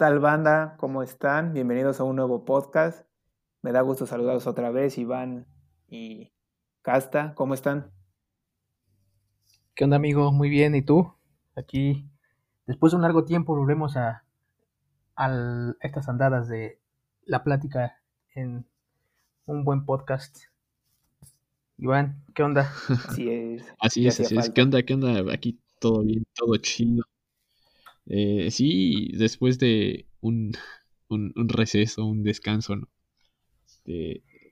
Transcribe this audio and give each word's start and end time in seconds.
Bueno, 0.00 0.14
¿qué 0.14 0.14
tal 0.14 0.20
banda? 0.20 0.76
¿Cómo 0.78 1.02
están? 1.02 1.52
Bienvenidos 1.52 2.00
a 2.00 2.04
un 2.04 2.16
nuevo 2.16 2.46
podcast. 2.46 3.06
Me 3.60 3.70
da 3.70 3.82
gusto 3.82 4.06
saludaros 4.06 4.46
otra 4.46 4.70
vez, 4.70 4.96
Iván 4.96 5.46
y 5.88 6.32
Casta. 6.80 7.34
¿Cómo 7.34 7.52
están? 7.52 7.92
¿Qué 9.74 9.84
onda, 9.84 9.96
amigo? 9.96 10.32
Muy 10.32 10.48
bien. 10.48 10.74
¿Y 10.74 10.80
tú? 10.80 11.12
Aquí, 11.54 12.08
después 12.66 12.92
de 12.92 12.96
un 12.96 13.02
largo 13.02 13.26
tiempo, 13.26 13.54
volvemos 13.54 13.98
a, 13.98 14.24
a 15.16 15.74
estas 15.82 16.08
andadas 16.08 16.48
de 16.48 16.80
la 17.26 17.44
plática 17.44 18.00
en 18.34 18.66
un 19.44 19.64
buen 19.64 19.84
podcast. 19.84 20.38
Iván, 21.76 22.24
¿qué 22.34 22.42
onda? 22.42 22.72
Así 23.06 23.28
es. 23.28 23.74
Así 23.78 24.06
es, 24.06 24.18
así 24.18 24.38
es. 24.38 24.48
¿Qué 24.48 24.62
onda? 24.62 24.82
¿Qué 24.82 24.94
onda? 24.94 25.30
Aquí 25.30 25.60
todo 25.78 26.00
bien, 26.00 26.24
todo 26.34 26.56
chido. 26.56 27.04
Eh, 28.06 28.50
sí, 28.50 29.10
después 29.16 29.58
de 29.58 30.06
un, 30.20 30.52
un, 31.08 31.48
receso, 31.48 32.04
un 32.04 32.22
descanso, 32.22 32.76
¿no? 32.76 32.88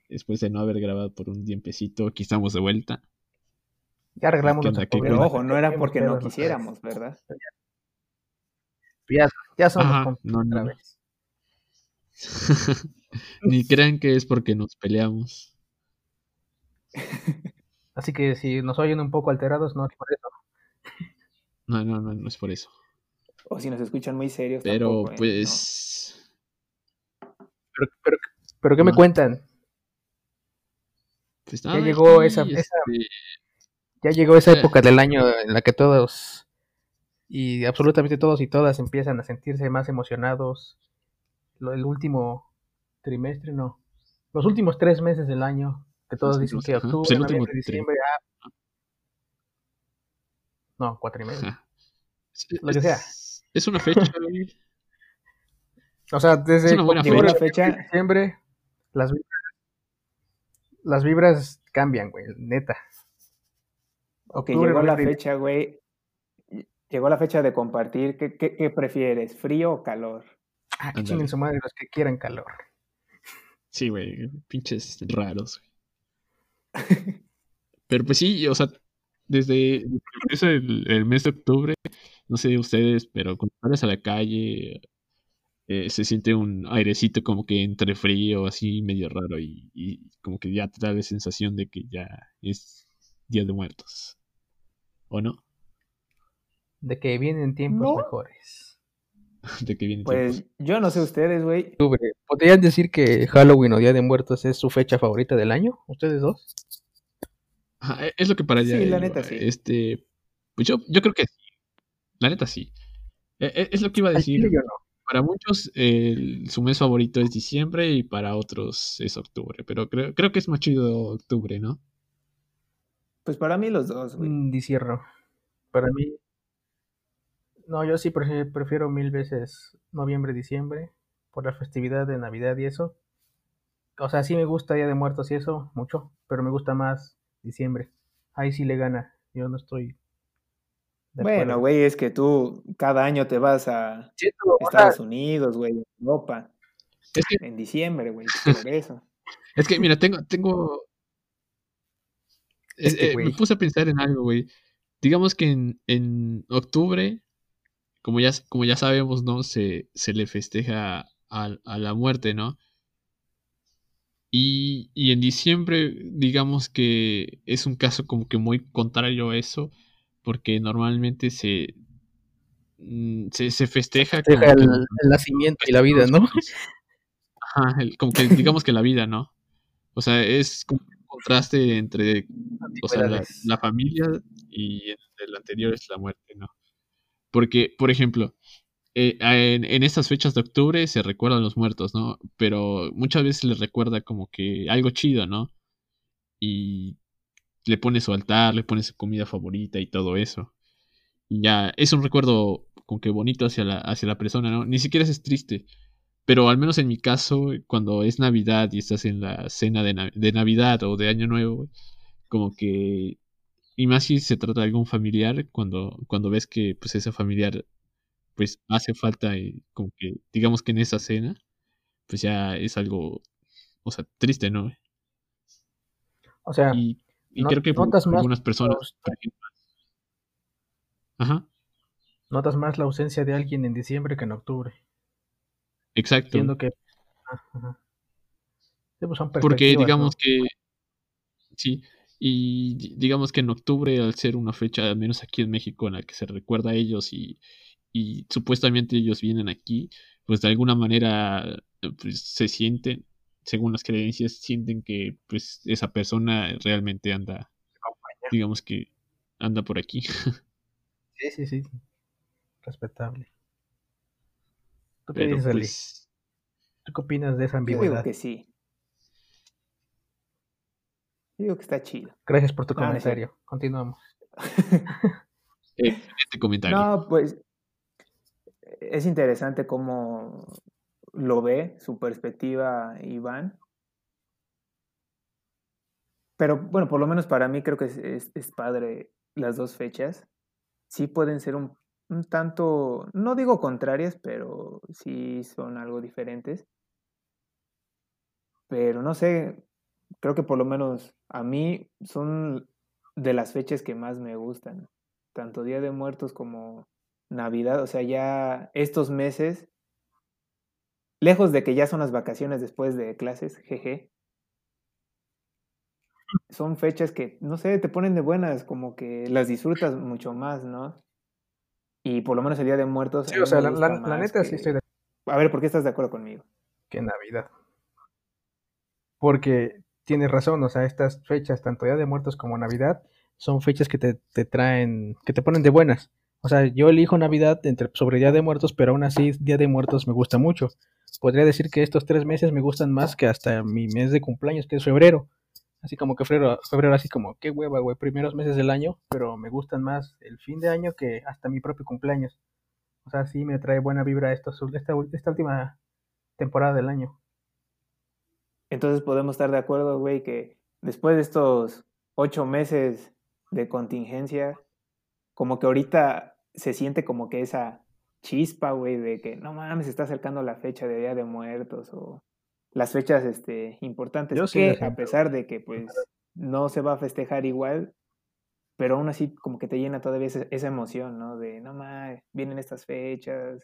después 0.09 0.41
de 0.41 0.49
no 0.49 0.59
haber 0.59 0.81
grabado 0.81 1.13
por 1.13 1.29
un 1.29 1.45
tiempecito, 1.45 2.07
aquí 2.07 2.23
estamos 2.23 2.51
de 2.51 2.59
vuelta. 2.59 3.01
Ya 4.15 4.29
arreglamos 4.29 4.65
los 4.65 4.77
Pero 4.89 5.21
ojo, 5.21 5.43
no 5.43 5.57
era 5.57 5.77
porque 5.77 6.01
no 6.01 6.19
quisiéramos, 6.19 6.81
¿verdad? 6.81 7.17
Ya, 9.09 9.29
ya 9.57 9.69
somos 9.69 10.17
otra 10.33 10.63
vez. 10.63 10.99
Ni 13.41 13.65
crean 13.65 13.99
que 13.99 14.15
es 14.15 14.25
porque 14.25 14.55
nos 14.55 14.75
peleamos. 14.75 15.57
Así 17.95 18.13
que 18.13 18.35
si 18.35 18.61
nos 18.61 18.79
oyen 18.79 18.99
un 18.99 19.11
poco 19.11 19.29
alterados, 19.29 19.75
no 19.75 19.85
es 19.85 19.95
por 19.97 20.07
eso. 20.11 20.27
No, 21.67 21.83
no, 21.83 22.01
no, 22.01 22.13
no 22.13 22.27
es 22.27 22.37
por 22.37 22.51
eso. 22.51 22.69
O 23.49 23.59
si 23.59 23.69
nos 23.69 23.81
escuchan 23.81 24.15
muy 24.15 24.29
serios. 24.29 24.63
Pero 24.63 25.11
¿eh? 25.11 25.15
pues. 25.17 26.31
Pero, 27.19 27.91
pero, 28.03 28.17
pero, 28.61 28.75
¿qué 28.75 28.83
me 28.83 28.93
cuentan? 28.93 29.41
Pues 31.45 31.61
ya 31.63 31.79
llegó 31.79 32.21
esa, 32.21 32.43
esa, 32.43 32.59
este 32.59 33.07
ya 34.03 34.11
llegó 34.11 34.37
esa 34.37 34.53
época 34.53 34.81
del 34.81 34.99
año 34.99 35.27
en 35.27 35.53
la 35.53 35.61
que 35.61 35.73
todos 35.73 36.47
y 37.27 37.65
absolutamente 37.65 38.17
todos 38.17 38.41
y 38.41 38.47
todas 38.47 38.79
empiezan 38.79 39.19
a 39.19 39.23
sentirse 39.23 39.69
más 39.69 39.89
emocionados. 39.89 40.77
el 41.59 41.85
último 41.85 42.53
trimestre, 43.01 43.53
no. 43.53 43.79
Los 44.33 44.45
últimos 44.45 44.77
tres 44.77 45.01
meses 45.01 45.27
del 45.27 45.43
año, 45.43 45.85
que 46.09 46.17
todos 46.17 46.39
dicen 46.39 46.59
que 46.61 46.75
octubre, 46.75 47.07
pues 47.07 47.19
noviembre, 47.19 47.53
diciembre, 47.53 47.95
ah. 48.03 48.49
No, 50.77 50.97
cuatro 50.99 51.23
y 51.23 51.25
medio. 51.25 51.59
Lo 52.61 52.71
que 52.71 52.81
sea. 52.81 52.97
Es 53.53 53.67
una 53.67 53.79
fecha, 53.79 54.01
O 56.11 56.19
sea, 56.19 56.37
desde 56.37 56.75
la 56.75 57.35
fecha. 57.35 57.69
diciembre, 57.69 58.39
las 58.93 59.11
vibras, 59.11 59.41
las 60.83 61.03
vibras 61.03 61.61
cambian, 61.71 62.09
güey, 62.09 62.25
neta. 62.35 62.75
Ok, 64.29 64.49
llegó 64.49 64.81
la 64.81 64.95
fecha, 64.95 65.35
güey. 65.35 65.79
Llegó 66.89 67.09
la 67.09 67.17
fecha 67.17 67.43
de 67.43 67.53
compartir. 67.53 68.17
¿Qué, 68.17 68.37
qué, 68.37 68.69
prefieres, 68.71 69.35
frío 69.37 69.71
o 69.71 69.83
calor? 69.83 70.25
Ah, 70.79 70.93
que 70.93 71.03
chinguen 71.03 71.27
su 71.27 71.37
madre 71.37 71.59
los 71.61 71.73
que 71.73 71.87
quieran 71.87 72.17
calor. 72.17 72.51
Sí, 73.69 73.89
güey, 73.89 74.29
pinches 74.47 74.97
raros. 75.07 75.61
Pero 77.87 78.03
pues 78.03 78.17
sí, 78.17 78.47
o 78.47 78.55
sea, 78.55 78.67
desde 79.27 79.85
el, 80.41 81.05
mes 81.05 81.23
de 81.23 81.29
octubre, 81.29 81.73
no 82.29 82.37
sé 82.37 82.57
ustedes, 82.57 83.07
pero 83.07 83.37
cuando 83.37 83.53
sales 83.61 83.83
a 83.83 83.87
la 83.87 84.01
calle 84.01 84.81
eh, 85.67 85.89
se 85.89 86.03
siente 86.03 86.33
un 86.33 86.65
airecito 86.67 87.23
como 87.23 87.45
que 87.45 87.63
entre 87.63 87.93
frío, 87.95 88.45
así 88.45 88.81
medio 88.81 89.09
raro 89.09 89.39
y, 89.39 89.69
y, 89.73 90.09
como 90.21 90.39
que 90.39 90.53
ya 90.53 90.67
te 90.67 90.77
da 90.79 90.93
la 90.93 91.01
sensación 91.03 91.55
de 91.55 91.67
que 91.67 91.83
ya 91.89 92.07
es 92.41 92.87
Día 93.27 93.45
de 93.45 93.53
Muertos. 93.53 94.17
¿O 95.09 95.21
no? 95.21 95.43
De 96.81 96.99
que 96.99 97.17
vienen 97.17 97.55
tiempos 97.55 97.97
mejores. 97.97 98.79
de 99.61 99.77
que 99.77 99.85
vienen 99.85 100.05
pues 100.05 100.43
yo 100.57 100.79
no 100.79 100.89
sé 100.89 101.01
ustedes, 101.01 101.43
güey. 101.43 101.75
¿Podrían 102.27 102.61
decir 102.61 102.91
que 102.91 103.27
Halloween 103.27 103.73
o 103.73 103.77
Día 103.77 103.93
de 103.93 104.01
Muertos 104.01 104.45
es 104.45 104.57
su 104.57 104.69
fecha 104.69 104.97
favorita 104.97 105.35
del 105.35 105.51
año? 105.51 105.79
¿Ustedes 105.87 106.21
dos? 106.21 106.55
E, 108.01 108.13
es 108.17 108.27
lo 108.27 108.35
que 108.35 108.43
para 108.43 108.61
allá. 108.61 108.77
Sí, 108.77 108.85
la 108.85 108.99
neta 108.99 109.23
sí. 109.23 109.37
Este, 109.39 110.05
pues 110.55 110.67
yo, 110.67 110.77
yo 110.87 111.01
creo 111.01 111.13
que 111.13 111.25
sí. 111.27 111.48
La 112.19 112.29
neta 112.29 112.45
sí. 112.45 112.71
E, 113.39 113.47
e, 113.47 113.69
es 113.71 113.81
lo 113.81 113.91
que 113.91 114.01
iba 114.01 114.09
a 114.09 114.13
decir. 114.13 114.49
Para 115.05 115.23
muchos 115.23 115.71
su 115.73 116.61
mes 116.61 116.77
favorito 116.77 117.19
es 117.19 117.31
diciembre 117.31 117.89
y 117.91 118.03
para 118.03 118.35
otros 118.35 118.99
es 118.99 119.17
octubre. 119.17 119.63
Pero 119.63 119.89
creo, 119.89 120.13
creo 120.13 120.31
que 120.31 120.37
es 120.37 120.47
más 120.47 120.59
chido 120.59 121.13
octubre, 121.13 121.59
¿no? 121.59 121.79
Pues 123.23 123.37
para 123.37 123.57
mí 123.57 123.69
los 123.69 123.87
dos, 123.87 124.15
güey. 124.15 124.29
Mm. 124.29 124.51
Para 125.71 125.87
mí. 125.93 126.15
No, 127.67 127.83
yo 127.85 127.97
sí 127.97 128.11
prefiero 128.11 128.89
mil 128.89 129.11
veces 129.11 129.77
noviembre, 129.91 130.33
diciembre. 130.33 130.91
Por 131.31 131.45
la 131.45 131.53
festividad 131.53 132.05
de 132.05 132.17
Navidad 132.17 132.57
y 132.57 132.65
eso. 132.65 132.95
O 133.99 134.09
sea, 134.09 134.23
sí 134.23 134.35
me 134.35 134.45
gusta 134.45 134.75
Día 134.75 134.87
de 134.87 134.95
Muertos 134.95 135.31
y 135.31 135.35
eso, 135.35 135.71
mucho. 135.73 136.11
Pero 136.27 136.43
me 136.43 136.49
gusta 136.49 136.73
más 136.73 137.17
diciembre. 137.43 137.91
Ahí 138.33 138.51
sí 138.51 138.63
le 138.63 138.77
gana. 138.77 139.15
Yo 139.33 139.49
no 139.49 139.57
estoy. 139.57 139.95
Bueno, 141.21 141.59
güey, 141.59 141.83
es 141.83 141.95
que 141.95 142.09
tú 142.09 142.63
cada 142.77 143.05
año 143.05 143.27
te 143.27 143.37
vas 143.37 143.67
a 143.67 144.13
Estados 144.59 144.99
Unidos, 144.99 145.57
güey, 145.57 145.83
Europa. 145.99 146.51
En 147.41 147.55
diciembre, 147.55 148.11
güey, 148.11 148.27
por 148.63 148.67
eso. 148.67 149.01
Es 149.55 149.67
que, 149.67 149.79
mira, 149.79 149.97
tengo, 149.97 150.23
tengo. 150.25 150.83
Eh, 152.77 153.13
me 153.15 153.31
puse 153.31 153.53
a 153.53 153.57
pensar 153.57 153.89
en 153.89 153.99
algo, 153.99 154.23
güey. 154.23 154.47
Digamos 155.01 155.35
que 155.35 155.51
en, 155.51 155.81
en 155.87 156.45
octubre, 156.49 157.21
como 158.01 158.19
ya, 158.19 158.31
como 158.47 158.65
ya 158.65 158.75
sabemos, 158.75 159.23
¿no? 159.23 159.43
Se, 159.43 159.89
se 159.93 160.13
le 160.13 160.27
festeja 160.27 161.05
a, 161.29 161.57
a 161.65 161.77
la 161.77 161.93
muerte, 161.93 162.33
¿no? 162.33 162.57
Y, 164.31 164.91
en 165.11 165.21
diciembre, 165.21 165.93
digamos 166.03 166.69
que 166.69 167.41
es 167.45 167.65
un 167.65 167.75
caso 167.75 168.05
como 168.05 168.27
que 168.27 168.37
muy 168.37 168.59
contrario 168.71 169.31
a 169.31 169.37
eso, 169.37 169.71
porque 170.23 170.59
normalmente 170.59 171.29
se, 171.29 171.75
mm, 172.77 173.27
se, 173.31 173.67
festeja. 173.67 174.21
el, 174.25 174.39
nacimiento 175.09 175.65
y 175.67 175.71
la 175.71 175.81
vida, 175.81 176.07
¿no? 176.07 176.19
Ajá, 177.55 177.75
como 177.97 178.11
que 178.11 178.27
digamos 178.27 178.63
que 178.63 178.71
la 178.71 178.81
vida, 178.81 179.07
¿no? 179.07 179.31
O 179.93 180.01
sea, 180.01 180.23
es 180.23 180.65
como 180.65 180.81
un 180.81 181.07
contraste 181.07 181.77
entre 181.77 182.27
o 182.83 182.87
sea, 182.87 183.07
la, 183.45 183.57
familia 183.57 184.05
y 184.49 184.91
el 184.91 185.35
anterior 185.35 185.73
es 185.73 185.87
la 185.89 185.97
muerte, 185.97 186.35
¿no? 186.35 186.47
Porque, 187.31 187.73
por 187.77 187.91
ejemplo, 187.91 188.35
eh, 188.95 189.17
en, 189.19 189.63
en, 189.65 189.83
estas 189.83 190.07
fechas 190.07 190.33
de 190.33 190.41
octubre 190.41 190.87
se 190.87 191.01
recuerdan 191.01 191.43
los 191.43 191.57
muertos, 191.57 191.93
¿no? 191.93 192.17
Pero 192.37 192.91
muchas 192.93 193.23
veces 193.23 193.43
les 193.45 193.59
recuerda 193.59 194.01
como 194.01 194.27
que 194.27 194.67
algo 194.69 194.89
chido, 194.91 195.25
¿no? 195.27 195.49
Y 196.39 196.97
le 197.65 197.77
pone 197.77 198.01
su 198.01 198.13
altar, 198.13 198.55
le 198.55 198.63
pone 198.63 198.83
su 198.83 198.95
comida 198.95 199.25
favorita 199.25 199.79
y 199.79 199.87
todo 199.87 200.17
eso. 200.17 200.53
Y 201.29 201.41
ya, 201.43 201.71
es 201.77 201.93
un 201.93 202.03
recuerdo 202.03 202.67
como 202.85 203.01
que 203.01 203.09
bonito 203.09 203.45
hacia 203.45 203.63
la, 203.63 203.77
hacia 203.79 204.07
la 204.07 204.17
persona, 204.17 204.49
¿no? 204.51 204.65
Ni 204.65 204.79
siquiera 204.79 205.05
es 205.05 205.21
triste. 205.23 205.65
Pero 206.25 206.49
al 206.49 206.57
menos 206.57 206.77
en 206.77 206.87
mi 206.87 206.97
caso, 206.97 207.51
cuando 207.67 208.03
es 208.03 208.19
Navidad 208.19 208.69
y 208.71 208.79
estás 208.79 209.05
en 209.05 209.21
la 209.21 209.49
cena 209.49 209.83
de, 209.83 210.11
de 210.13 210.31
Navidad 210.31 210.83
o 210.83 210.97
de 210.97 211.09
Año 211.09 211.27
Nuevo, 211.27 211.69
como 212.27 212.55
que... 212.55 213.17
Y 213.75 213.87
más 213.87 214.05
si 214.05 214.19
se 214.19 214.37
trata 214.37 214.61
de 214.61 214.67
algún 214.67 214.85
familiar, 214.85 215.47
cuando, 215.51 215.97
cuando 216.07 216.29
ves 216.29 216.47
que 216.47 216.75
pues 216.79 216.95
ese 216.95 217.11
familiar 217.11 217.65
pues 218.39 218.57
hace 218.69 218.93
falta 218.93 219.37
y 219.37 219.61
como 219.73 219.91
que 219.97 220.15
digamos 220.31 220.63
que 220.63 220.71
en 220.71 220.77
esa 220.77 220.97
cena 220.97 221.35
pues 222.07 222.21
ya 222.21 222.55
es 222.55 222.77
algo 222.77 223.21
o 223.83 223.91
sea 223.91 224.05
triste 224.17 224.49
no 224.49 224.71
o 226.43 226.53
sea 226.53 226.73
y, 226.73 226.97
creo 227.33 227.61
que 227.61 227.73
notas 227.73 228.07
más 228.07 228.15
algunas 228.17 228.41
personas 228.41 228.95
ajá. 231.17 231.45
Notas 232.29 232.55
más 232.55 232.77
la 232.77 232.85
ausencia 232.85 233.25
de 233.25 233.33
alguien 233.33 233.65
en 233.65 233.73
diciembre 233.73 234.15
que 234.15 234.25
en 234.25 234.31
octubre. 234.33 234.73
Exacto. 235.95 236.27
Entiendo 236.27 236.57
que 236.57 236.71
pues, 238.99 239.19
porque 239.41 239.75
digamos 239.77 240.15
que 240.15 240.41
sí 241.55 241.81
y 242.19 242.95
digamos 242.97 243.31
que 243.31 243.39
en 243.39 243.49
octubre 243.49 243.99
al 243.99 244.13
ser 244.15 244.35
una 244.35 244.53
fecha 244.53 244.89
al 244.89 244.97
menos 244.97 245.23
aquí 245.23 245.41
en 245.41 245.49
México 245.49 245.87
en 245.87 245.93
la 245.93 246.03
que 246.03 246.13
se 246.13 246.25
recuerda 246.25 246.71
a 246.71 246.75
ellos 246.75 247.13
y 247.13 247.39
y 247.91 248.25
supuestamente 248.29 248.97
ellos 248.97 249.21
vienen 249.21 249.49
aquí, 249.49 249.89
pues 250.25 250.41
de 250.41 250.49
alguna 250.49 250.75
manera 250.75 251.63
pues, 251.97 252.21
se 252.21 252.47
sienten, 252.47 253.05
según 253.43 253.71
las 253.71 253.83
creencias, 253.83 254.33
sienten 254.33 254.81
que 254.81 255.17
pues 255.27 255.61
esa 255.65 255.91
persona 255.91 256.55
realmente 256.63 257.13
anda, 257.13 257.51
digamos 258.31 258.61
que 258.61 258.91
anda 259.39 259.61
por 259.63 259.77
aquí. 259.77 260.01
Sí, 261.21 261.31
sí, 261.31 261.47
sí. 261.47 261.63
Respetable. 262.61 263.29
¿Tú 265.05 265.13
qué 265.13 265.27
dices, 265.27 265.51
pues... 265.51 266.09
¿Tú 266.85 266.93
qué 266.93 267.01
opinas 267.01 267.37
de 267.37 267.43
esa 267.43 267.57
ambigüedad? 267.57 267.91
digo 267.91 268.03
que 268.03 268.13
sí. 268.13 268.49
digo 271.37 271.57
que 271.57 271.63
está 271.63 271.83
chido. 271.83 272.15
Gracias 272.25 272.53
por 272.53 272.65
tu 272.65 272.73
comentario. 272.73 273.37
Continuamos. 273.43 273.99
este 275.75 276.39
comentario. 276.39 276.77
No, 276.77 277.07
pues 277.09 277.37
es 278.79 279.05
interesante 279.05 279.65
cómo 279.65 280.45
lo 281.13 281.41
ve, 281.41 281.75
su 281.79 281.99
perspectiva, 281.99 282.95
Iván. 283.01 283.59
Pero 286.37 286.57
bueno, 286.57 286.87
por 286.87 286.99
lo 286.99 287.07
menos 287.07 287.27
para 287.27 287.47
mí 287.47 287.61
creo 287.61 287.77
que 287.77 287.85
es, 287.85 288.31
es, 288.33 288.51
padre 288.51 289.11
las 289.35 289.57
dos 289.57 289.75
fechas. 289.75 290.25
Sí 290.87 291.07
pueden 291.07 291.39
ser 291.39 291.55
un, 291.55 291.77
un, 292.09 292.23
tanto, 292.23 293.07
no 293.13 293.35
digo 293.35 293.59
contrarias, 293.59 294.17
pero 294.21 294.81
sí 294.89 295.43
son 295.43 295.77
algo 295.77 296.01
diferentes. 296.01 296.65
Pero 298.67 299.01
no 299.01 299.13
sé, 299.15 299.63
creo 300.19 300.35
que 300.35 300.43
por 300.43 300.57
lo 300.57 300.65
menos 300.65 301.13
a 301.27 301.43
mí 301.43 301.89
son 302.01 302.69
de 303.15 303.33
las 303.33 303.51
fechas 303.53 303.81
que 303.81 303.95
más 303.95 304.17
me 304.17 304.35
gustan. 304.35 304.87
Tanto 305.33 305.63
Día 305.63 305.81
de 305.81 305.91
Muertos 305.91 306.33
como 306.33 306.87
Navidad, 307.29 307.81
o 307.81 307.87
sea, 307.87 308.01
ya 308.01 308.71
estos 308.73 309.09
meses, 309.09 309.67
lejos 311.19 311.51
de 311.51 311.63
que 311.63 311.75
ya 311.75 311.87
son 311.87 311.99
las 311.99 312.11
vacaciones 312.11 312.61
después 312.61 312.95
de 312.95 313.15
clases, 313.15 313.57
jeje, 313.57 314.11
son 316.49 316.77
fechas 316.77 317.11
que, 317.11 317.37
no 317.41 317.57
sé, 317.57 317.79
te 317.79 317.89
ponen 317.89 318.15
de 318.15 318.21
buenas, 318.21 318.63
como 318.63 318.95
que 318.95 319.27
las 319.29 319.47
disfrutas 319.47 319.95
mucho 319.95 320.33
más, 320.33 320.63
¿no? 320.63 321.01
Y 322.03 322.21
por 322.21 322.35
lo 322.35 322.43
menos 322.43 322.59
el 322.59 322.65
Día 322.65 322.77
de 322.77 322.85
Muertos. 322.85 323.27
Sí, 323.27 323.39
o 323.39 323.45
sea, 323.45 323.61
la, 323.61 324.17
neta 324.17 324.43
sí 324.43 324.55
estoy 324.55 324.73
de 324.73 324.79
A 325.25 325.37
ver, 325.37 325.51
¿por 325.51 325.59
qué 325.59 325.65
estás 325.65 325.83
de 325.83 325.89
acuerdo 325.89 326.11
conmigo? 326.11 326.43
Que 326.89 327.01
Navidad. 327.01 327.49
Porque 329.17 329.83
tienes 330.05 330.31
razón, 330.31 330.63
o 330.63 330.69
sea, 330.69 330.85
estas 330.85 331.21
fechas, 331.27 331.61
tanto 331.61 331.85
Día 331.85 331.95
de 331.95 332.05
Muertos 332.05 332.37
como 332.37 332.57
Navidad, 332.57 333.03
son 333.37 333.61
fechas 333.61 333.87
que 333.87 333.97
te, 333.97 334.15
te 334.33 334.45
traen, 334.45 335.15
que 335.25 335.33
te 335.33 335.41
ponen 335.41 335.61
de 335.61 335.69
buenas. 335.69 336.09
O 336.41 336.47
sea, 336.47 336.65
yo 336.65 336.89
elijo 336.89 337.17
Navidad 337.17 337.59
entre, 337.63 337.89
sobre 337.93 338.17
Día 338.17 338.31
de 338.31 338.41
Muertos, 338.41 338.73
pero 338.73 338.91
aún 338.91 339.03
así 339.03 339.31
Día 339.39 339.57
de 339.57 339.67
Muertos 339.67 340.07
me 340.07 340.13
gusta 340.13 340.37
mucho. 340.37 340.69
Podría 341.19 341.45
decir 341.45 341.69
que 341.69 341.83
estos 341.83 342.05
tres 342.05 342.25
meses 342.25 342.51
me 342.51 342.61
gustan 342.61 342.91
más 342.91 343.15
que 343.15 343.27
hasta 343.27 343.63
mi 343.63 343.87
mes 343.87 344.11
de 344.11 344.21
cumpleaños, 344.21 344.67
que 344.67 344.75
es 344.75 344.83
febrero. 344.83 345.27
Así 345.81 345.95
como 345.95 346.15
que 346.15 346.25
febrero, 346.25 346.59
febrero 346.69 346.93
así 346.93 347.07
como, 347.07 347.35
qué 347.39 347.51
hueva, 347.51 347.79
güey, 347.79 347.95
primeros 347.95 348.35
meses 348.35 348.55
del 348.55 348.69
año, 348.69 348.99
pero 349.09 349.37
me 349.37 349.49
gustan 349.49 349.81
más 349.81 350.17
el 350.19 350.37
fin 350.39 350.59
de 350.59 350.69
año 350.69 350.93
que 350.93 351.23
hasta 351.25 351.49
mi 351.49 351.61
propio 351.61 351.85
cumpleaños. 351.85 352.37
O 353.05 353.09
sea, 353.09 353.25
sí 353.25 353.45
me 353.45 353.59
trae 353.59 353.79
buena 353.79 354.03
vibra 354.03 354.33
esta, 354.33 354.51
esta 354.51 355.31
última 355.31 355.79
temporada 356.37 356.73
del 356.73 356.89
año. 356.89 357.19
Entonces 358.69 359.01
podemos 359.01 359.35
estar 359.35 359.51
de 359.51 359.57
acuerdo, 359.57 359.99
güey, 359.99 360.21
que 360.21 360.57
después 360.81 361.15
de 361.15 361.21
estos 361.21 361.85
ocho 362.15 362.45
meses 362.45 363.13
de 363.51 363.67
contingencia, 363.67 364.59
como 365.33 365.59
que 365.59 365.65
ahorita 365.65 366.35
se 366.53 366.73
siente 366.73 367.03
como 367.03 367.29
que 367.29 367.41
esa 367.41 367.83
chispa, 368.21 368.71
güey, 368.71 368.97
de 368.97 369.21
que 369.21 369.35
no 369.35 369.53
mames, 369.53 369.85
se 369.85 369.91
está 369.91 370.03
acercando 370.03 370.41
la 370.41 370.55
fecha 370.55 370.87
de 370.87 370.99
Día 370.99 371.15
de 371.15 371.23
Muertos 371.23 371.93
o 371.93 372.23
las 372.71 372.91
fechas 372.91 373.23
este, 373.25 373.77
importantes. 373.81 374.37
Yo 374.37 374.45
que 374.47 374.77
a 374.83 374.95
pesar 374.95 375.31
de 375.31 375.47
que 375.47 375.59
pues 375.59 375.85
no 376.35 376.69
se 376.69 376.81
va 376.81 376.93
a 376.93 376.97
festejar 376.97 377.45
igual, 377.45 377.93
pero 378.77 378.95
aún 378.95 379.09
así 379.09 379.33
como 379.35 379.59
que 379.59 379.67
te 379.67 379.79
llena 379.79 380.01
todavía 380.01 380.27
esa, 380.27 380.67
emoción, 380.67 381.19
¿no? 381.19 381.37
De 381.37 381.61
no 381.61 381.73
mames, 381.73 382.21
vienen 382.33 382.59
estas 382.59 382.85
fechas, 382.85 383.61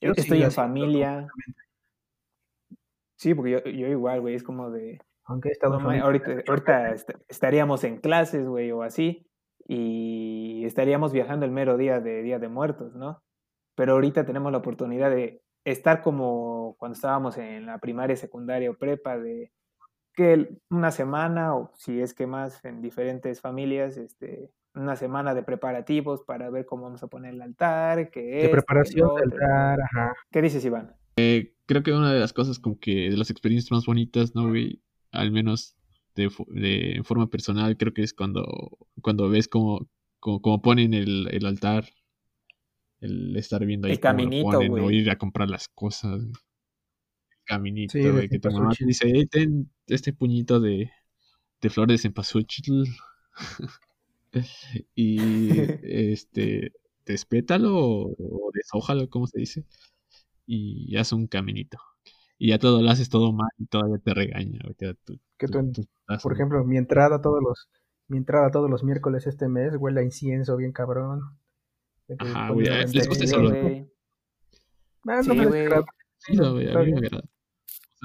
yo 0.00 0.12
estoy 0.16 0.42
en 0.42 0.52
familia. 0.52 1.26
Sí, 3.16 3.34
porque 3.34 3.52
yo, 3.52 3.58
yo 3.60 3.86
igual, 3.86 4.20
güey, 4.20 4.34
es 4.34 4.42
como 4.42 4.70
de... 4.70 4.98
Aunque 5.26 5.48
he 5.48 5.52
estado 5.52 5.78
ahorita, 5.78 6.42
ahorita 6.46 6.94
estaríamos 7.28 7.84
en 7.84 7.98
clases, 7.98 8.46
güey, 8.46 8.70
o 8.72 8.82
así, 8.82 9.26
y 9.66 10.62
estaríamos 10.66 11.12
viajando 11.12 11.46
el 11.46 11.52
mero 11.52 11.78
día 11.78 12.00
de 12.00 12.22
Día 12.22 12.38
de 12.38 12.48
Muertos, 12.48 12.94
¿no? 12.94 13.22
Pero 13.74 13.92
ahorita 13.92 14.24
tenemos 14.24 14.52
la 14.52 14.58
oportunidad 14.58 15.10
de 15.10 15.42
estar 15.64 16.02
como 16.02 16.76
cuando 16.78 16.94
estábamos 16.94 17.38
en 17.38 17.66
la 17.66 17.78
primaria, 17.78 18.16
secundaria 18.16 18.70
o 18.70 18.74
prepa, 18.74 19.18
de 19.18 19.52
que 20.14 20.48
una 20.70 20.90
semana 20.90 21.56
o 21.56 21.72
si 21.74 22.00
es 22.00 22.14
que 22.14 22.26
más 22.26 22.64
en 22.64 22.80
diferentes 22.80 23.40
familias, 23.40 23.96
este, 23.96 24.50
una 24.74 24.96
semana 24.96 25.34
de 25.34 25.42
preparativos 25.42 26.22
para 26.24 26.50
ver 26.50 26.66
cómo 26.66 26.84
vamos 26.84 27.02
a 27.02 27.08
poner 27.08 27.34
el 27.34 27.42
altar, 27.42 28.10
que 28.10 28.20
de 28.20 28.48
preparación 28.48 29.14
del 29.16 29.32
altar, 29.32 29.80
ajá. 29.80 30.12
¿Qué 30.30 30.42
dices, 30.42 30.64
Iván? 30.64 30.94
Eh, 31.16 31.54
creo 31.66 31.82
que 31.82 31.92
una 31.92 32.12
de 32.12 32.20
las 32.20 32.32
cosas 32.32 32.58
como 32.58 32.78
que 32.78 33.10
de 33.10 33.16
las 33.16 33.30
experiencias 33.30 33.70
más 33.70 33.86
bonitas, 33.86 34.34
¿no, 34.34 34.52
Al 35.12 35.30
menos 35.30 35.76
de, 36.14 36.30
de, 36.48 37.02
forma 37.04 37.28
personal, 37.28 37.76
creo 37.76 37.92
que 37.92 38.02
es 38.02 38.12
cuando, 38.12 38.44
cuando 39.00 39.28
ves 39.28 39.48
como, 39.48 39.88
como, 40.20 40.62
ponen 40.62 40.94
el, 40.94 41.28
el, 41.30 41.46
altar, 41.46 41.84
el 43.04 43.36
estar 43.36 43.64
viendo 43.64 43.86
ahí 43.86 43.94
el 43.94 44.00
caminito, 44.00 44.50
ponen, 44.50 44.72
o 44.72 44.90
ir 44.90 45.10
a 45.10 45.18
comprar 45.18 45.48
las 45.48 45.68
cosas. 45.68 46.22
El 46.22 46.32
caminito, 47.44 47.92
que 47.92 48.38
tu 48.40 48.50
mamá 48.50 48.72
dice, 48.78 49.26
ten 49.30 49.70
este 49.86 50.12
puñito 50.12 50.60
de, 50.60 50.90
de 51.60 51.70
flores 51.70 52.04
en 52.04 52.12
pasuchil 52.12 52.84
y 54.94 55.48
este, 55.82 56.72
despétalo 57.04 57.76
o 57.76 58.50
deshójalo, 58.54 59.08
como 59.10 59.26
se 59.26 59.38
dice, 59.38 59.64
y 60.46 60.96
haz 60.96 61.12
un 61.12 61.26
caminito. 61.26 61.78
Y 62.38 62.48
ya 62.48 62.58
todo 62.58 62.82
lo 62.82 62.90
haces 62.90 63.08
todo 63.08 63.32
mal 63.32 63.50
y 63.58 63.66
todavía 63.66 63.98
te 63.98 64.12
regaña. 64.12 64.60
que 65.38 65.48
por 66.22 66.32
ejemplo, 66.32 66.64
mi 66.64 66.76
entrada 66.76 67.20
todos 67.20 67.42
los 67.42 67.68
mi 68.06 68.18
entrada 68.18 68.50
todos 68.50 68.68
los 68.68 68.84
miércoles 68.84 69.26
este 69.26 69.48
mes 69.48 69.76
huele 69.78 70.00
a 70.00 70.04
incienso 70.04 70.56
bien 70.56 70.72
cabrón. 70.72 71.20
Ajá, 72.18 72.50
güey, 72.50 72.66
les 72.66 73.08
gusta 73.08 73.24
eso. 73.24 73.40
Ah, 75.06 75.22
sí, 75.22 75.30
güey. 75.30 75.66
A 75.72 76.78
mí 76.80 76.92
me 76.92 76.98
agrada. 76.98 77.24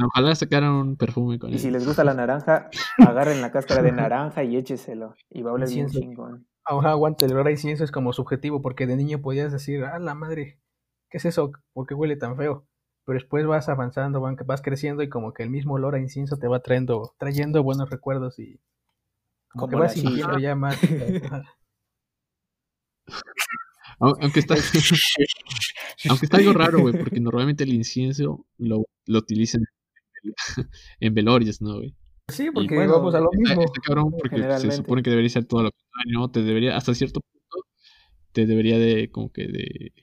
Ojalá 0.01 0.33
sacaran 0.33 0.71
un 0.71 0.95
perfume 0.95 1.39
con 1.39 1.53
Y 1.53 1.59
si 1.59 1.71
les 1.71 1.85
gusta 1.85 2.05
la 2.05 2.13
naranja, 2.13 2.69
agarren 2.99 3.41
la 3.41 3.51
cáscara 3.51 3.81
de 3.81 3.91
naranja 3.91 4.43
y 4.43 4.55
écheselo. 4.55 5.15
Y 5.29 5.41
va 5.41 5.51
a 5.51 5.53
oler 5.53 5.69
bien 5.69 5.89
chingón. 5.89 6.47
Ajá, 6.63 6.91
aguante, 6.91 7.25
el 7.25 7.33
olor 7.33 7.47
a 7.47 7.51
incienso 7.51 7.83
es 7.83 7.91
como 7.91 8.13
subjetivo, 8.13 8.61
porque 8.61 8.87
de 8.87 8.95
niño 8.95 9.21
podías 9.21 9.51
decir, 9.51 9.83
ah, 9.83 9.99
la 9.99 10.13
madre, 10.13 10.59
¿qué 11.09 11.17
es 11.17 11.25
eso? 11.25 11.51
¿Por 11.73 11.87
qué 11.87 11.95
huele 11.95 12.15
tan 12.15 12.37
feo? 12.37 12.65
pero 13.09 13.17
después 13.17 13.43
vas 13.47 13.67
avanzando, 13.69 14.21
vas 14.21 14.61
creciendo 14.61 15.01
y 15.01 15.09
como 15.09 15.33
que 15.33 15.41
el 15.41 15.49
mismo 15.49 15.73
olor 15.73 15.95
a 15.95 15.99
incienso 15.99 16.37
te 16.37 16.47
va 16.47 16.59
trayendo, 16.59 17.15
trayendo 17.17 17.63
buenos 17.63 17.89
recuerdos 17.89 18.37
y 18.37 18.61
como, 19.47 19.67
que 19.67 19.77
vas 19.77 19.93
sintiendo 19.93 20.37
ya 20.37 20.53
más. 20.53 20.77
aunque 23.99 24.39
está 24.39 24.55
aunque 26.09 26.25
está 26.25 26.37
algo 26.37 26.53
raro, 26.53 26.79
güey, 26.81 26.97
porque 26.97 27.19
normalmente 27.19 27.63
el 27.63 27.73
incienso 27.73 28.45
lo, 28.57 28.85
lo 29.05 29.19
utilizan 29.19 29.63
en 30.99 31.13
velorios, 31.13 31.61
¿no, 31.61 31.77
güey? 31.77 31.95
Sí, 32.27 32.49
porque 32.53 32.75
vamos 32.85 33.15
a 33.15 33.19
lo 33.19 33.29
mismo. 33.31 33.61
Está, 33.61 33.81
cabrón 33.81 34.11
porque 34.11 34.41
se 34.59 34.71
supone 34.71 35.01
que 35.01 35.09
debería 35.09 35.29
ser 35.29 35.45
todo 35.45 35.63
lo 35.63 35.71
contrario, 35.71 36.19
¿no? 36.19 36.29
Te 36.29 36.43
debería, 36.43 36.77
hasta 36.77 36.93
cierto 36.93 37.21
punto, 37.21 37.67
te 38.31 38.45
debería 38.45 38.77
de, 38.77 39.09
como 39.09 39.31
que 39.31 39.47
de 39.47 39.93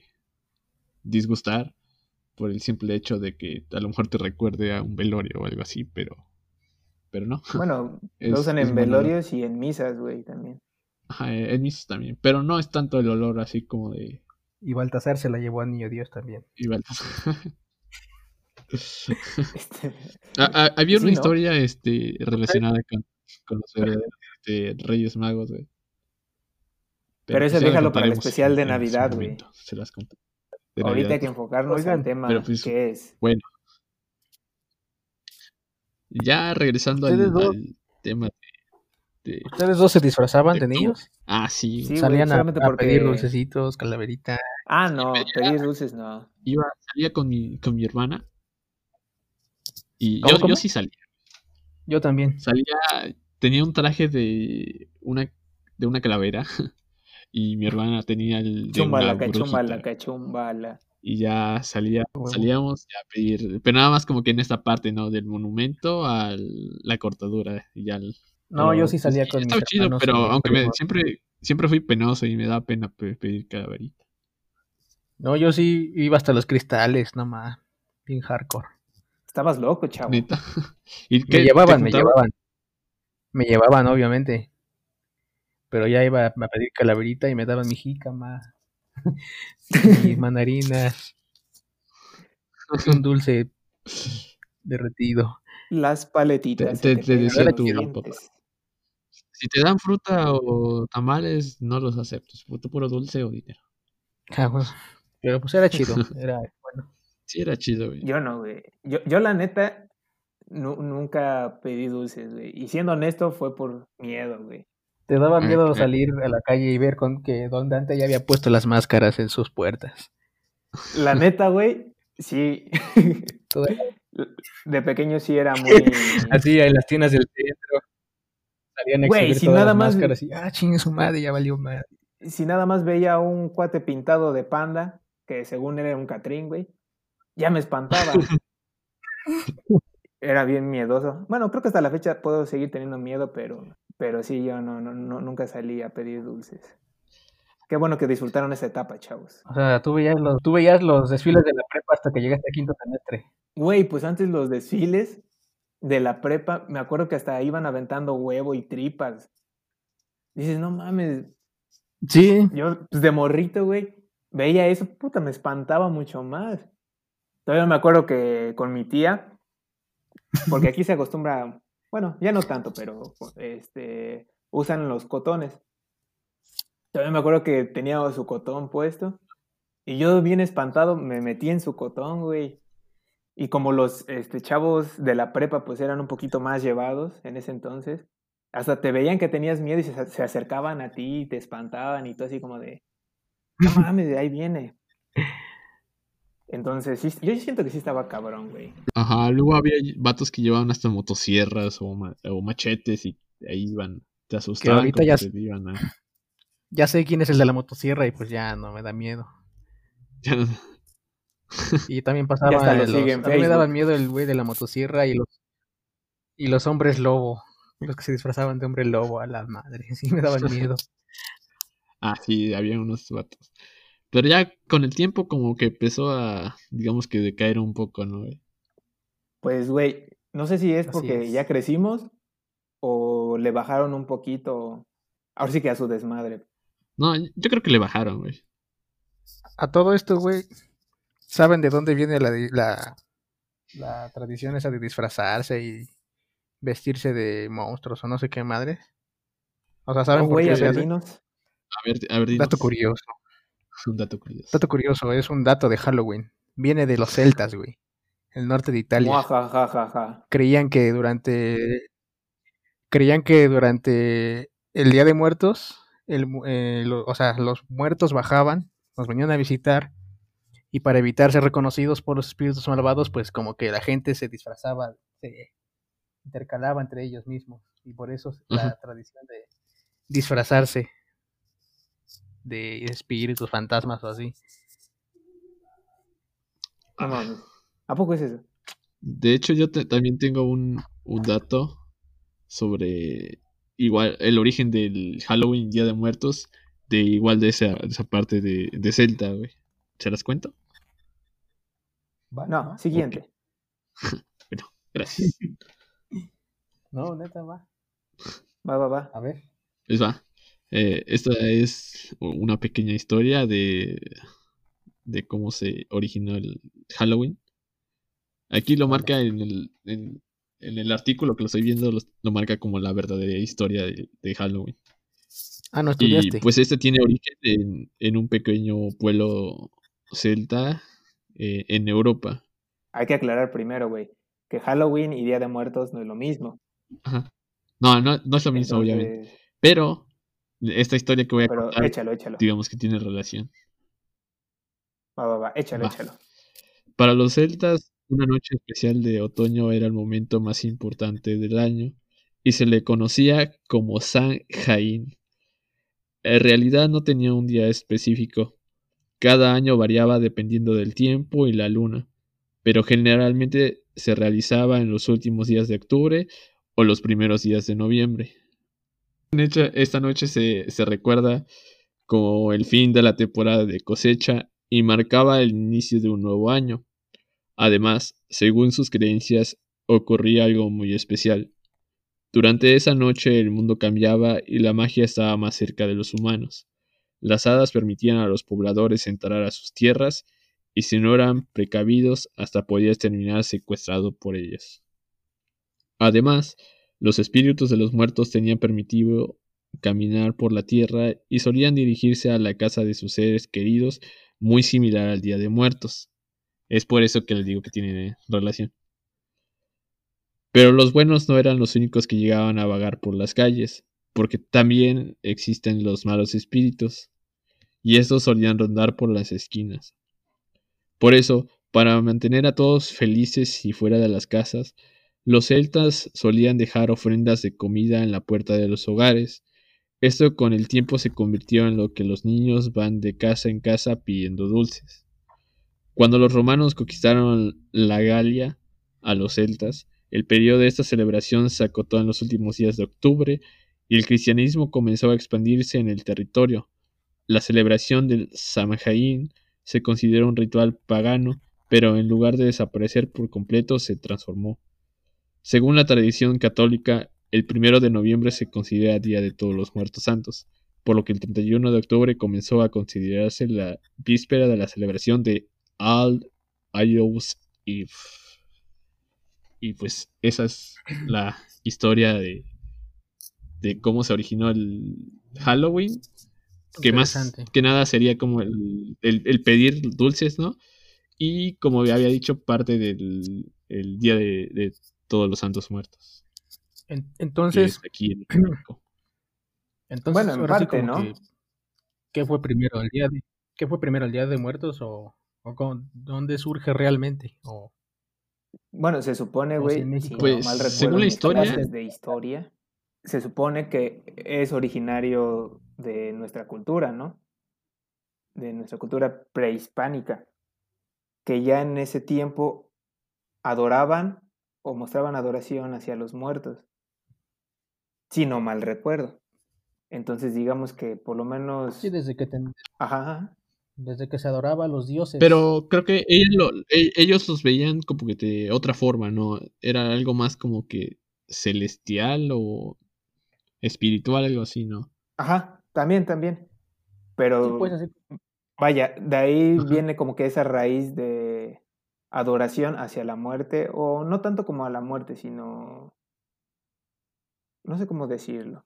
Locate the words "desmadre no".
235.87-237.15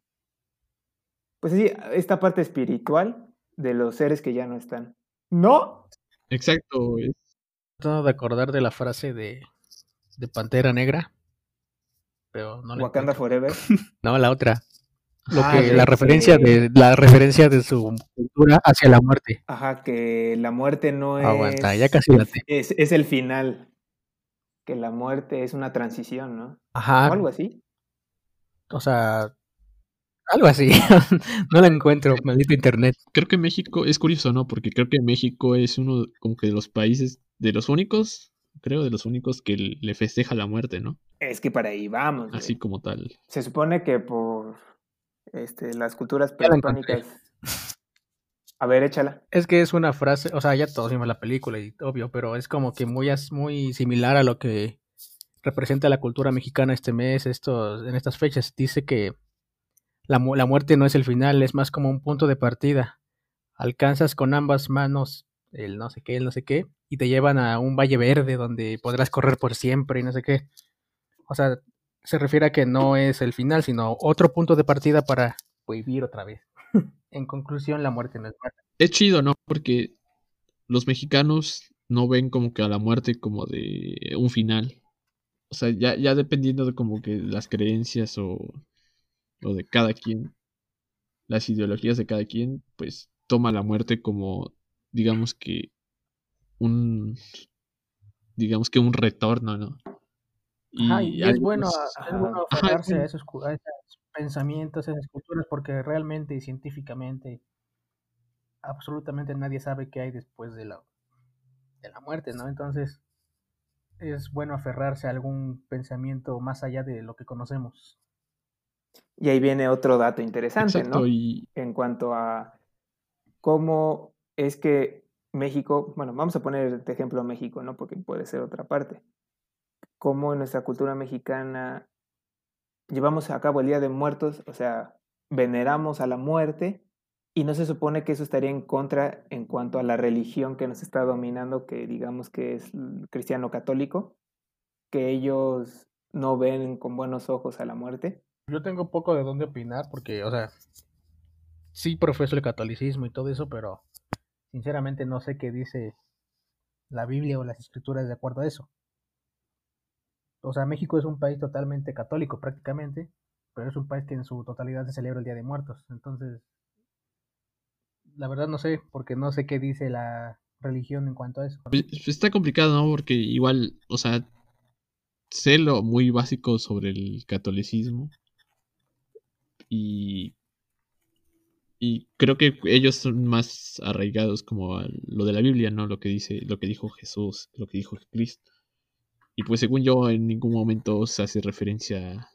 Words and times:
Pues 1.39 1.53
sí, 1.53 1.71
esta 1.93 2.19
parte 2.19 2.41
espiritual 2.41 3.33
de 3.57 3.73
los 3.73 3.95
seres 3.95 4.21
que 4.21 4.33
ya 4.33 4.45
no 4.45 4.55
están. 4.57 4.95
¿No? 5.31 5.87
Exacto. 6.29 6.95
Tratando 7.77 8.03
de 8.03 8.11
acordar 8.11 8.51
de 8.51 8.61
la 8.61 8.69
frase 8.69 9.13
de, 9.13 9.41
de 10.17 10.27
Pantera 10.27 10.71
Negra. 10.71 11.11
Pero 12.31 12.61
no 12.61 12.75
Wakanda 12.75 13.13
Forever. 13.13 13.51
No, 14.03 14.17
la 14.17 14.29
otra. 14.29 14.61
Lo 15.27 15.43
que, 15.51 15.73
la 15.73 15.85
referencia 15.85 16.37
de 16.37 16.69
la 16.73 16.95
referencia 16.95 17.47
de 17.47 17.61
su 17.61 17.95
cultura 18.15 18.59
hacia 18.63 18.89
la 18.89 18.99
muerte. 19.01 19.43
Ajá, 19.45 19.83
que 19.83 20.35
la 20.37 20.51
muerte 20.51 20.91
no 20.91 21.19
es. 21.19 21.25
Aguanta, 21.25 21.75
ya 21.75 21.89
casi 21.89 22.11
la 22.11 22.25
es, 22.47 22.73
es 22.77 22.91
el 22.91 23.05
final. 23.05 23.69
Que 24.65 24.75
la 24.75 24.91
muerte 24.91 25.43
es 25.43 25.53
una 25.53 25.73
transición, 25.73 26.37
¿no? 26.37 26.59
Ajá. 26.73 27.09
O 27.09 27.13
algo 27.13 27.27
así. 27.27 27.61
O 28.69 28.79
sea, 28.79 29.33
algo 30.31 30.47
así. 30.47 30.69
no 31.53 31.61
la 31.61 31.67
encuentro, 31.67 32.15
maldito 32.23 32.53
internet. 32.53 32.95
Creo 33.11 33.27
que 33.27 33.37
México 33.37 33.85
es 33.85 33.99
curioso, 33.99 34.33
¿no? 34.33 34.47
Porque 34.47 34.69
creo 34.69 34.87
que 34.89 35.01
México 35.01 35.55
es 35.55 35.77
uno 35.77 36.05
como 36.19 36.35
que 36.35 36.47
de 36.47 36.53
los 36.53 36.69
países, 36.69 37.21
de 37.37 37.51
los 37.51 37.69
únicos, 37.69 38.33
creo, 38.61 38.83
de 38.83 38.89
los 38.89 39.05
únicos 39.05 39.41
que 39.41 39.57
le 39.57 39.93
festeja 39.93 40.33
la 40.35 40.47
muerte, 40.47 40.79
¿no? 40.79 40.97
Es 41.19 41.41
que 41.41 41.51
para 41.51 41.69
ahí 41.69 41.87
vamos. 41.87 42.31
Así 42.33 42.57
como 42.57 42.81
tal. 42.81 43.11
Se 43.27 43.43
supone 43.43 43.83
que 43.83 43.99
por 43.99 44.55
este, 45.33 45.73
las 45.73 45.95
culturas 45.95 46.33
prehispánicas. 46.33 47.05
A 48.59 48.67
ver, 48.67 48.83
échala. 48.83 49.23
Es 49.31 49.47
que 49.47 49.61
es 49.61 49.73
una 49.73 49.91
frase, 49.91 50.29
o 50.33 50.41
sea, 50.41 50.53
ya 50.53 50.67
todos 50.67 50.91
vimos 50.91 51.07
la 51.07 51.19
película 51.19 51.57
y 51.57 51.73
obvio, 51.81 52.11
pero 52.11 52.35
es 52.35 52.47
como 52.47 52.73
que 52.73 52.85
muy, 52.85 53.09
muy 53.31 53.73
similar 53.73 54.17
a 54.17 54.23
lo 54.23 54.37
que 54.37 54.79
representa 55.41 55.89
la 55.89 55.99
cultura 55.99 56.31
mexicana 56.31 56.73
este 56.73 56.93
mes, 56.93 57.25
estos, 57.25 57.87
en 57.87 57.95
estas 57.95 58.17
fechas. 58.19 58.53
Dice 58.55 58.85
que 58.85 59.15
la, 60.05 60.19
muerte 60.19 60.77
no 60.77 60.85
es 60.85 60.95
el 60.95 61.05
final, 61.05 61.41
es 61.41 61.53
más 61.55 61.71
como 61.71 61.89
un 61.89 62.01
punto 62.01 62.27
de 62.27 62.35
partida. 62.35 62.99
Alcanzas 63.55 64.15
con 64.15 64.33
ambas 64.33 64.69
manos 64.69 65.25
el 65.51 65.77
no 65.77 65.89
sé 65.89 66.01
qué, 66.01 66.15
el 66.15 66.23
no 66.23 66.31
sé 66.31 66.43
qué, 66.43 66.65
y 66.87 66.97
te 66.97 67.07
llevan 67.09 67.37
a 67.37 67.59
un 67.59 67.75
valle 67.75 67.97
verde 67.97 68.37
donde 68.37 68.79
podrás 68.81 69.09
correr 69.09 69.37
por 69.37 69.55
siempre 69.55 69.99
y 69.99 70.03
no 70.03 70.11
sé 70.11 70.21
qué. 70.21 70.47
O 71.27 71.35
sea, 71.35 71.59
se 72.03 72.17
refiere 72.17 72.47
a 72.47 72.51
que 72.51 72.65
no 72.65 72.95
es 72.95 73.21
el 73.21 73.33
final, 73.33 73.63
sino 73.63 73.97
otro 73.99 74.33
punto 74.33 74.55
de 74.55 74.63
partida 74.63 75.01
para 75.03 75.35
vivir 75.67 76.03
otra 76.03 76.23
vez. 76.23 76.41
en 77.11 77.25
conclusión, 77.25 77.83
la 77.83 77.91
muerte 77.91 78.19
no 78.19 78.27
es 78.27 78.35
mala. 78.41 78.55
Es 78.77 78.91
chido, 78.91 79.21
¿no? 79.21 79.35
Porque 79.45 79.93
los 80.67 80.87
mexicanos 80.87 81.73
no 81.87 82.07
ven 82.07 82.29
como 82.29 82.53
que 82.53 82.63
a 82.63 82.67
la 82.67 82.77
muerte 82.77 83.19
como 83.19 83.45
de 83.45 84.15
un 84.17 84.29
final. 84.29 84.81
O 85.49 85.55
sea, 85.55 85.69
ya, 85.69 85.95
ya 85.95 86.15
dependiendo 86.15 86.65
de 86.65 86.73
como 86.73 87.01
que 87.01 87.17
las 87.17 87.47
creencias 87.47 88.17
o 88.17 88.53
o 89.43 89.53
de 89.53 89.65
cada 89.65 89.93
quien, 89.93 90.33
las 91.27 91.49
ideologías 91.49 91.97
de 91.97 92.05
cada 92.05 92.25
quien, 92.25 92.63
pues 92.75 93.09
toma 93.27 93.51
la 93.51 93.63
muerte 93.63 94.01
como, 94.01 94.53
digamos 94.91 95.33
que, 95.33 95.71
un, 96.59 97.17
digamos 98.35 98.69
que 98.69 98.79
un 98.79 98.93
retorno, 98.93 99.57
¿no? 99.57 99.77
Y, 100.71 101.21
es, 101.23 101.39
bueno, 101.39 101.67
es 101.67 102.19
bueno 102.19 102.45
aferrarse 102.49 102.95
a 102.95 103.03
esos, 103.03 103.23
a 103.45 103.53
esos 103.53 103.99
pensamientos, 104.13 104.87
a 104.87 104.91
esas 104.91 105.07
culturas, 105.07 105.45
porque 105.49 105.83
realmente 105.83 106.33
y 106.33 106.41
científicamente 106.41 107.41
absolutamente 108.61 109.35
nadie 109.35 109.59
sabe 109.59 109.89
qué 109.89 110.01
hay 110.01 110.11
después 110.11 110.53
de 110.53 110.65
la, 110.65 110.81
de 111.81 111.89
la 111.89 111.99
muerte, 111.99 112.33
¿no? 112.33 112.47
Entonces 112.47 113.01
es 113.99 114.31
bueno 114.31 114.53
aferrarse 114.53 115.07
a 115.07 115.11
algún 115.11 115.63
pensamiento 115.67 116.39
más 116.39 116.63
allá 116.63 116.83
de 116.83 117.01
lo 117.01 117.15
que 117.15 117.25
conocemos. 117.25 117.99
Y 119.17 119.29
ahí 119.29 119.39
viene 119.39 119.69
otro 119.69 119.97
dato 119.97 120.21
interesante, 120.21 120.83
¿no? 120.83 121.03
En 121.05 121.73
cuanto 121.73 122.13
a 122.13 122.59
cómo 123.39 124.13
es 124.35 124.57
que 124.57 125.07
México, 125.33 125.93
bueno, 125.95 126.13
vamos 126.13 126.35
a 126.35 126.41
poner 126.41 126.83
de 126.83 126.93
ejemplo 126.93 127.23
México, 127.23 127.61
¿no? 127.61 127.75
Porque 127.75 127.95
puede 127.95 128.25
ser 128.25 128.41
otra 128.41 128.63
parte. 128.63 129.01
Cómo 130.01 130.33
en 130.33 130.39
nuestra 130.39 130.63
cultura 130.63 130.95
mexicana 130.95 131.87
llevamos 132.87 133.29
a 133.29 133.39
cabo 133.39 133.61
el 133.61 133.67
Día 133.67 133.79
de 133.79 133.87
Muertos, 133.87 134.41
o 134.47 134.53
sea, 134.53 134.97
veneramos 135.29 136.01
a 136.01 136.07
la 136.07 136.17
muerte 136.17 136.83
y 137.35 137.43
no 137.43 137.53
se 137.53 137.67
supone 137.67 138.03
que 138.03 138.13
eso 138.13 138.23
estaría 138.23 138.49
en 138.49 138.63
contra 138.63 139.23
en 139.29 139.45
cuanto 139.45 139.77
a 139.77 139.83
la 139.83 139.97
religión 139.97 140.57
que 140.57 140.67
nos 140.67 140.81
está 140.81 141.03
dominando, 141.03 141.67
que 141.67 141.85
digamos 141.85 142.31
que 142.31 142.55
es 142.55 142.71
cristiano 143.11 143.51
católico, 143.51 144.17
que 144.89 145.09
ellos 145.09 145.87
no 146.11 146.35
ven 146.35 146.77
con 146.77 146.97
buenos 146.97 147.29
ojos 147.29 147.59
a 147.59 147.65
la 147.65 147.75
muerte. 147.75 148.23
Yo 148.47 148.63
tengo 148.63 148.89
poco 148.89 149.13
de 149.13 149.21
dónde 149.21 149.45
opinar 149.45 149.85
porque, 149.91 150.23
o 150.23 150.31
sea, 150.31 150.49
sí 151.73 151.95
profeso 151.95 152.35
el 152.35 152.41
catolicismo 152.41 153.05
y 153.05 153.11
todo 153.11 153.29
eso, 153.29 153.49
pero 153.49 153.83
sinceramente 154.51 155.05
no 155.05 155.21
sé 155.21 155.37
qué 155.37 155.51
dice 155.51 155.93
la 156.89 157.05
Biblia 157.05 157.37
o 157.37 157.43
las 157.43 157.59
escrituras 157.59 158.07
de 158.07 158.13
acuerdo 158.13 158.41
a 158.41 158.47
eso. 158.47 158.67
O 160.41 160.53
sea, 160.53 160.65
México 160.65 160.97
es 160.97 161.05
un 161.05 161.19
país 161.19 161.39
totalmente 161.39 161.93
católico 161.93 162.39
prácticamente, 162.39 163.09
pero 163.53 163.69
es 163.69 163.75
un 163.75 163.87
país 163.87 164.05
que 164.05 164.15
en 164.15 164.23
su 164.23 164.43
totalidad 164.43 164.85
se 164.85 164.93
celebra 164.93 165.19
el 165.19 165.25
Día 165.25 165.35
de 165.35 165.43
Muertos. 165.43 165.85
Entonces, 165.89 166.41
la 168.17 168.27
verdad 168.27 168.47
no 168.47 168.57
sé, 168.57 168.81
porque 168.91 169.15
no 169.15 169.31
sé 169.31 169.45
qué 169.45 169.59
dice 169.59 169.89
la 169.89 170.39
religión 170.59 171.07
en 171.07 171.13
cuanto 171.13 171.41
a 171.41 171.47
eso. 171.47 171.59
Pues, 171.63 171.83
pues, 171.83 172.07
está 172.07 172.29
complicado, 172.29 172.73
¿no? 172.75 172.89
Porque 172.89 173.13
igual, 173.13 173.73
o 173.87 173.97
sea, 173.97 174.27
sé 175.29 175.57
lo 175.57 175.83
muy 175.83 176.09
básico 176.09 176.59
sobre 176.59 176.89
el 176.89 177.23
catolicismo. 177.27 178.09
Y 179.69 180.35
y 181.83 182.07
creo 182.15 182.37
que 182.37 182.59
ellos 182.65 182.95
son 182.95 183.25
más 183.25 183.81
arraigados 183.83 184.43
como 184.43 184.77
a 184.77 184.87
lo 185.07 185.25
de 185.25 185.33
la 185.33 185.41
Biblia, 185.41 185.71
¿no? 185.71 185.87
Lo 185.87 185.99
que 185.99 186.09
dice, 186.09 186.41
lo 186.45 186.59
que 186.59 186.67
dijo 186.67 186.89
Jesús, 186.89 187.49
lo 187.55 187.65
que 187.65 187.79
dijo 187.79 187.97
Cristo. 188.11 188.50
Y 189.41 189.43
pues 189.43 189.59
según 189.59 189.81
yo, 189.83 190.07
en 190.07 190.27
ningún 190.27 190.53
momento 190.53 191.07
se 191.07 191.23
hace 191.23 191.41
referencia 191.41 192.29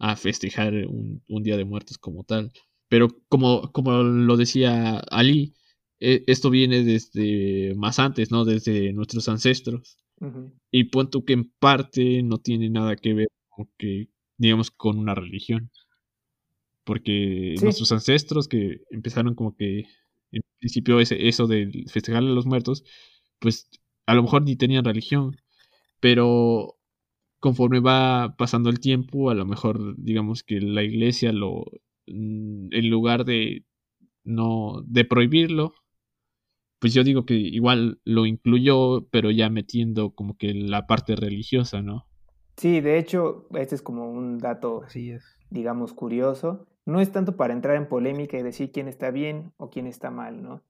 a 0.00 0.16
festejar 0.16 0.74
un, 0.88 1.22
Día 1.44 1.56
de 1.56 1.64
Muertos 1.64 1.96
como 1.96 2.24
tal. 2.24 2.50
Pero 2.88 3.08
como, 3.28 3.70
como 3.70 4.02
lo 4.02 4.36
decía 4.36 4.98
Ali, 5.10 5.54
e, 6.00 6.24
esto 6.26 6.50
viene 6.50 6.82
desde 6.82 7.72
más 7.76 8.00
antes, 8.00 8.32
¿no? 8.32 8.44
Desde 8.44 8.92
nuestros 8.92 9.28
ancestros. 9.28 9.96
Y 10.72 10.84
punto 10.84 11.24
que 11.24 11.34
en 11.34 11.52
parte 11.60 12.24
no 12.24 12.38
tiene 12.38 12.68
nada 12.68 12.96
que 12.96 13.14
ver 13.14 13.28
con 13.48 13.70
que, 13.78 14.08
digamos, 14.38 14.72
con 14.72 14.98
una 14.98 15.14
religión 15.14 15.70
porque 16.82 17.54
nuestros 17.60 17.92
ancestros 17.92 18.48
que 18.48 18.80
empezaron 18.90 19.34
como 19.34 19.54
que 19.54 19.80
en 20.32 20.42
principio 20.58 21.00
ese, 21.00 21.28
eso 21.28 21.46
de 21.46 21.84
festejarle 21.86 22.30
a 22.30 22.34
los 22.34 22.46
muertos, 22.46 22.82
pues 23.40 23.68
a 24.06 24.14
lo 24.14 24.22
mejor 24.22 24.42
ni 24.42 24.56
tenían 24.56 24.86
religión, 24.86 25.36
pero 26.00 26.76
conforme 27.40 27.80
va 27.80 28.34
pasando 28.36 28.70
el 28.70 28.80
tiempo, 28.80 29.30
a 29.30 29.34
lo 29.34 29.46
mejor 29.46 29.96
digamos 29.96 30.42
que 30.42 30.60
la 30.60 30.82
iglesia 30.82 31.32
lo, 31.32 31.64
mm, 32.06 32.68
en 32.72 32.90
lugar 32.90 33.24
de 33.24 33.64
no, 34.24 34.82
de 34.86 35.04
prohibirlo, 35.04 35.74
pues 36.80 36.94
yo 36.94 37.02
digo 37.02 37.24
que 37.24 37.34
igual 37.34 38.00
lo 38.04 38.26
incluyó, 38.26 39.06
pero 39.10 39.30
ya 39.30 39.50
metiendo 39.50 40.14
como 40.14 40.36
que 40.36 40.54
la 40.54 40.86
parte 40.86 41.16
religiosa, 41.16 41.82
¿no? 41.82 42.06
Sí, 42.56 42.80
de 42.80 42.98
hecho, 42.98 43.46
este 43.54 43.74
es 43.74 43.82
como 43.82 44.10
un 44.10 44.38
dato, 44.38 44.82
Así 44.84 45.10
es. 45.10 45.24
digamos, 45.50 45.92
curioso 45.92 46.66
no 46.88 47.00
es 47.00 47.12
tanto 47.12 47.36
para 47.36 47.52
entrar 47.52 47.76
en 47.76 47.86
polémica 47.86 48.38
y 48.38 48.42
decir 48.42 48.72
quién 48.72 48.88
está 48.88 49.10
bien 49.10 49.52
o 49.58 49.68
quién 49.68 49.86
está 49.86 50.10
mal, 50.10 50.42
¿no? 50.42 50.62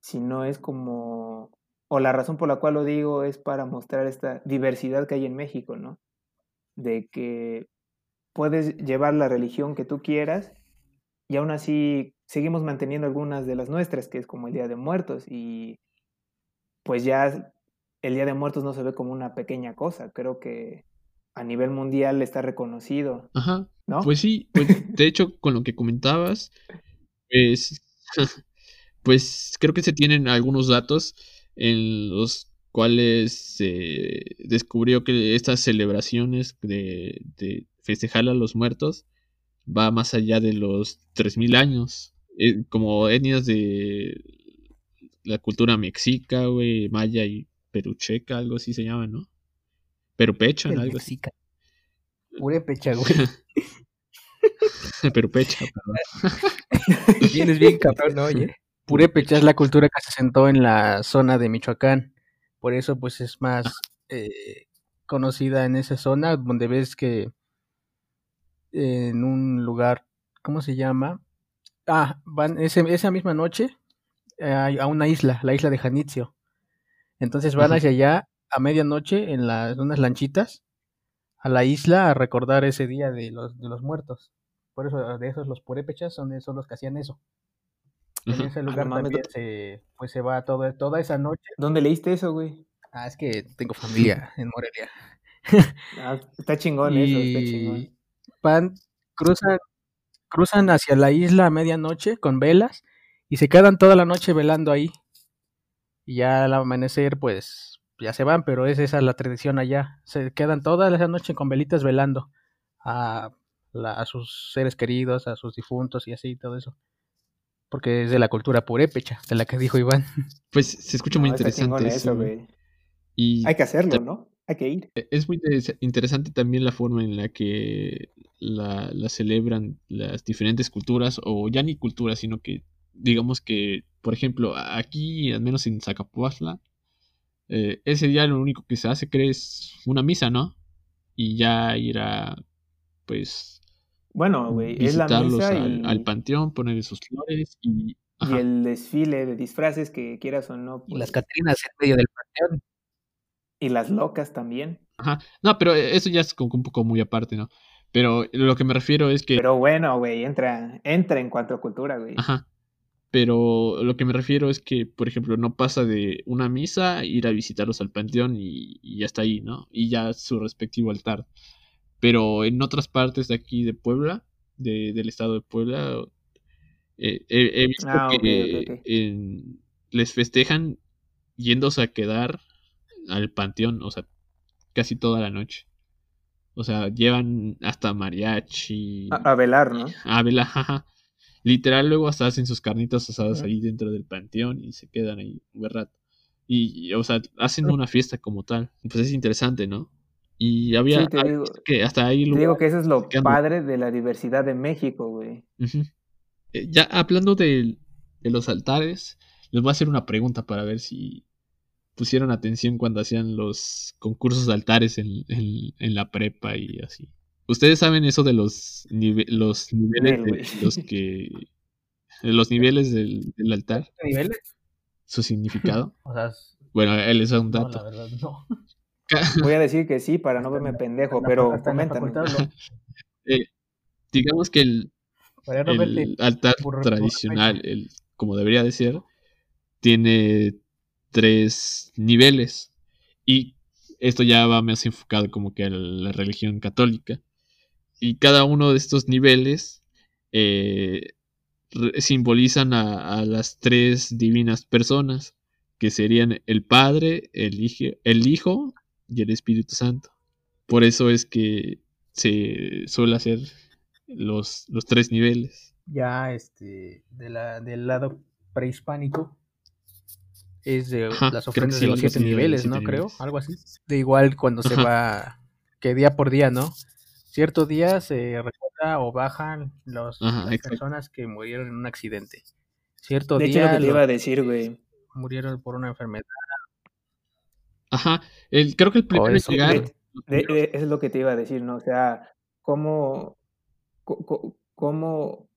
Sino 0.00 0.44
es 0.44 0.58
como, 0.58 1.50
o 1.92 1.98
la 1.98 2.12
razón 2.12 2.36
por 2.36 2.48
la 2.48 2.56
cual 2.56 2.74
lo 2.74 2.84
digo 2.84 3.24
es 3.24 3.36
para 3.36 3.66
mostrar 3.66 4.06
esta 4.06 4.40
diversidad 4.44 5.08
que 5.08 5.16
hay 5.16 5.26
en 5.26 5.34
México, 5.34 5.76
¿no? 5.76 5.98
De 6.76 7.08
que 7.10 7.66
puedes 8.32 8.76
llevar 8.76 9.14
la 9.14 9.28
religión 9.28 9.74
que 9.74 9.84
tú 9.84 10.00
quieras 10.00 10.52
y 11.28 11.36
aún 11.36 11.50
así 11.50 12.14
seguimos 12.26 12.62
manteniendo 12.62 13.08
algunas 13.08 13.44
de 13.44 13.56
las 13.56 13.68
nuestras, 13.68 14.06
que 14.08 14.18
es 14.18 14.26
como 14.26 14.46
el 14.46 14.54
Día 14.54 14.68
de 14.68 14.76
Muertos 14.76 15.24
y 15.26 15.80
pues 16.84 17.04
ya 17.04 17.52
el 18.02 18.14
Día 18.14 18.24
de 18.24 18.34
Muertos 18.34 18.62
no 18.62 18.72
se 18.72 18.84
ve 18.84 18.94
como 18.94 19.12
una 19.12 19.34
pequeña 19.34 19.74
cosa, 19.74 20.10
creo 20.12 20.38
que 20.38 20.84
a 21.34 21.42
nivel 21.42 21.70
mundial 21.70 22.22
está 22.22 22.40
reconocido. 22.40 23.28
Ajá. 23.34 23.68
Pues 24.04 24.20
sí, 24.20 24.48
pues, 24.52 24.68
de 24.94 25.06
hecho, 25.06 25.36
con 25.40 25.54
lo 25.54 25.64
que 25.64 25.74
comentabas, 25.74 26.52
pues, 27.28 27.82
pues 29.02 29.56
creo 29.58 29.74
que 29.74 29.82
se 29.82 29.92
tienen 29.92 30.28
algunos 30.28 30.68
datos 30.68 31.14
en 31.56 32.10
los 32.10 32.50
cuales 32.72 33.32
se 33.32 34.24
descubrió 34.38 35.02
que 35.04 35.34
estas 35.34 35.60
celebraciones 35.60 36.56
de, 36.62 37.20
de 37.36 37.66
festejar 37.82 38.28
a 38.28 38.34
los 38.34 38.54
muertos 38.54 39.06
va 39.66 39.90
más 39.90 40.14
allá 40.14 40.40
de 40.40 40.52
los 40.52 41.00
3.000 41.14 41.56
años. 41.56 42.14
Eh, 42.38 42.64
como 42.68 43.08
etnias 43.08 43.44
de 43.44 44.24
la 45.24 45.38
cultura 45.38 45.76
mexica, 45.76 46.46
güey, 46.46 46.88
maya 46.88 47.24
y 47.24 47.46
perucheca, 47.70 48.38
algo 48.38 48.56
así 48.56 48.72
se 48.72 48.84
llama, 48.84 49.06
¿no? 49.06 49.28
Perupecha, 50.16 50.68
algo 50.70 50.96
así. 50.96 51.20
Purépecha, 52.38 52.94
güey. 52.94 53.12
Perupecha, 55.14 55.66
perdón. 55.74 57.20
Tienes 57.32 57.58
bien 57.58 57.78
cabrón, 57.78 58.14
¿no? 58.14 58.24
Oye. 58.24 58.54
Purépecha 58.90 59.36
es 59.36 59.44
la 59.44 59.54
cultura 59.54 59.88
que 59.88 60.02
se 60.02 60.10
sentó 60.10 60.48
en 60.48 60.64
la 60.64 61.04
zona 61.04 61.38
de 61.38 61.48
Michoacán. 61.48 62.12
Por 62.58 62.74
eso, 62.74 62.98
pues, 62.98 63.20
es 63.20 63.40
más 63.40 63.72
eh, 64.08 64.66
conocida 65.06 65.64
en 65.64 65.76
esa 65.76 65.96
zona, 65.96 66.36
donde 66.36 66.66
ves 66.66 66.96
que 66.96 67.30
en 68.72 69.22
un 69.22 69.64
lugar, 69.64 70.06
¿cómo 70.42 70.60
se 70.60 70.74
llama? 70.74 71.20
Ah, 71.86 72.20
van 72.24 72.58
esa 72.58 73.12
misma 73.12 73.32
noche 73.32 73.78
a 74.40 74.86
una 74.88 75.06
isla, 75.06 75.38
la 75.44 75.54
isla 75.54 75.70
de 75.70 75.78
Janitzio. 75.78 76.34
Entonces 77.20 77.54
van 77.54 77.72
hacia 77.72 77.90
allá 77.90 78.28
a 78.50 78.58
medianoche 78.58 79.32
en 79.32 79.46
las 79.46 79.78
unas 79.78 80.00
lanchitas 80.00 80.64
a 81.38 81.48
la 81.48 81.62
isla 81.62 82.10
a 82.10 82.14
recordar 82.14 82.64
ese 82.64 82.88
día 82.88 83.12
de 83.12 83.30
los, 83.30 83.56
de 83.56 83.68
los 83.68 83.82
muertos. 83.82 84.32
Por 84.74 84.88
eso 84.88 85.16
de 85.16 85.28
esos 85.28 85.46
los 85.46 85.60
purépechas 85.60 86.12
son, 86.12 86.40
son 86.40 86.56
los 86.56 86.66
que 86.66 86.74
hacían 86.74 86.96
eso. 86.96 87.20
En 88.26 88.40
ese 88.42 88.62
lugar 88.62 88.88
también 88.88 89.22
se, 89.28 89.82
pues 89.96 90.12
se 90.12 90.20
va 90.20 90.44
todo, 90.44 90.72
toda 90.74 91.00
esa 91.00 91.18
noche. 91.18 91.42
¿Dónde 91.56 91.80
leíste 91.80 92.12
eso, 92.12 92.32
güey? 92.32 92.66
Ah, 92.92 93.06
es 93.06 93.16
que 93.16 93.44
tengo 93.56 93.74
familia 93.74 94.32
en 94.36 94.50
Morelia. 94.54 94.90
Ah, 95.98 96.20
está 96.38 96.58
chingón 96.58 96.96
eso, 96.96 97.18
está 97.18 97.40
chingón. 97.40 97.96
Van, 98.42 98.74
cruzan, 99.14 99.58
cruzan 100.28 100.70
hacia 100.70 100.96
la 100.96 101.10
isla 101.10 101.46
a 101.46 101.50
medianoche 101.50 102.16
con 102.16 102.40
velas 102.40 102.84
y 103.28 103.36
se 103.36 103.48
quedan 103.48 103.78
toda 103.78 103.96
la 103.96 104.04
noche 104.04 104.32
velando 104.32 104.72
ahí. 104.72 104.90
Y 106.04 106.16
ya 106.16 106.44
al 106.44 106.54
amanecer, 106.54 107.18
pues 107.18 107.80
ya 107.98 108.12
se 108.12 108.24
van, 108.24 108.44
pero 108.44 108.66
es 108.66 108.78
esa 108.78 109.00
la 109.00 109.14
tradición 109.14 109.58
allá. 109.58 110.00
Se 110.04 110.32
quedan 110.32 110.62
toda 110.62 110.90
la 110.90 111.08
noche 111.08 111.34
con 111.34 111.48
velitas 111.48 111.84
velando 111.84 112.30
a, 112.80 113.30
a 113.74 114.06
sus 114.06 114.52
seres 114.52 114.76
queridos, 114.76 115.28
a 115.28 115.36
sus 115.36 115.54
difuntos 115.54 116.08
y 116.08 116.12
así, 116.12 116.36
todo 116.36 116.56
eso. 116.56 116.76
Porque 117.70 118.02
es 118.02 118.10
de 118.10 118.18
la 118.18 118.28
cultura 118.28 118.66
purépecha, 118.66 119.20
de 119.28 119.36
la 119.36 119.46
que 119.46 119.56
dijo 119.56 119.78
Iván. 119.78 120.04
Pues 120.50 120.66
se 120.66 120.96
escucha 120.96 121.18
muy 121.18 121.30
interesante 121.30 121.88
eso. 121.88 122.18
y 123.16 123.46
Hay 123.46 123.54
que 123.54 123.62
hacerlo, 123.62 124.00
¿no? 124.00 124.28
Hay 124.46 124.56
que 124.56 124.68
ir. 124.68 124.90
E, 124.96 125.06
es 125.12 125.28
muy 125.28 125.40
interesante 125.80 126.32
también 126.32 126.64
la 126.64 126.72
forma 126.72 127.04
en 127.04 127.16
la 127.16 127.28
que 127.28 128.10
la, 128.40 128.90
la 128.92 129.08
celebran 129.08 129.78
las 129.88 130.24
diferentes 130.24 130.68
culturas, 130.68 131.20
o 131.24 131.48
ya 131.48 131.62
ni 131.62 131.76
culturas, 131.76 132.18
sino 132.18 132.40
que 132.40 132.64
digamos 132.92 133.40
que, 133.40 133.84
por 134.02 134.14
ejemplo, 134.14 134.54
aquí, 134.56 135.32
al 135.32 135.40
menos 135.40 135.66
en 135.66 135.80
Zacapuazla, 135.80 136.60
eh, 137.48 137.80
ese 137.84 138.08
día 138.08 138.26
lo 138.26 138.40
único 138.40 138.64
que 138.66 138.76
se 138.76 138.88
hace, 138.88 139.08
crees, 139.08 139.74
una 139.86 140.02
misa, 140.02 140.30
¿no? 140.30 140.56
Y 141.16 141.36
ya 141.36 141.76
ir 141.76 141.98
a, 141.98 142.36
pues... 143.06 143.59
Bueno, 144.12 144.52
güey, 144.52 144.76
es 144.84 144.96
la 144.96 145.06
misa 145.06 145.48
al, 145.48 145.86
al, 145.86 146.02
panteón, 146.02 146.52
poner 146.52 146.82
sus 146.82 147.00
flores 147.00 147.58
y... 147.60 147.96
Y 148.22 148.34
el 148.34 148.64
desfile 148.64 149.24
de 149.24 149.34
disfraces 149.34 149.90
que 149.90 150.18
quieras 150.18 150.50
o 150.50 150.56
no. 150.56 150.84
y 150.88 150.98
las 150.98 151.10
pues 151.10 151.24
Catrinas 151.24 151.56
en 151.64 151.70
medio 151.80 151.96
del 151.96 152.06
panteón. 152.08 152.62
Y 153.60 153.68
las 153.70 153.90
locas 153.90 154.32
también. 154.32 154.78
Ajá. 154.98 155.20
No, 155.42 155.56
pero 155.58 155.74
eso 155.74 156.10
ya 156.10 156.20
es 156.20 156.34
como 156.34 156.50
un 156.54 156.62
poco 156.62 156.84
muy 156.84 157.00
aparte, 157.00 157.36
¿no? 157.36 157.48
Pero 157.92 158.26
lo 158.32 158.56
que 158.56 158.64
me 158.64 158.74
refiero 158.74 159.10
es 159.10 159.22
que... 159.22 159.36
Pero 159.36 159.56
bueno, 159.56 159.98
güey, 159.98 160.24
entra, 160.24 160.80
entra 160.84 161.20
en 161.20 161.30
cuanto 161.30 161.54
a 161.54 161.60
cultura, 161.60 161.98
güey. 161.98 162.14
Ajá. 162.16 162.46
pero 163.10 163.82
lo 163.82 163.96
que 163.96 164.04
me 164.04 164.12
refiero 164.12 164.50
es 164.50 164.60
que, 164.60 164.86
por 164.86 165.08
ejemplo, 165.08 165.36
no 165.36 165.56
pasa 165.56 165.84
de 165.84 166.22
una 166.26 166.48
misa, 166.48 167.04
ir 167.04 167.26
a 167.26 167.32
visitarlos 167.32 167.80
al 167.80 167.90
panteón 167.90 168.36
y, 168.36 168.80
ya 168.98 169.06
está 169.06 169.22
ahí, 169.22 169.40
¿no? 169.40 169.66
Y 169.72 169.88
ya 169.88 170.12
su 170.12 170.38
respectivo 170.38 170.90
altar. 170.90 171.26
Pero 172.00 172.44
en 172.44 172.60
otras 172.62 172.88
partes 172.88 173.28
de 173.28 173.34
aquí 173.34 173.62
de 173.62 173.74
Puebla, 173.74 174.24
del 174.56 175.08
estado 175.08 175.34
de 175.34 175.40
Puebla, 175.40 176.02
eh, 176.98 177.24
he, 177.28 177.66
visto 177.66 177.88
ah, 177.88 178.08
que 178.10 178.82
les 179.90 180.12
festejan 180.12 180.78
yéndose 181.36 181.82
a 181.82 181.92
quedar 181.92 182.40
al 183.08 183.30
panteón, 183.30 183.82
o 183.82 183.90
sea, 183.90 184.06
casi 184.72 184.96
toda 184.96 185.20
la 185.20 185.30
noche. 185.30 185.66
O 186.54 186.64
sea, 186.64 186.88
llevan 186.88 187.56
hasta 187.62 187.94
mariachi. 187.94 189.08
A, 189.10 189.34
velar, 189.34 189.72
¿no? 189.72 189.86
A 190.04 190.22
velar, 190.22 190.46
jaja. 190.46 190.86
Literal, 191.42 191.88
luego 191.88 192.08
hasta 192.08 192.26
hacen 192.26 192.46
sus 192.46 192.60
carnitas 192.60 193.08
asadas 193.08 193.42
ahí 193.42 193.60
dentro 193.60 193.90
del 193.90 194.04
panteón 194.04 194.62
y 194.62 194.72
se 194.72 194.88
quedan 194.88 195.20
ahí 195.20 195.42
un 195.54 195.70
rato. 195.70 195.92
Y, 196.46 196.92
o 196.94 197.04
sea, 197.04 197.22
hacen 197.38 197.70
una 197.70 197.86
fiesta 197.86 198.18
como 198.18 198.42
tal. 198.42 198.70
Pues 198.82 199.06
es 199.06 199.12
interesante, 199.12 199.66
¿no? 199.66 199.90
Y 200.42 200.74
había 200.74 201.06
que 201.66 201.82
hasta 201.82 202.06
ahí 202.06 202.24
Te 202.24 202.38
digo 202.38 202.56
que 202.56 202.64
eso 202.64 202.78
es 202.78 202.86
lo 202.86 203.06
padre 203.22 203.60
de 203.60 203.76
la 203.76 203.90
diversidad 203.90 204.42
de 204.42 204.54
México, 204.54 205.06
güey. 205.10 205.44
Eh, 206.54 206.66
ya 206.70 206.84
hablando 206.84 207.34
de, 207.34 207.76
de 208.22 208.30
los 208.30 208.48
altares, 208.48 209.18
les 209.50 209.62
voy 209.62 209.68
a 209.68 209.72
hacer 209.72 209.90
una 209.90 210.06
pregunta 210.06 210.46
para 210.46 210.64
ver 210.64 210.80
si 210.80 211.26
pusieron 211.94 212.30
atención 212.30 212.78
cuando 212.78 213.00
hacían 213.00 213.36
los 213.36 213.94
concursos 213.98 214.46
de 214.46 214.54
altares 214.54 214.96
en, 214.96 215.26
en, 215.28 215.94
la 215.94 216.10
prepa 216.10 216.56
y 216.56 216.80
así. 216.82 217.10
¿Ustedes 217.46 217.78
saben 217.78 218.04
eso 218.04 218.22
de 218.22 218.32
los, 218.32 218.88
los 218.90 219.72
niveles 219.74 220.24
de 220.24 220.64
los 220.64 220.76
que 220.78 221.28
los 222.22 222.50
niveles 222.50 222.92
del, 222.92 223.34
altar? 223.52 223.92
¿Niveles? 224.02 224.56
¿Su 225.04 225.22
significado? 225.22 225.94
bueno, 226.72 226.94
él 226.94 227.20
es 227.20 227.30
un 227.32 227.50
dato. 227.50 227.68
No, 227.68 227.74
la 227.74 227.82
verdad, 227.82 228.08
no. 228.22 228.46
Voy 229.42 229.54
a 229.54 229.58
decir 229.58 229.86
que 229.86 230.00
sí 230.00 230.18
para 230.18 230.40
no 230.40 230.50
verme 230.50 230.72
pendejo, 230.72 231.22
pero 231.22 231.60
coméntame. 231.62 232.12
Eh, 233.26 233.46
digamos 234.10 234.48
que 234.48 234.62
el, 234.62 234.90
el 235.46 236.16
altar 236.18 236.54
tradicional, 236.82 237.60
el, 237.64 237.90
como 238.16 238.34
debería 238.34 238.64
de 238.64 238.72
ser, 238.72 238.98
tiene 239.80 240.54
tres 241.10 241.92
niveles. 241.96 242.72
Y 243.24 243.56
esto 244.00 244.22
ya 244.22 244.46
va 244.46 244.62
más 244.62 244.86
enfocado 244.86 245.30
como 245.30 245.54
que 245.54 245.64
a 245.64 245.70
la 245.70 246.12
religión 246.12 246.60
católica. 246.60 247.20
Y 248.00 248.16
cada 248.16 248.44
uno 248.44 248.70
de 248.72 248.78
estos 248.78 249.06
niveles 249.06 249.82
eh, 250.32 251.10
simbolizan 251.98 252.72
a, 252.72 253.24
las 253.24 253.58
tres 253.58 254.16
divinas 254.16 254.64
personas, 254.64 255.34
que 255.78 255.90
serían 255.90 256.42
el 256.46 256.64
Padre, 256.64 257.30
el 257.32 257.60
Hijo, 257.60 257.96
el 258.04 258.26
Hijo 258.26 258.74
y 259.10 259.22
el 259.22 259.30
Espíritu 259.30 259.74
Santo. 259.74 260.10
Por 260.66 260.84
eso 260.84 261.10
es 261.10 261.26
que 261.26 261.80
se 262.12 262.84
suele 262.86 263.16
hacer 263.16 263.40
los, 264.06 264.66
los 264.68 264.84
tres 264.84 265.10
niveles. 265.10 265.74
Ya 265.86 266.32
este, 266.32 267.04
de 267.10 267.28
la, 267.28 267.60
del 267.60 267.86
lado 267.86 268.20
prehispánico, 268.52 269.36
es 270.62 270.90
de 270.90 271.08
las 271.32 271.48
ofrendas 271.48 271.80
de 271.80 271.86
los 271.86 272.00
siete 272.00 272.20
niveles, 272.20 272.66
¿no? 272.66 272.82
Creo, 272.82 273.10
algo 273.18 273.38
así. 273.38 273.54
De 273.86 273.98
igual 273.98 274.36
cuando 274.36 274.62
se 274.62 274.76
va, 274.76 275.40
que 275.80 275.94
día 275.94 276.16
por 276.16 276.30
día, 276.30 276.50
¿no? 276.50 276.72
Cierto 277.26 277.66
día 277.66 278.00
se 278.00 278.42
recuerda 278.42 279.00
o 279.00 279.12
bajan 279.12 279.72
los, 279.84 280.20
las 280.20 280.58
personas 280.58 281.08
que 281.08 281.26
murieron 281.26 281.68
en 281.68 281.74
un 281.74 281.86
accidente. 281.86 282.42
Cierto 283.00 283.38
de 283.38 283.46
día. 283.46 283.62
Hecho, 283.62 283.72
lo 283.72 283.78
que 283.78 283.84
te 283.84 283.90
iba 283.90 284.02
a 284.02 284.06
decir, 284.06 284.42
güey. 284.42 284.78
Murieron 285.14 285.60
por 285.62 285.74
una 285.74 285.88
enfermedad. 285.88 286.24
Ajá, 287.90 288.20
el, 288.50 288.76
creo 288.76 288.92
que 288.92 288.98
el 288.98 289.06
primer 289.06 289.34
eso, 289.36 289.52
es 289.52 290.82
lo 290.82 290.98
que 290.98 291.10
te 291.10 291.18
iba 291.18 291.32
a 291.32 291.36
decir, 291.36 291.62
¿no? 291.62 291.76
O 291.76 291.80
sea, 291.80 292.32
cómo, 292.62 293.36
cómo, 294.74 295.48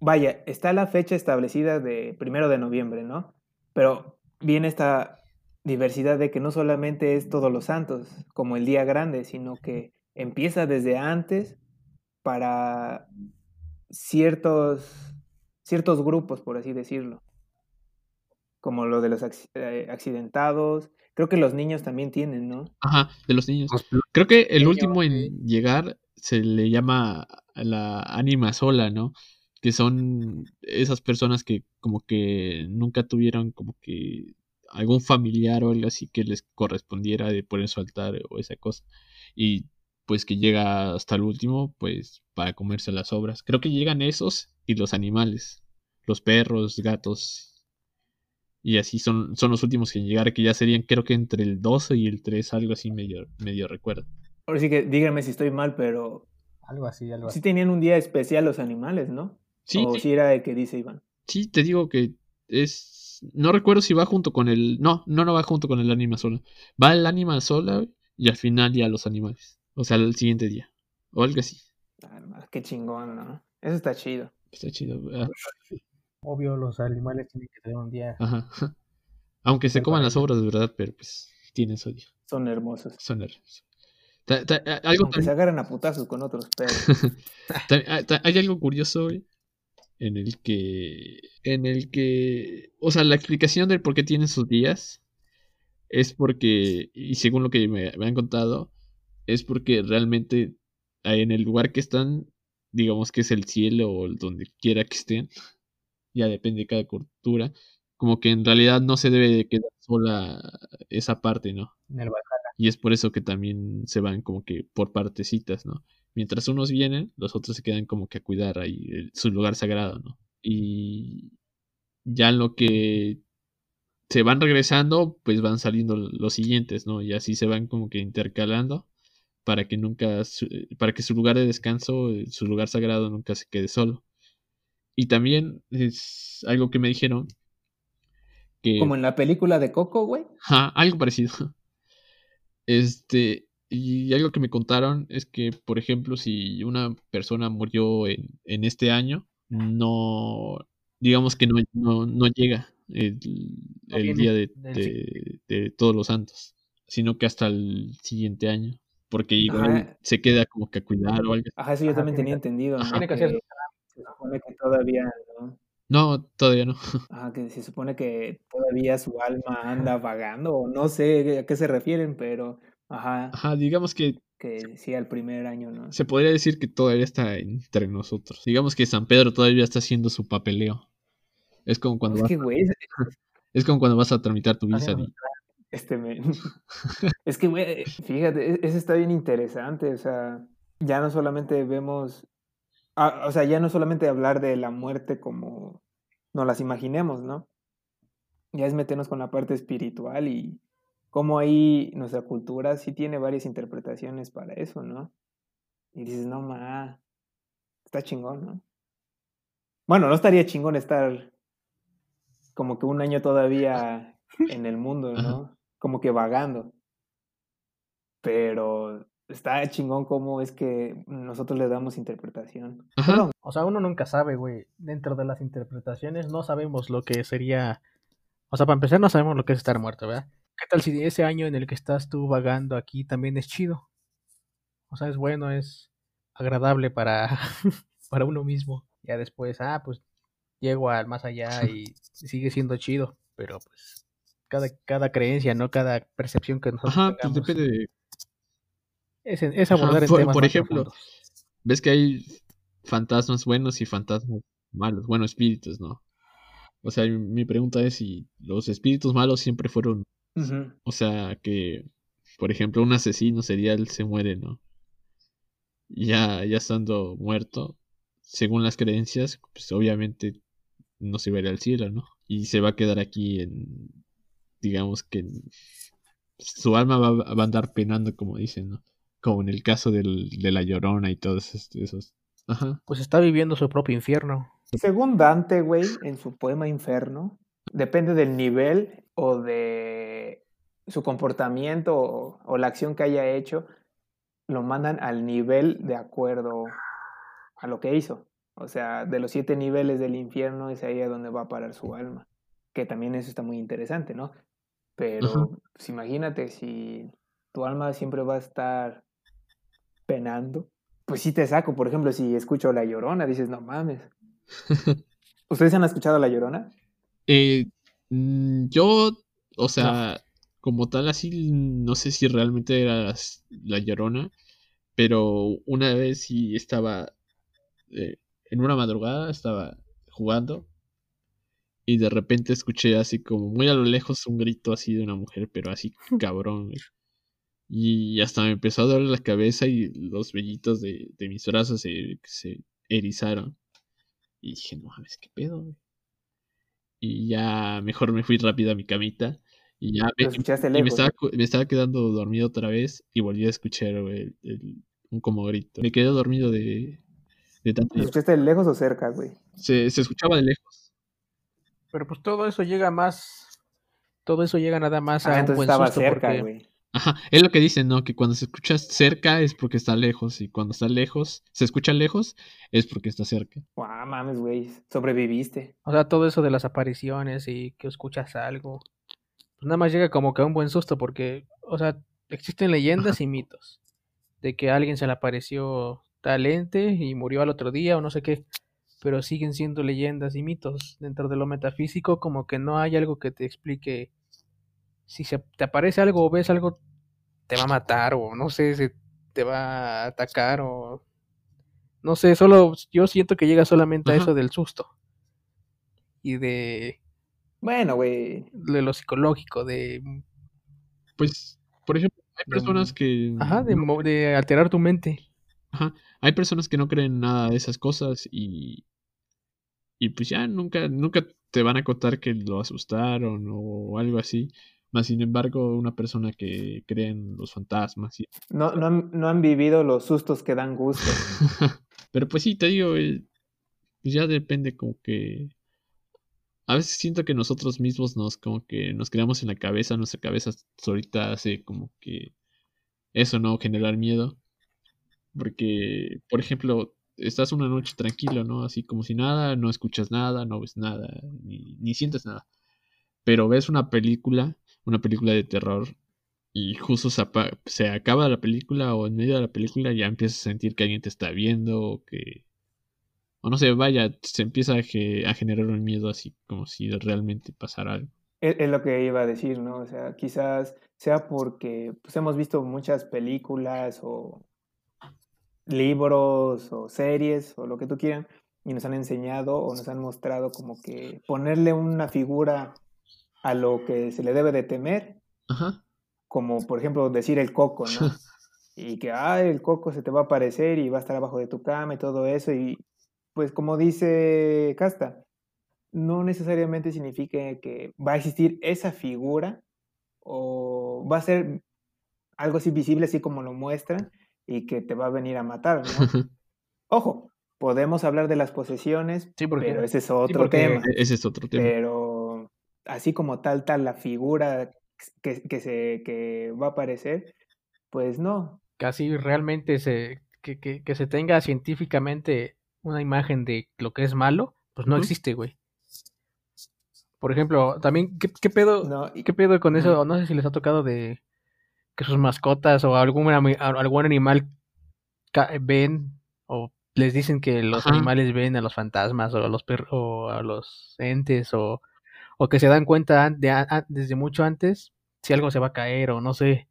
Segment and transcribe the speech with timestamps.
[0.00, 3.34] vaya, está la fecha establecida de primero de noviembre, ¿no?
[3.72, 5.20] Pero viene esta
[5.64, 9.92] diversidad de que no solamente es todos los santos, como el día grande, sino que
[10.14, 11.58] empieza desde antes
[12.22, 13.08] para
[13.90, 15.14] ciertos,
[15.62, 17.22] ciertos grupos, por así decirlo,
[18.60, 19.24] como lo de los
[19.54, 20.90] eh, accidentados.
[21.20, 22.64] Creo que los niños también tienen, ¿no?
[22.80, 23.70] Ajá, de los niños.
[24.12, 29.12] Creo que el último en llegar se le llama la ánima sola, ¿no?
[29.60, 34.34] que son esas personas que como que nunca tuvieron como que
[34.70, 38.82] algún familiar o algo así que les correspondiera de poner su altar o esa cosa.
[39.34, 39.66] Y
[40.06, 43.42] pues que llega hasta el último, pues para comerse las obras.
[43.42, 45.62] Creo que llegan esos y los animales,
[46.06, 47.49] los perros, gatos.
[48.62, 51.62] Y así son, son los últimos que llegar, que ya serían creo que entre el
[51.62, 54.06] 12 y el 3, algo así medio, medio recuerdo.
[54.46, 56.26] Ahora sí que díganme si estoy mal, pero...
[56.62, 57.38] Algo así, algo así.
[57.38, 59.40] Sí tenían un día especial los animales, ¿no?
[59.64, 61.02] Sí, o si era el que dice Iván.
[61.26, 62.14] Sí, te digo que
[62.48, 63.20] es.
[63.34, 64.80] No recuerdo si va junto con el.
[64.80, 66.40] No, no, no va junto con el ánima sola.
[66.82, 69.60] Va el ánima sola y al final ya los animales.
[69.74, 70.72] O sea, el siguiente día.
[71.12, 71.56] O algo así.
[72.02, 73.44] Ah, qué chingón, ¿no?
[73.60, 74.32] Eso está chido.
[74.50, 75.00] Está chido.
[76.22, 78.16] Obvio, los animales tienen que tener un día.
[78.18, 78.48] Ajá.
[79.42, 82.06] Aunque se coman las obras de verdad, pero pues tienen su día.
[82.26, 82.94] Son hermosos.
[82.98, 83.64] Son hermosos.
[84.28, 86.76] algo Aunque se agarran a putazos con otros perros.
[88.24, 89.24] hay algo curioso, güey,
[89.98, 94.46] en el que, en el que, o sea, la explicación del por qué tienen sus
[94.46, 95.02] días
[95.88, 98.70] es porque, y según lo que me, han contado,
[99.26, 100.54] es porque realmente
[101.02, 102.26] en el lugar que están,
[102.72, 105.30] digamos que es el cielo o donde quiera que estén,
[106.14, 107.52] ya depende de cada cultura,
[107.96, 110.40] como que en realidad no se debe de quedar sola
[110.88, 111.72] esa parte, ¿no?
[112.56, 115.84] y es por eso que también se van como que por partecitas, ¿no?
[116.14, 120.00] mientras unos vienen, los otros se quedan como que a cuidar ahí su lugar sagrado,
[120.00, 120.18] ¿no?
[120.42, 121.32] Y
[122.04, 123.20] ya en lo que
[124.10, 127.02] se van regresando, pues van saliendo los siguientes, ¿no?
[127.02, 128.86] Y así se van como que intercalando
[129.44, 130.22] para que nunca,
[130.78, 134.04] para que su lugar de descanso, su lugar sagrado nunca se quede solo.
[134.96, 137.28] Y también es algo que me dijeron.
[138.62, 140.24] Que, como en la película de Coco, güey.
[140.42, 141.32] Ajá, algo parecido.
[142.66, 148.28] Este, y algo que me contaron es que, por ejemplo, si una persona murió en,
[148.44, 150.58] en este año, no,
[151.00, 154.50] digamos que no, no, llega el, día de,
[155.48, 156.54] de, todos los santos,
[156.86, 158.74] sino que hasta el siguiente año,
[159.08, 161.46] porque igual se queda como que a cuidar o algo.
[161.56, 162.78] Ajá, eso yo también tenía entendido.
[162.90, 163.42] Tiene que ser.
[164.00, 165.04] Se supone que todavía,
[165.38, 165.58] ¿no?
[165.90, 166.74] No, todavía no.
[167.10, 171.56] Ah, que se supone que todavía su alma anda vagando, o no sé a qué
[171.56, 173.30] se refieren, pero ajá.
[173.34, 174.14] Ajá, digamos que.
[174.38, 175.92] Que sí, al primer año, ¿no?
[175.92, 178.42] Se podría decir que todavía está entre nosotros.
[178.46, 180.88] Digamos que San Pedro todavía está haciendo su papeleo.
[181.66, 182.28] Es como cuando es vas.
[182.30, 182.60] Que, güey,
[183.52, 184.96] es como cuando vas a tramitar tu visa.
[185.72, 186.20] Este me...
[187.24, 189.92] es que, güey, fíjate, e-, eso está bien interesante.
[189.92, 190.44] O sea,
[190.80, 192.26] ya no solamente vemos
[193.02, 195.82] Ah, o sea, ya no solamente hablar de la muerte como
[196.34, 197.48] nos las imaginemos, ¿no?
[198.52, 200.60] Ya es meternos con la parte espiritual y
[201.08, 205.14] cómo ahí nuestra cultura sí tiene varias interpretaciones para eso, ¿no?
[205.94, 207.00] Y dices, no, ma,
[207.86, 208.60] está chingón, ¿no?
[209.86, 211.32] Bueno, no estaría chingón estar
[212.52, 215.56] como que un año todavía en el mundo, ¿no?
[215.78, 216.74] Como que vagando.
[218.20, 222.88] Pero está chingón cómo es que nosotros le damos interpretación.
[223.40, 224.66] O sea, uno nunca sabe, güey.
[224.78, 227.82] Dentro de las interpretaciones no sabemos lo que sería.
[228.50, 230.28] O sea, para empezar, no sabemos lo que es estar muerto, ¿verdad?
[230.56, 233.88] ¿Qué tal si ese año en el que estás tú vagando aquí también es chido?
[234.88, 235.90] O sea, es bueno, es
[236.34, 237.28] agradable para,
[238.10, 238.86] para uno mismo.
[239.02, 240.02] Ya después, ah, pues
[240.60, 243.16] llego al más allá y sigue siendo chido.
[243.36, 244.06] Pero pues
[244.48, 245.70] cada, cada creencia, ¿no?
[245.70, 247.90] Cada percepción que nosotros Ajá, pues depende de
[249.24, 250.92] es, abordar por, por ejemplo,
[251.64, 252.24] ves que hay
[252.84, 254.40] fantasmas buenos y fantasmas
[254.72, 256.02] malos, bueno, espíritus, ¿no?
[256.82, 260.04] O sea, mi pregunta es si los espíritus malos siempre fueron,
[260.84, 261.84] o sea, que,
[262.38, 264.60] por ejemplo, un asesino serial se muere, ¿no?
[265.88, 267.76] Ya, ya estando muerto,
[268.22, 270.40] según las creencias, pues obviamente
[270.98, 272.04] no se va a ir al cielo, ¿no?
[272.26, 273.90] Y se va a quedar aquí en,
[274.62, 275.24] digamos que
[276.38, 278.84] su alma va, va a andar penando, como dicen, ¿no?
[279.20, 282.14] Como en el caso del, de la llorona y todos esos.
[282.46, 282.80] Ajá.
[282.84, 284.48] Pues está viviendo su propio infierno.
[284.64, 287.38] Según Dante, güey, en su poema Inferno,
[287.72, 290.44] depende del nivel o de
[290.86, 293.66] su comportamiento o, la acción que haya hecho,
[294.48, 296.64] lo mandan al nivel de acuerdo
[297.56, 298.26] a lo que hizo.
[298.54, 301.72] O sea, de los siete niveles del infierno es ahí a donde va a parar
[301.72, 302.26] su alma.
[302.72, 304.32] Que también eso está muy interesante, ¿no?
[304.96, 307.10] Pero pues, imagínate si
[307.52, 309.04] tu alma siempre va a estar
[310.10, 310.68] penando,
[311.04, 311.74] pues sí te saco.
[311.74, 314.00] Por ejemplo, si escucho La Llorona, dices, no mames.
[315.48, 316.72] ¿Ustedes han escuchado La Llorona?
[317.26, 317.66] Eh,
[318.08, 319.12] mm, yo,
[319.56, 320.20] o sea,
[320.60, 323.14] como tal, así, no sé si realmente era
[323.50, 324.30] La Llorona,
[324.96, 327.12] pero una vez sí estaba,
[327.92, 328.16] eh,
[328.50, 329.76] en una madrugada, estaba
[330.10, 330.66] jugando
[331.86, 335.14] y de repente escuché así como muy a lo lejos un grito así de una
[335.14, 336.72] mujer, pero así cabrón.
[337.72, 342.18] Y hasta me empezó a doler la cabeza y los vellitos de, mis brazos se,
[342.88, 343.56] erizaron.
[344.40, 345.76] Y dije, no mames, qué pedo, güey.
[346.98, 349.38] Y ya mejor me fui rápido a mi camita.
[349.78, 350.28] Y ya me,
[350.82, 350.88] me,
[351.44, 355.80] estaba, quedando dormido otra vez y volví a escuchar un como grito.
[355.80, 356.98] Me quedé dormido de,
[357.62, 357.94] de tanto.
[357.94, 359.30] ¿Lo escuchaste de lejos o cerca, güey?
[359.54, 360.92] Se, se escuchaba de lejos.
[361.92, 363.60] Pero pues todo eso llega más.
[364.24, 366.69] Todo eso llega nada más ah, a un buen estaba cerca, güey.
[366.92, 368.02] Ajá, es lo que dicen, ¿no?
[368.02, 371.92] Que cuando se escucha cerca es porque está lejos y cuando está lejos, se escucha
[371.92, 372.34] lejos
[372.72, 373.60] es porque está cerca.
[373.76, 375.76] Guau, mames, güey, sobreviviste.
[375.84, 378.80] O sea, todo eso de las apariciones y que escuchas algo,
[379.58, 381.96] pues nada más llega como que a un buen susto porque, o sea,
[382.28, 383.80] existen leyendas y mitos
[384.42, 388.10] de que a alguien se le apareció talente y murió al otro día o no
[388.10, 388.44] sé qué,
[389.00, 390.96] pero siguen siendo leyendas y mitos.
[390.98, 394.10] Dentro de lo metafísico como que no hay algo que te explique
[395.10, 396.78] si se te aparece algo o ves algo,
[397.50, 398.88] te va a matar o no sé, si
[399.32, 401.04] te va a atacar o...
[402.00, 404.86] No sé, solo yo siento que llega solamente a eso del susto.
[406.22, 407.00] Y de...
[407.60, 408.46] Bueno, güey.
[408.52, 410.00] De lo psicológico, de...
[411.16, 413.34] Pues, por ejemplo, hay personas que...
[413.40, 413.74] Ajá, de,
[414.04, 415.18] de alterar tu mente.
[415.72, 418.86] Ajá, hay personas que no creen nada de esas cosas y...
[419.98, 424.52] Y pues ya nunca, nunca te van a contar que lo asustaron o algo así.
[424.92, 428.18] Más sin embargo, una persona que cree en los fantasmas.
[428.20, 428.26] Y...
[428.48, 431.04] No, no, han, no han vivido los sustos que dan gusto.
[432.12, 433.24] Pero pues sí, te digo, eh,
[434.02, 435.48] pues ya depende como que...
[436.66, 440.20] A veces siento que nosotros mismos nos como que nos creamos en la cabeza, nuestra
[440.20, 440.50] cabeza
[440.86, 442.32] ahorita hace como que
[443.12, 443.58] eso, ¿no?
[443.58, 444.38] Generar miedo.
[445.36, 448.64] Porque, por ejemplo, estás una noche tranquilo, ¿no?
[448.64, 451.08] Así como si nada, no escuchas nada, no ves nada,
[451.42, 452.46] ni, ni sientes nada.
[453.24, 454.56] Pero ves una película
[454.90, 455.88] una película de terror
[456.52, 460.50] y justo se, acaba la película o en medio de la película ya empiezas a
[460.50, 462.44] sentir que alguien te está viendo o que
[463.42, 467.94] o no sé, vaya, se empieza a, generar un miedo así como si realmente pasara
[467.94, 468.08] algo.
[468.42, 469.76] Es, lo que iba a decir, ¿no?
[469.76, 474.42] O sea, quizás sea porque pues, hemos visto muchas películas o
[475.66, 478.26] libros o series o lo que tú quieras
[478.64, 482.74] y nos han enseñado o nos han mostrado como que ponerle una figura
[483.42, 485.20] a lo que se le debe de temer,
[486.28, 487.90] como por ejemplo decir el coco, ¿no?
[488.76, 491.38] y que, ah, el coco se te va a aparecer y va a estar abajo
[491.38, 492.78] de tu cama y todo eso, y
[493.32, 495.22] pues como dice Casta,
[495.92, 499.60] no necesariamente significa que va a existir esa figura
[500.20, 501.62] o va a ser
[502.36, 504.10] algo así visible, así como lo muestran,
[504.46, 505.84] y que te va a venir a matar, ¿no?
[506.88, 510.82] Ojo, podemos hablar de las posesiones, pero ese es otro tema.
[510.96, 511.62] Ese es otro tema.
[511.62, 512.09] Pero
[512.90, 514.70] así como tal, tal, la figura
[515.22, 517.34] que, que, se, que va a aparecer,
[517.88, 518.60] pues no.
[518.76, 524.14] Casi realmente se, que, que, que se tenga científicamente una imagen de lo que es
[524.14, 525.56] malo, pues no existe, güey.
[527.18, 530.04] Por ejemplo, también, ¿qué, qué pedo, ¿qué pedo con eso?
[530.04, 531.20] No sé si les ha tocado de
[531.96, 534.48] que sus mascotas o algún, algún animal
[535.60, 539.88] ven o les dicen que los animales ven a los fantasmas o a los perros
[539.92, 541.82] o a los entes o,
[542.42, 543.52] o que se dan cuenta de,
[543.90, 546.70] desde mucho antes si algo se va a caer o no sé.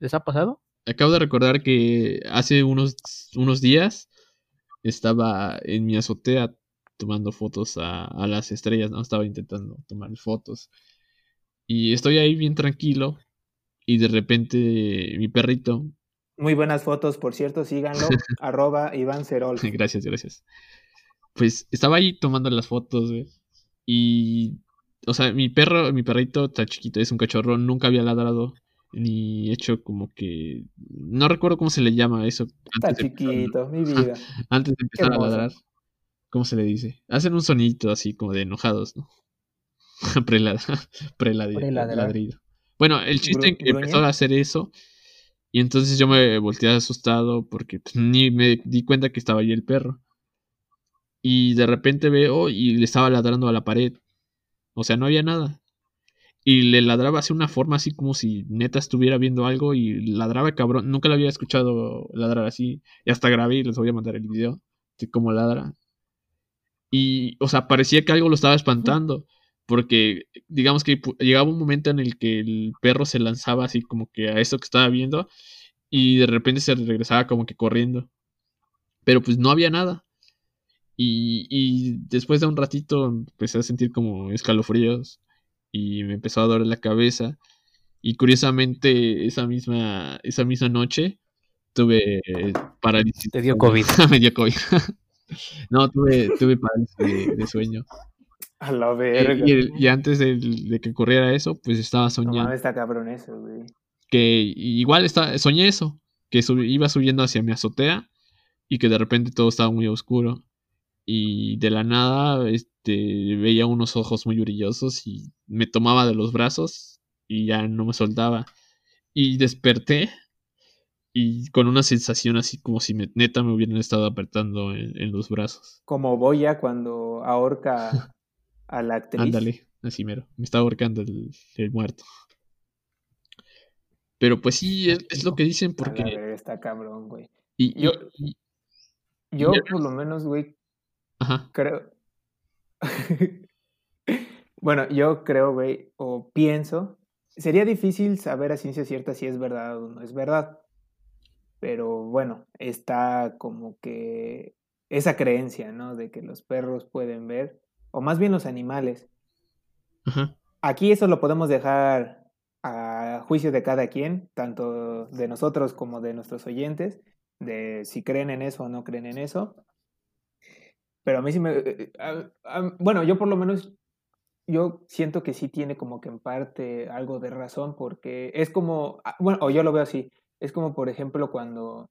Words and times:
¿Les 0.00 0.14
ha 0.14 0.20
pasado? 0.20 0.62
Acabo 0.86 1.12
de 1.12 1.18
recordar 1.18 1.62
que 1.62 2.22
hace 2.30 2.64
unos, 2.64 2.96
unos 3.36 3.60
días 3.60 4.08
estaba 4.82 5.58
en 5.64 5.84
mi 5.84 5.98
azotea 5.98 6.54
tomando 6.96 7.30
fotos 7.30 7.76
a, 7.76 8.06
a 8.06 8.26
las 8.26 8.50
estrellas, 8.50 8.90
¿no? 8.90 9.02
Estaba 9.02 9.26
intentando 9.26 9.76
tomar 9.86 10.16
fotos. 10.16 10.70
Y 11.66 11.92
estoy 11.92 12.16
ahí 12.16 12.34
bien 12.34 12.54
tranquilo 12.54 13.18
y 13.84 13.98
de 13.98 14.08
repente 14.08 15.14
mi 15.18 15.28
perrito. 15.28 15.84
Muy 16.38 16.54
buenas 16.54 16.84
fotos, 16.84 17.18
por 17.18 17.34
cierto, 17.34 17.66
síganlo, 17.66 18.08
arroba 18.40 18.96
Iván 18.96 19.26
Cerol. 19.26 19.58
Gracias, 19.62 20.06
gracias. 20.06 20.42
Pues 21.34 21.68
estaba 21.70 21.96
ahí 21.96 22.18
tomando 22.18 22.48
las 22.48 22.66
fotos, 22.66 23.10
güey. 23.10 23.28
Y, 23.90 24.60
o 25.06 25.14
sea, 25.14 25.32
mi 25.32 25.48
perro, 25.48 25.94
mi 25.94 26.02
perrito 26.02 26.44
está 26.44 26.66
chiquito, 26.66 27.00
es 27.00 27.10
un 27.10 27.16
cachorro, 27.16 27.56
nunca 27.56 27.86
había 27.86 28.02
ladrado 28.02 28.52
ni 28.92 29.50
hecho 29.50 29.82
como 29.82 30.12
que 30.12 30.66
no 30.76 31.26
recuerdo 31.26 31.56
cómo 31.56 31.70
se 31.70 31.80
le 31.80 31.94
llama 31.94 32.26
eso. 32.26 32.46
Está 32.74 32.92
chiquito, 32.92 33.66
mi 33.68 33.84
vida. 33.84 34.12
antes 34.50 34.74
de 34.76 34.82
empezar 34.82 35.14
a 35.14 35.16
ladrar, 35.18 35.52
¿cómo 36.28 36.44
se 36.44 36.56
le 36.56 36.64
dice? 36.64 37.02
Hacen 37.08 37.32
un 37.32 37.40
sonito 37.40 37.90
así 37.90 38.14
como 38.14 38.34
de 38.34 38.42
enojados, 38.42 38.94
¿no? 38.94 39.08
Preladrido. 41.16 42.38
Bueno, 42.78 43.00
el 43.02 43.20
chiste 43.20 43.56
que 43.56 43.70
empezó 43.70 43.96
a 43.96 44.08
hacer 44.08 44.32
eso. 44.32 44.70
Y 45.50 45.58
entonces 45.58 45.98
yo 45.98 46.06
me 46.06 46.38
volteé 46.38 46.68
asustado 46.68 47.48
porque 47.48 47.80
pues, 47.80 47.96
ni 47.96 48.30
me 48.30 48.60
di 48.64 48.84
cuenta 48.84 49.08
que 49.08 49.18
estaba 49.18 49.40
ahí 49.40 49.50
el 49.50 49.64
perro. 49.64 50.00
Y 51.22 51.54
de 51.54 51.66
repente 51.66 52.10
veo 52.10 52.48
y 52.48 52.76
le 52.76 52.84
estaba 52.84 53.10
ladrando 53.10 53.48
a 53.48 53.52
la 53.52 53.64
pared. 53.64 53.94
O 54.74 54.84
sea, 54.84 54.96
no 54.96 55.06
había 55.06 55.22
nada. 55.22 55.60
Y 56.44 56.62
le 56.62 56.82
ladraba 56.82 57.18
así 57.20 57.32
una 57.32 57.48
forma 57.48 57.76
así 57.76 57.92
como 57.94 58.14
si 58.14 58.44
neta 58.48 58.78
estuviera 58.78 59.18
viendo 59.18 59.46
algo 59.46 59.74
y 59.74 60.00
ladraba 60.12 60.54
cabrón. 60.54 60.90
Nunca 60.90 61.08
lo 61.08 61.14
había 61.14 61.28
escuchado 61.28 62.08
ladrar 62.14 62.46
así. 62.46 62.82
Y 63.04 63.10
hasta 63.10 63.28
grabé 63.28 63.56
y 63.56 63.64
les 63.64 63.76
voy 63.76 63.88
a 63.90 63.92
mandar 63.92 64.16
el 64.16 64.28
video 64.28 64.60
de 64.98 65.10
cómo 65.10 65.32
ladra. 65.32 65.74
Y, 66.90 67.36
o 67.40 67.48
sea, 67.48 67.68
parecía 67.68 68.04
que 68.04 68.12
algo 68.12 68.28
lo 68.28 68.34
estaba 68.34 68.54
espantando 68.54 69.26
porque 69.66 70.22
digamos 70.48 70.82
que 70.84 71.00
llegaba 71.18 71.48
un 71.50 71.58
momento 71.58 71.90
en 71.90 71.98
el 71.98 72.16
que 72.18 72.40
el 72.40 72.72
perro 72.80 73.04
se 73.04 73.18
lanzaba 73.18 73.66
así 73.66 73.82
como 73.82 74.10
que 74.10 74.30
a 74.30 74.40
eso 74.40 74.58
que 74.58 74.64
estaba 74.64 74.88
viendo 74.88 75.28
y 75.90 76.16
de 76.18 76.26
repente 76.26 76.62
se 76.62 76.74
regresaba 76.74 77.26
como 77.26 77.46
que 77.46 77.54
corriendo. 77.54 78.08
Pero 79.04 79.22
pues 79.22 79.38
no 79.38 79.50
había 79.50 79.70
nada. 79.70 80.06
Y, 81.00 81.46
y 81.48 81.98
después 82.08 82.40
de 82.40 82.46
un 82.46 82.56
ratito 82.56 83.06
empecé 83.06 83.58
a 83.58 83.62
sentir 83.62 83.92
como 83.92 84.32
escalofríos 84.32 85.20
y 85.70 86.02
me 86.02 86.14
empezó 86.14 86.40
a 86.40 86.46
doler 86.46 86.66
la 86.66 86.78
cabeza. 86.78 87.38
Y 88.02 88.16
curiosamente 88.16 89.24
esa 89.26 89.46
misma, 89.46 90.18
esa 90.24 90.44
misma 90.44 90.68
noche 90.68 91.18
tuve 91.72 92.20
parálisis. 92.80 93.30
Te 93.30 93.42
dio 93.42 93.56
COVID. 93.56 93.84
me 94.10 94.18
dio 94.18 94.34
COVID. 94.34 94.54
no, 95.70 95.88
tuve, 95.88 96.30
tuve 96.38 96.56
parálisis 96.56 97.36
de 97.36 97.46
sueño. 97.46 97.84
A 98.58 98.72
la 98.72 98.92
verga. 98.92 99.44
Y, 99.46 99.86
antes 99.86 100.18
de, 100.18 100.80
que 100.80 100.90
ocurriera 100.90 101.32
eso, 101.32 101.54
pues 101.62 101.78
estaba 101.78 102.10
soñando. 102.10 102.48
No, 102.48 102.52
está 102.52 102.74
cabrón 102.74 103.08
eso, 103.08 103.38
güey. 103.38 103.62
Que 104.10 104.52
igual 104.56 105.04
está, 105.04 105.38
soñé 105.38 105.68
eso, 105.68 106.00
que 106.30 106.40
iba 106.64 106.88
subiendo 106.88 107.22
hacia 107.22 107.42
mi 107.42 107.52
azotea 107.52 108.08
y 108.68 108.78
que 108.78 108.88
de 108.88 108.98
repente 108.98 109.30
todo 109.30 109.48
estaba 109.48 109.70
muy 109.70 109.86
oscuro. 109.86 110.42
Y 111.10 111.56
de 111.56 111.70
la 111.70 111.84
nada 111.84 112.50
este, 112.50 113.34
veía 113.36 113.64
unos 113.64 113.96
ojos 113.96 114.26
muy 114.26 114.38
brillosos 114.40 115.06
y 115.06 115.32
me 115.46 115.66
tomaba 115.66 116.06
de 116.06 116.14
los 116.14 116.32
brazos 116.34 117.00
y 117.26 117.46
ya 117.46 117.66
no 117.66 117.86
me 117.86 117.94
soltaba. 117.94 118.44
Y 119.14 119.38
desperté 119.38 120.10
y 121.14 121.48
con 121.48 121.66
una 121.66 121.82
sensación 121.82 122.36
así 122.36 122.60
como 122.60 122.78
si 122.80 122.92
me, 122.92 123.10
neta 123.14 123.42
me 123.42 123.54
hubieran 123.54 123.78
estado 123.78 124.04
apretando 124.04 124.74
en, 124.74 125.00
en 125.00 125.10
los 125.10 125.30
brazos. 125.30 125.80
Como 125.86 126.18
Boya 126.18 126.60
cuando 126.60 127.24
ahorca 127.24 127.90
a 128.66 128.82
la 128.82 128.96
actriz. 128.96 129.22
Ándale, 129.22 129.66
así 129.82 130.04
mero. 130.04 130.28
Me 130.36 130.44
está 130.44 130.58
ahorcando 130.58 131.00
el, 131.00 131.32
muerto. 131.72 132.04
Pero 134.18 134.42
pues 134.42 134.56
sí, 134.56 134.90
es, 134.90 135.24
lo 135.24 135.34
que 135.34 135.44
dicen 135.44 135.74
porque... 135.74 136.02
está 136.34 136.60
cabrón, 136.60 137.08
güey. 137.08 137.30
Y, 137.56 137.80
yo, 137.80 137.92
yo 139.30 139.52
por 139.70 139.80
lo 139.80 139.90
menos, 139.90 140.24
güey, 140.24 140.57
Ajá. 141.18 141.50
creo... 141.52 141.90
bueno, 144.60 144.88
yo 144.88 145.24
creo, 145.24 145.52
güey, 145.52 145.92
o 145.96 146.30
pienso, 146.30 146.98
sería 147.28 147.64
difícil 147.64 148.18
saber 148.18 148.52
a 148.52 148.56
ciencia 148.56 148.84
cierta 148.84 149.14
si 149.14 149.26
es 149.26 149.38
verdad 149.38 149.82
o 149.82 149.88
no 149.88 150.02
es 150.02 150.12
verdad. 150.12 150.60
Pero 151.60 152.04
bueno, 152.04 152.46
está 152.58 153.34
como 153.38 153.78
que 153.80 154.54
esa 154.88 155.16
creencia, 155.16 155.72
¿no? 155.72 155.96
De 155.96 156.10
que 156.10 156.22
los 156.22 156.42
perros 156.42 156.84
pueden 156.84 157.26
ver 157.26 157.60
o 157.90 158.00
más 158.00 158.18
bien 158.18 158.32
los 158.32 158.46
animales. 158.46 159.08
Aquí 160.62 160.92
eso 160.92 161.06
lo 161.06 161.20
podemos 161.20 161.48
dejar 161.48 162.24
a 162.62 163.24
juicio 163.26 163.52
de 163.52 163.62
cada 163.62 163.88
quien, 163.88 164.30
tanto 164.34 165.06
de 165.06 165.28
nosotros 165.28 165.74
como 165.74 166.00
de 166.00 166.14
nuestros 166.14 166.46
oyentes, 166.46 167.00
de 167.38 167.82
si 167.84 168.02
creen 168.02 168.30
en 168.30 168.42
eso 168.42 168.64
o 168.64 168.68
no 168.68 168.84
creen 168.84 169.06
en 169.06 169.18
eso. 169.18 169.56
Pero 171.04 171.18
a 171.18 171.22
mí 171.22 171.32
sí 171.32 171.40
me... 171.40 171.52
Eh, 171.52 171.92
eh, 171.98 172.30
bueno, 172.78 173.02
yo 173.04 173.18
por 173.18 173.28
lo 173.28 173.36
menos, 173.36 173.72
yo 174.46 174.82
siento 174.88 175.22
que 175.22 175.34
sí 175.34 175.48
tiene 175.48 175.76
como 175.76 176.00
que 176.00 176.08
en 176.08 176.18
parte 176.18 176.88
algo 176.88 177.18
de 177.18 177.30
razón, 177.30 177.76
porque 177.76 178.32
es 178.34 178.50
como, 178.50 179.00
ah, 179.04 179.16
bueno, 179.18 179.38
o 179.42 179.50
yo 179.50 179.62
lo 179.62 179.72
veo 179.72 179.82
así, 179.82 180.10
es 180.40 180.52
como 180.52 180.74
por 180.74 180.88
ejemplo 180.88 181.30
cuando 181.30 181.90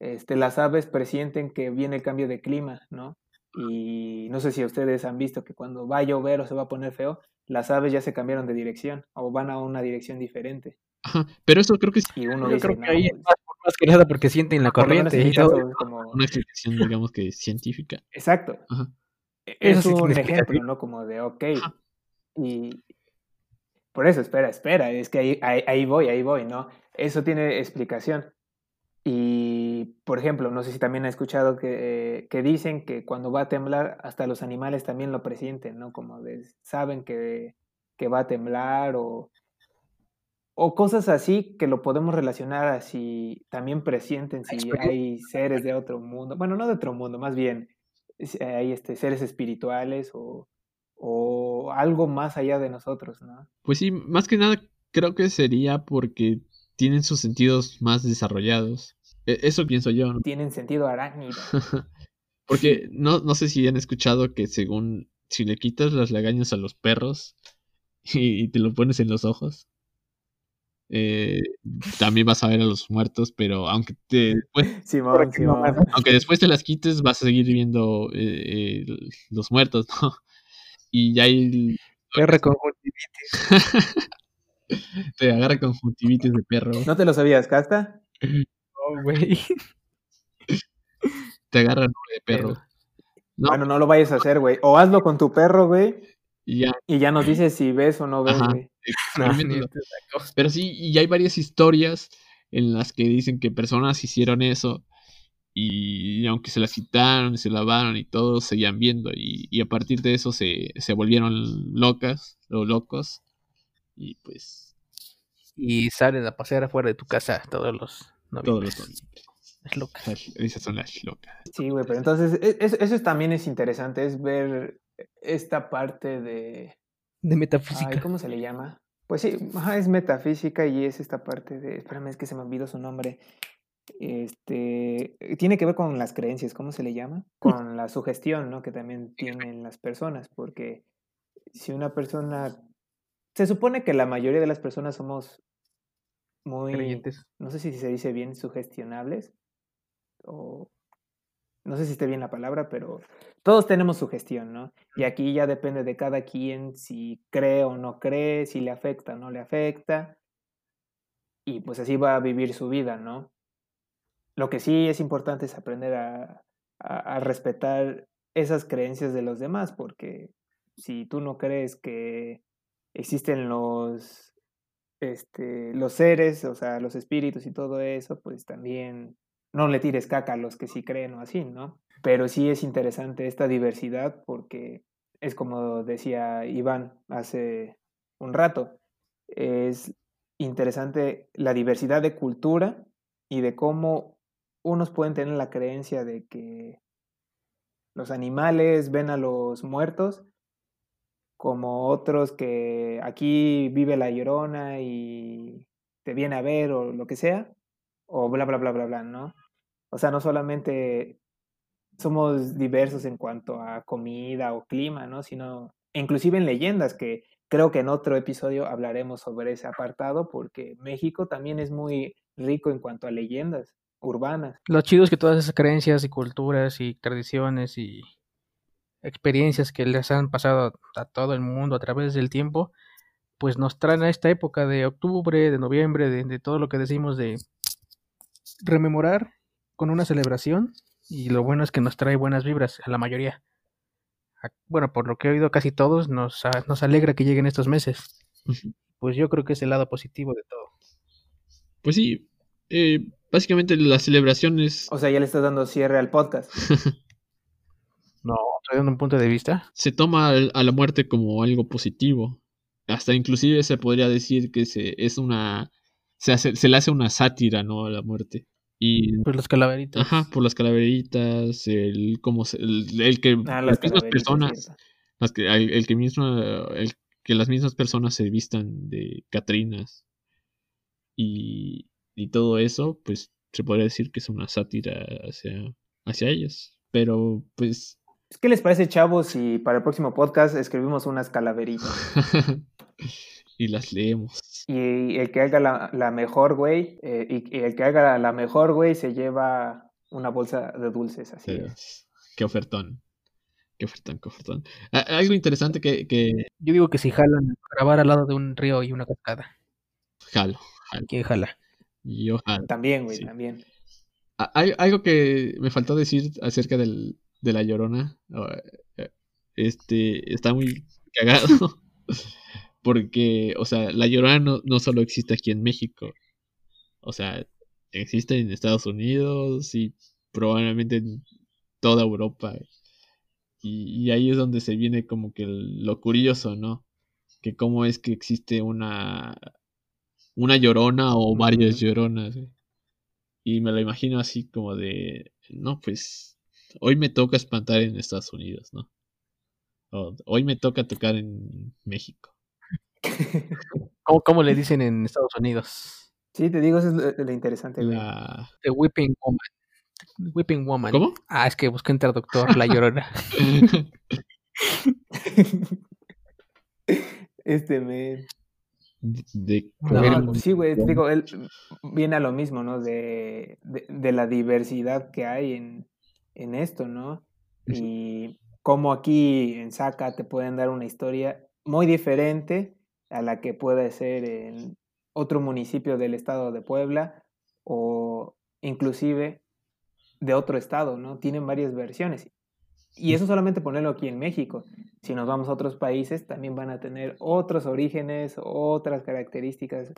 este, 0.00 0.36
las 0.36 0.58
aves 0.58 0.86
presienten 0.86 1.50
que 1.50 1.70
viene 1.70 1.96
el 1.96 2.02
cambio 2.02 2.28
de 2.28 2.40
clima, 2.40 2.82
¿no? 2.90 3.16
Y 3.58 4.28
no 4.30 4.40
sé 4.40 4.52
si 4.52 4.64
ustedes 4.64 5.04
han 5.04 5.18
visto 5.18 5.44
que 5.44 5.54
cuando 5.54 5.88
va 5.88 5.98
a 5.98 6.02
llover 6.02 6.40
o 6.40 6.46
se 6.46 6.54
va 6.54 6.62
a 6.62 6.68
poner 6.68 6.92
feo, 6.92 7.20
las 7.46 7.70
aves 7.70 7.92
ya 7.92 8.00
se 8.00 8.12
cambiaron 8.12 8.46
de 8.46 8.54
dirección 8.54 9.04
o 9.14 9.32
van 9.32 9.50
a 9.50 9.58
una 9.58 9.82
dirección 9.82 10.18
diferente. 10.18 10.76
Ajá, 11.02 11.26
pero 11.44 11.60
eso 11.60 11.78
creo 11.78 11.92
que 11.92 12.00
sí. 12.00 12.26
uno 12.26 12.50
Yo 12.50 12.58
creo 12.58 12.78
que 12.78 12.90
ahí 12.90 13.06
es 13.06 13.14
más, 13.14 13.74
que 13.78 13.86
nada 13.86 14.06
porque 14.06 14.30
sienten 14.30 14.62
la 14.62 14.70
corriente 14.70 15.20
y 15.20 15.32
todo. 15.32 15.72
Como... 15.72 16.00
Una 16.10 16.24
explicación, 16.24 16.76
digamos 16.76 17.12
que 17.12 17.32
científica. 17.32 18.02
Exacto. 18.12 18.58
E, 19.46 19.56
es 19.60 19.84
un 19.86 20.10
ejemplo, 20.10 20.62
¿no? 20.62 20.78
Como 20.78 21.04
de, 21.06 21.20
ok. 21.20 21.44
Y 22.36 22.84
por 23.92 24.06
eso, 24.06 24.20
espera, 24.20 24.48
espera, 24.48 24.90
es 24.90 25.08
que 25.08 25.18
ahí, 25.18 25.38
ahí, 25.42 25.64
ahí 25.66 25.84
voy, 25.84 26.08
ahí 26.08 26.22
voy, 26.22 26.44
¿no? 26.44 26.68
Eso 26.94 27.24
tiene 27.24 27.58
explicación. 27.58 28.32
Y 29.04 29.96
por 30.04 30.18
ejemplo, 30.18 30.50
no 30.50 30.62
sé 30.62 30.72
si 30.72 30.78
también 30.78 31.06
ha 31.06 31.08
escuchado 31.08 31.56
que, 31.56 32.26
que, 32.30 32.42
dicen 32.42 32.84
que 32.84 33.04
cuando 33.04 33.32
va 33.32 33.42
a 33.42 33.48
temblar, 33.48 33.98
hasta 34.02 34.26
los 34.26 34.42
animales 34.42 34.84
también 34.84 35.12
lo 35.12 35.22
presienten, 35.22 35.78
¿no? 35.78 35.92
Como 35.92 36.20
saben 36.62 37.04
que, 37.04 37.54
que, 37.96 38.08
va 38.08 38.20
a 38.20 38.26
temblar 38.26 38.96
o, 38.96 39.30
o 40.60 40.74
cosas 40.74 41.08
así 41.08 41.56
que 41.56 41.68
lo 41.68 41.82
podemos 41.82 42.12
relacionar 42.12 42.66
así, 42.66 43.46
también 43.48 43.84
presienten 43.84 44.44
si 44.44 44.58
hay 44.80 45.18
seres 45.20 45.62
de 45.62 45.72
otro 45.72 46.00
mundo, 46.00 46.36
bueno, 46.36 46.56
no 46.56 46.66
de 46.66 46.72
otro 46.72 46.92
mundo, 46.92 47.16
más 47.16 47.36
bien 47.36 47.68
hay 48.40 48.72
este, 48.72 48.96
seres 48.96 49.22
espirituales 49.22 50.10
o, 50.14 50.48
o 50.96 51.70
algo 51.70 52.08
más 52.08 52.36
allá 52.36 52.58
de 52.58 52.70
nosotros, 52.70 53.22
¿no? 53.22 53.48
Pues 53.62 53.78
sí, 53.78 53.92
más 53.92 54.26
que 54.26 54.36
nada 54.36 54.60
creo 54.90 55.14
que 55.14 55.30
sería 55.30 55.84
porque 55.84 56.40
tienen 56.74 57.04
sus 57.04 57.20
sentidos 57.20 57.80
más 57.80 58.02
desarrollados. 58.02 58.96
E, 59.26 59.38
eso 59.42 59.64
pienso 59.64 59.90
yo, 59.90 60.12
¿no? 60.12 60.20
Tienen 60.22 60.50
sentido 60.50 60.88
arácnido. 60.88 61.38
porque 62.46 62.88
no, 62.90 63.20
no 63.20 63.36
sé 63.36 63.48
si 63.48 63.68
han 63.68 63.76
escuchado 63.76 64.34
que 64.34 64.48
según 64.48 65.08
si 65.28 65.44
le 65.44 65.56
quitas 65.56 65.92
las 65.92 66.10
lagañas 66.10 66.52
a 66.52 66.56
los 66.56 66.74
perros 66.74 67.36
y, 68.02 68.48
te 68.48 68.58
lo 68.58 68.74
pones 68.74 68.98
en 68.98 69.08
los 69.08 69.24
ojos, 69.24 69.68
eh, 70.90 71.42
también 71.98 72.26
vas 72.26 72.42
a 72.42 72.48
ver 72.48 72.62
a 72.62 72.64
los 72.64 72.90
muertos, 72.90 73.32
pero 73.32 73.68
aunque 73.68 73.94
te 74.06 74.34
aunque 75.92 76.12
después 76.12 76.40
te 76.40 76.48
las 76.48 76.62
quites, 76.62 77.02
vas 77.02 77.22
a 77.22 77.26
seguir 77.26 77.46
viendo 77.46 78.10
eh, 78.14 78.86
los 79.30 79.50
muertos, 79.50 79.86
¿no? 80.02 80.12
Y 80.90 81.12
ya 81.12 81.24
hay... 81.24 81.76
R 82.16 82.40
conjuntivitis. 82.40 83.98
te 85.18 85.32
agarra 85.32 85.60
conjuntivitis 85.60 86.32
de 86.32 86.42
perro. 86.44 86.72
¿No 86.86 86.96
te 86.96 87.04
lo 87.04 87.12
sabías, 87.12 87.46
Casta? 87.46 88.00
No, 88.22 89.02
güey. 89.02 89.38
Te 91.50 91.58
agarra 91.58 91.82
de 91.82 92.20
perro. 92.24 92.54
¿No? 93.36 93.50
Bueno, 93.50 93.66
no 93.66 93.78
lo 93.78 93.86
vayas 93.86 94.12
a 94.12 94.16
hacer, 94.16 94.40
güey. 94.40 94.58
O 94.62 94.78
hazlo 94.78 95.02
con 95.02 95.18
tu 95.18 95.30
perro, 95.30 95.66
güey. 95.66 96.02
Y 96.46 96.60
ya. 96.60 96.72
Y 96.86 96.98
ya 96.98 97.12
nos 97.12 97.26
dices 97.26 97.54
si 97.54 97.72
ves 97.72 98.00
o 98.00 98.06
no 98.06 98.24
ves, 98.24 98.38
güey. 98.38 98.70
Pero 100.34 100.50
sí, 100.50 100.72
y 100.72 100.98
hay 100.98 101.06
varias 101.06 101.38
historias 101.38 102.10
en 102.50 102.72
las 102.72 102.92
que 102.92 103.04
dicen 103.04 103.40
que 103.40 103.50
personas 103.50 104.02
hicieron 104.04 104.42
eso 104.42 104.84
y 105.54 106.26
aunque 106.26 106.50
se 106.50 106.60
las 106.60 106.72
quitaron 106.72 107.34
y 107.34 107.38
se 107.38 107.50
lavaron 107.50 107.96
y 107.96 108.04
todos 108.04 108.44
seguían 108.44 108.78
viendo 108.78 109.10
y, 109.12 109.60
a 109.60 109.66
partir 109.66 110.02
de 110.02 110.14
eso 110.14 110.30
se, 110.30 110.68
se, 110.76 110.92
volvieron 110.92 111.32
locas 111.74 112.38
o 112.48 112.64
locos 112.64 113.22
y 113.96 114.14
pues 114.22 114.76
y 115.56 115.90
salen 115.90 116.24
a 116.26 116.36
pasear 116.36 116.64
afuera 116.64 116.88
de 116.88 116.94
tu 116.94 117.06
casa 117.06 117.42
todos 117.50 117.74
los 117.74 118.06
todos 118.44 118.64
los 118.64 119.02
Las 119.64 119.76
locas. 119.76 120.32
Esas 120.36 120.62
son 120.62 120.76
las 120.76 121.02
locas. 121.02 121.34
Sí, 121.52 121.68
güey, 121.70 121.84
pero 121.84 121.98
entonces 121.98 122.38
e, 122.40 122.56
eso, 122.60 123.00
también 123.00 123.32
es 123.32 123.46
interesante, 123.46 124.06
es 124.06 124.20
ver 124.20 124.80
esta 125.20 125.70
parte 125.70 126.20
de... 126.20 126.77
De 127.22 127.36
metafísica. 127.36 128.00
¿Cómo 128.00 128.18
se 128.18 128.28
le 128.28 128.40
llama? 128.40 128.78
Pues 129.06 129.22
sí, 129.22 129.36
es 129.74 129.88
metafísica 129.88 130.66
y 130.66 130.84
es 130.84 131.00
esta 131.00 131.24
parte 131.24 131.58
de... 131.58 131.78
Espérame, 131.78 132.08
es 132.08 132.16
que 132.16 132.26
se 132.26 132.34
me 132.34 132.42
olvidó 132.42 132.66
su 132.66 132.78
nombre 132.78 133.18
este, 133.98 135.16
tiene 135.38 135.58
que 135.58 135.66
ver 135.66 135.74
con 135.74 135.98
las 135.98 136.12
creencias, 136.12 136.54
¿cómo 136.54 136.72
se 136.72 136.82
le 136.82 136.94
llama? 136.94 137.24
Con 137.38 137.76
la 137.76 137.88
sugestión, 137.88 138.50
¿no? 138.50 138.62
Que 138.62 138.72
también 138.72 139.14
tienen 139.14 139.62
las 139.62 139.78
personas, 139.78 140.28
porque 140.28 140.84
si 141.52 141.72
una 141.72 141.94
persona, 141.94 142.56
se 143.34 143.46
supone 143.46 143.84
que 143.84 143.94
la 143.94 144.06
mayoría 144.06 144.40
de 144.40 144.46
las 144.46 144.60
personas 144.60 144.96
somos 144.96 145.42
muy, 146.44 147.02
no 147.38 147.50
sé 147.50 147.58
si 147.58 147.72
se 147.72 147.88
dice 147.88 148.12
bien, 148.12 148.34
sugestionables, 148.34 149.34
o 150.24 150.70
no 151.68 151.76
sé 151.76 151.84
si 151.84 151.92
esté 151.92 152.06
bien 152.06 152.20
la 152.20 152.30
palabra, 152.30 152.68
pero 152.68 153.00
todos 153.42 153.66
tenemos 153.66 153.98
sugestión, 153.98 154.52
¿no? 154.52 154.72
Y 154.96 155.04
aquí 155.04 155.32
ya 155.32 155.46
depende 155.46 155.84
de 155.84 155.96
cada 155.96 156.22
quien 156.22 156.76
si 156.76 157.22
cree 157.30 157.64
o 157.64 157.76
no 157.76 158.00
cree, 158.00 158.46
si 158.46 158.60
le 158.60 158.70
afecta 158.70 159.14
o 159.14 159.18
no 159.18 159.30
le 159.30 159.38
afecta, 159.38 160.18
y 161.44 161.60
pues 161.60 161.78
así 161.78 161.96
va 161.96 162.14
a 162.14 162.20
vivir 162.20 162.52
su 162.52 162.68
vida, 162.68 162.96
¿no? 162.96 163.30
Lo 164.36 164.50
que 164.50 164.60
sí 164.60 164.88
es 164.88 165.00
importante 165.00 165.46
es 165.46 165.56
aprender 165.56 165.94
a, 165.94 166.42
respetar 167.20 168.06
esas 168.34 168.64
creencias 168.64 169.12
de 169.12 169.22
los 169.22 169.40
demás, 169.40 169.72
porque 169.72 170.30
si 170.76 171.06
tú 171.06 171.20
no 171.20 171.38
crees 171.38 171.74
que 171.74 172.42
existen 172.94 173.48
los, 173.48 174.32
este, 175.00 175.74
los 175.74 175.92
seres, 175.92 176.44
o 176.44 176.54
sea, 176.54 176.78
los 176.78 176.94
espíritus 176.94 177.46
y 177.46 177.52
todo 177.52 177.80
eso, 177.80 178.20
pues 178.20 178.44
también 178.44 179.16
no 179.52 179.68
le 179.68 179.80
tires 179.80 180.06
caca 180.06 180.34
a 180.34 180.36
los 180.36 180.56
que 180.56 180.68
sí 180.68 180.84
creen 180.84 181.14
o 181.14 181.20
así, 181.20 181.44
¿no? 181.44 181.78
Pero 182.02 182.28
sí 182.28 182.48
es 182.48 182.62
interesante 182.62 183.26
esta 183.26 183.48
diversidad 183.48 184.22
porque 184.24 184.84
es 185.20 185.34
como 185.34 185.82
decía 185.82 186.44
Iván 186.46 187.00
hace 187.08 187.76
un 188.20 188.34
rato, 188.34 188.78
es 189.28 189.94
interesante 190.38 191.28
la 191.34 191.54
diversidad 191.54 192.02
de 192.02 192.14
cultura 192.14 192.84
y 193.28 193.40
de 193.40 193.56
cómo 193.56 194.16
unos 194.64 194.90
pueden 194.90 195.14
tener 195.14 195.34
la 195.34 195.50
creencia 195.50 196.04
de 196.04 196.24
que 196.26 196.80
los 197.94 198.10
animales 198.10 198.90
ven 198.90 199.10
a 199.10 199.16
los 199.16 199.64
muertos, 199.64 200.24
como 201.36 201.88
otros 201.88 202.32
que 202.32 203.00
aquí 203.02 203.68
vive 203.70 203.96
la 203.96 204.10
llorona 204.10 204.80
y 204.80 205.66
te 206.04 206.14
viene 206.14 206.36
a 206.36 206.42
ver 206.42 206.72
o 206.72 206.92
lo 206.92 207.06
que 207.06 207.16
sea, 207.16 207.52
o 208.08 208.28
bla, 208.28 208.44
bla, 208.44 208.56
bla, 208.56 208.72
bla, 208.72 208.86
bla, 208.86 209.02
¿no? 209.02 209.34
O 209.90 209.98
sea, 209.98 210.10
no 210.10 210.20
solamente 210.20 211.20
somos 211.98 212.56
diversos 212.56 213.04
en 213.04 213.16
cuanto 213.16 213.60
a 213.60 213.82
comida 213.82 214.52
o 214.54 214.64
clima, 214.64 215.06
¿no? 215.06 215.22
Sino 215.22 215.70
inclusive 215.92 216.38
en 216.38 216.46
leyendas, 216.46 216.94
que 216.94 217.22
creo 217.48 217.70
que 217.70 217.80
en 217.80 217.88
otro 217.88 218.16
episodio 218.16 218.66
hablaremos 218.66 219.20
sobre 219.20 219.52
ese 219.52 219.66
apartado, 219.66 220.28
porque 220.28 220.76
México 220.80 221.26
también 221.26 221.58
es 221.58 221.70
muy 221.70 222.14
rico 222.36 222.70
en 222.70 222.78
cuanto 222.78 223.06
a 223.06 223.10
leyendas 223.10 223.74
urbanas. 224.00 224.58
Lo 224.68 224.80
chido 224.82 225.04
es 225.04 225.10
que 225.10 225.16
todas 225.16 225.38
esas 225.38 225.54
creencias 225.54 226.04
y 226.04 226.08
culturas 226.08 226.80
y 226.80 226.94
tradiciones 226.94 227.78
y 227.78 228.02
experiencias 229.02 229.72
que 229.72 229.86
les 229.86 230.10
han 230.10 230.30
pasado 230.30 230.72
a 230.96 231.04
todo 231.04 231.34
el 231.34 231.40
mundo 231.40 231.76
a 231.76 231.80
través 231.80 232.14
del 232.14 232.30
tiempo, 232.30 232.72
pues 233.38 233.56
nos 233.56 233.78
traen 233.78 234.02
a 234.02 234.08
esta 234.08 234.28
época 234.30 234.66
de 234.66 234.86
octubre, 234.86 235.50
de 235.50 235.58
noviembre, 235.58 236.10
de, 236.10 236.38
todo 236.40 236.58
lo 236.58 236.68
que 236.68 236.78
decimos 236.78 237.16
de 237.16 237.36
rememorar 238.62 239.32
con 239.76 239.90
una 239.90 240.04
celebración 240.04 240.72
y 241.08 241.30
lo 241.30 241.42
bueno 241.42 241.64
es 241.64 241.70
que 241.70 241.80
nos 241.80 241.96
trae 241.96 242.16
buenas 242.16 242.44
vibras 242.44 242.80
a 242.84 242.90
la 242.90 242.98
mayoría. 242.98 243.42
Bueno, 244.66 244.92
por 244.92 245.08
lo 245.08 245.16
que 245.16 245.28
he 245.28 245.30
oído 245.32 245.50
casi 245.50 245.72
todos, 245.72 246.08
nos, 246.08 246.42
nos 246.66 246.82
alegra 246.82 247.14
que 247.14 247.24
lleguen 247.24 247.46
estos 247.46 247.68
meses. 247.68 248.26
Pues 248.98 249.16
yo 249.16 249.28
creo 249.28 249.44
que 249.44 249.52
es 249.52 249.62
el 249.62 249.70
lado 249.70 249.88
positivo 249.88 250.34
de 250.34 250.42
todo. 250.48 250.70
Pues 251.82 251.96
sí, 251.96 252.28
eh, 252.68 253.06
básicamente 253.30 253.76
las 253.76 254.02
celebraciones. 254.02 254.88
O 254.90 254.98
sea, 254.98 255.10
ya 255.10 255.20
le 255.20 255.26
estás 255.26 255.42
dando 255.42 255.66
cierre 255.66 255.98
al 255.98 256.10
podcast. 256.10 256.50
no, 258.22 258.34
estoy 258.62 258.76
dando 258.76 258.92
un 258.92 258.98
punto 258.98 259.18
de 259.18 259.28
vista. 259.28 259.70
Se 259.74 259.92
toma 259.92 260.30
a 260.30 260.62
la 260.62 260.72
muerte 260.72 261.08
como 261.08 261.42
algo 261.42 261.68
positivo. 261.68 262.40
Hasta 262.86 263.14
inclusive 263.14 263.62
se 263.62 263.76
podría 263.76 264.08
decir 264.08 264.50
que 264.50 264.66
se, 264.66 264.94
es 264.98 265.18
una. 265.18 265.70
Se, 266.18 266.32
hace, 266.32 266.56
se 266.56 266.68
le 266.68 266.76
hace 266.76 266.90
una 266.90 267.10
sátira, 267.10 267.62
¿no? 267.62 267.86
A 267.86 267.90
la 267.90 268.02
muerte. 268.02 268.46
Y, 268.78 269.18
por 269.22 269.34
las 269.34 269.48
calaveritas. 269.48 270.02
Ajá, 270.02 270.28
por 270.32 270.42
las 270.42 270.54
calaveritas, 270.54 271.66
el, 271.66 272.18
como 272.20 272.44
el, 272.52 273.20
que 273.20 273.36
ah, 273.46 273.62
las, 273.62 273.82
mismas 273.82 274.04
personas, 274.04 274.72
las 275.18 275.32
que, 275.32 275.48
el, 275.48 275.86
que 275.86 275.96
mismo, 275.96 276.38
el 276.74 276.92
que 277.24 277.34
las 277.34 277.48
mismas 277.48 277.74
personas 277.74 278.14
se 278.14 278.30
vistan 278.30 278.88
de 278.88 279.24
Catrinas 279.30 280.04
y, 281.16 281.88
y 282.14 282.28
todo 282.28 282.58
eso, 282.58 283.00
pues 283.04 283.32
se 283.52 283.64
podría 283.64 283.84
decir 283.84 284.12
que 284.12 284.20
es 284.20 284.28
una 284.28 284.46
sátira 284.46 284.92
hacia, 285.22 285.74
hacia 286.04 286.28
ellas. 286.28 286.78
Pero 286.92 287.44
pues... 287.56 287.98
¿Qué 288.40 288.48
les 288.48 288.60
parece, 288.60 288.88
chavos, 288.88 289.28
si 289.28 289.58
para 289.58 289.78
el 289.78 289.82
próximo 289.82 290.14
podcast 290.14 290.54
escribimos 290.54 291.06
unas 291.06 291.30
calaveritas? 291.30 292.12
y 293.58 293.68
las 293.68 293.92
leemos. 293.92 294.64
Y 294.66 295.18
el 295.18 295.30
que 295.30 295.40
haga 295.40 295.60
la, 295.60 296.10
mejor, 296.10 296.54
güey, 296.54 296.98
eh, 297.02 297.26
y, 297.28 297.56
el 297.58 297.74
que 297.74 297.84
haga 297.84 298.16
la 298.18 298.32
mejor, 298.32 298.72
güey, 298.72 298.94
se 298.94 299.12
lleva 299.12 299.90
una 300.10 300.30
bolsa 300.30 300.72
de 300.72 300.90
dulces, 300.90 301.34
así 301.34 301.52
es. 301.52 302.08
Qué 302.36 302.44
ofertón. 302.44 303.02
Qué 303.76 303.84
ofertón, 303.84 304.18
qué 304.18 304.28
ofertón. 304.28 304.64
algo 304.92 305.34
interesante 305.34 305.80
que, 305.80 306.06
que... 306.06 306.32
Yo 306.58 306.72
digo 306.72 306.88
que 306.88 306.98
si 306.98 307.10
jalan 307.10 307.56
grabar 307.76 308.00
al 308.00 308.08
lado 308.08 308.26
de 308.26 308.34
un 308.34 308.56
río 308.56 308.82
y 308.82 308.92
una 308.92 309.06
cascada. 309.06 309.56
Jalo, 310.32 310.58
jalo. 310.90 311.06
¿Quién 311.06 311.22
jala? 311.22 311.58
También, 312.66 313.04
güey, 313.04 313.18
también. 313.20 313.64
Hay 314.36 314.72
algo 314.78 315.02
que 315.02 315.54
me 315.60 315.70
faltó 315.70 315.96
decir 315.96 316.30
acerca 316.42 316.76
del, 316.76 317.18
de 317.40 317.52
la 317.52 317.62
llorona. 317.62 318.16
Eh, 318.96 319.10
este 319.56 320.32
está 320.32 320.54
muy 320.54 320.86
cagado. 321.12 321.80
Porque, 322.88 323.52
o 323.58 323.66
sea, 323.66 323.92
la 323.92 324.06
llorona 324.06 324.38
no, 324.38 324.62
no 324.64 324.80
solo 324.80 325.02
existe 325.02 325.34
aquí 325.34 325.50
en 325.50 325.62
México. 325.62 326.14
O 327.00 327.12
sea, 327.12 327.46
existe 327.92 328.38
en 328.38 328.50
Estados 328.50 328.86
Unidos 328.86 329.74
y 329.74 329.94
probablemente 330.32 330.96
en 330.96 331.22
toda 331.80 332.02
Europa. 332.02 332.56
Y, 333.60 334.10
ahí 334.10 334.30
es 334.30 334.38
donde 334.38 334.62
se 334.62 334.74
viene 334.76 335.04
como 335.04 335.34
que 335.34 335.44
lo 335.46 336.00
curioso, 336.00 336.56
¿no? 336.56 336.86
Que 337.42 337.56
cómo 337.56 337.84
es 337.84 337.98
que 337.98 338.12
existe 338.12 338.62
una, 338.62 339.36
una 340.34 340.56
llorona 340.56 341.14
o 341.14 341.36
varias 341.36 341.78
lloronas. 341.80 342.38
Y 343.44 343.60
me 343.60 343.70
lo 343.72 343.80
imagino 343.80 344.18
así 344.18 344.48
como 344.48 344.76
de, 344.76 345.32
no, 345.50 345.78
pues 345.82 346.38
hoy 346.80 346.96
me 346.96 347.10
toca 347.10 347.36
espantar 347.36 347.82
en 347.82 347.98
Estados 347.98 348.32
Unidos, 348.32 348.70
¿no? 348.72 348.90
hoy 350.24 350.44
me 350.44 350.56
toca 350.56 350.88
tocar 350.88 351.16
en 351.16 351.74
México. 351.84 352.37
¿Cómo, 354.24 354.42
le 354.42 354.54
dicen 354.54 354.80
en 354.82 355.04
Estados 355.04 355.34
Unidos? 355.38 356.12
Sí, 356.32 356.50
te 356.50 356.60
digo, 356.60 356.78
eso 356.78 356.88
es 356.88 357.18
lo, 357.18 357.32
interesante. 357.32 357.82
La... 357.82 358.48
The 358.62 358.70
Whipping 358.70 359.14
Woman. 359.20 359.38
Whipping 360.34 360.66
Woman. 360.66 360.92
¿Cómo? 360.92 361.14
Ah, 361.28 361.46
es 361.46 361.56
que 361.56 361.68
busqué 361.68 361.92
en 361.92 361.98
traductor 361.98 362.56
La 362.56 362.66
Llorona. 362.66 363.06
este 367.44 367.80
me... 367.80 368.26
De... 369.00 369.70
sí, 370.34 370.52
güey, 370.52 370.74
digo, 370.74 371.08
él 371.08 371.24
viene 371.82 372.16
a 372.16 372.20
lo 372.20 372.32
mismo, 372.32 372.64
¿no? 372.64 372.80
De, 372.80 373.58
de, 373.62 374.12
la 374.12 374.26
diversidad 374.26 375.12
que 375.12 375.24
hay 375.24 375.52
en, 375.52 375.86
en 376.34 376.56
esto, 376.56 376.88
¿no? 376.88 377.24
Y 377.66 378.40
como 378.62 378.92
aquí 378.92 379.54
en 379.54 379.72
Saca 379.72 380.16
te 380.16 380.24
pueden 380.24 380.56
dar 380.56 380.68
una 380.70 380.84
historia 380.84 381.44
muy 381.64 381.86
diferente 381.86 382.77
a 383.10 383.22
la 383.22 383.40
que 383.40 383.54
puede 383.54 383.90
ser 383.90 384.24
en 384.24 384.76
otro 385.12 385.40
municipio 385.40 385.98
del 385.98 386.14
estado 386.14 386.52
de 386.52 386.62
Puebla 386.62 387.24
o 387.64 388.36
inclusive 388.60 389.40
de 390.20 390.34
otro 390.34 390.58
estado, 390.58 390.96
¿no? 390.96 391.18
Tienen 391.18 391.46
varias 391.46 391.74
versiones. 391.74 392.30
Y 392.96 393.14
eso 393.14 393.26
solamente 393.26 393.60
ponerlo 393.60 393.90
aquí 393.90 394.08
en 394.08 394.18
México. 394.18 394.64
Si 395.02 395.14
nos 395.14 395.26
vamos 395.28 395.48
a 395.48 395.52
otros 395.52 395.76
países, 395.76 396.26
también 396.26 396.56
van 396.56 396.70
a 396.70 396.80
tener 396.80 397.16
otros 397.20 397.66
orígenes, 397.66 398.34
otras 398.38 399.02
características 399.02 399.92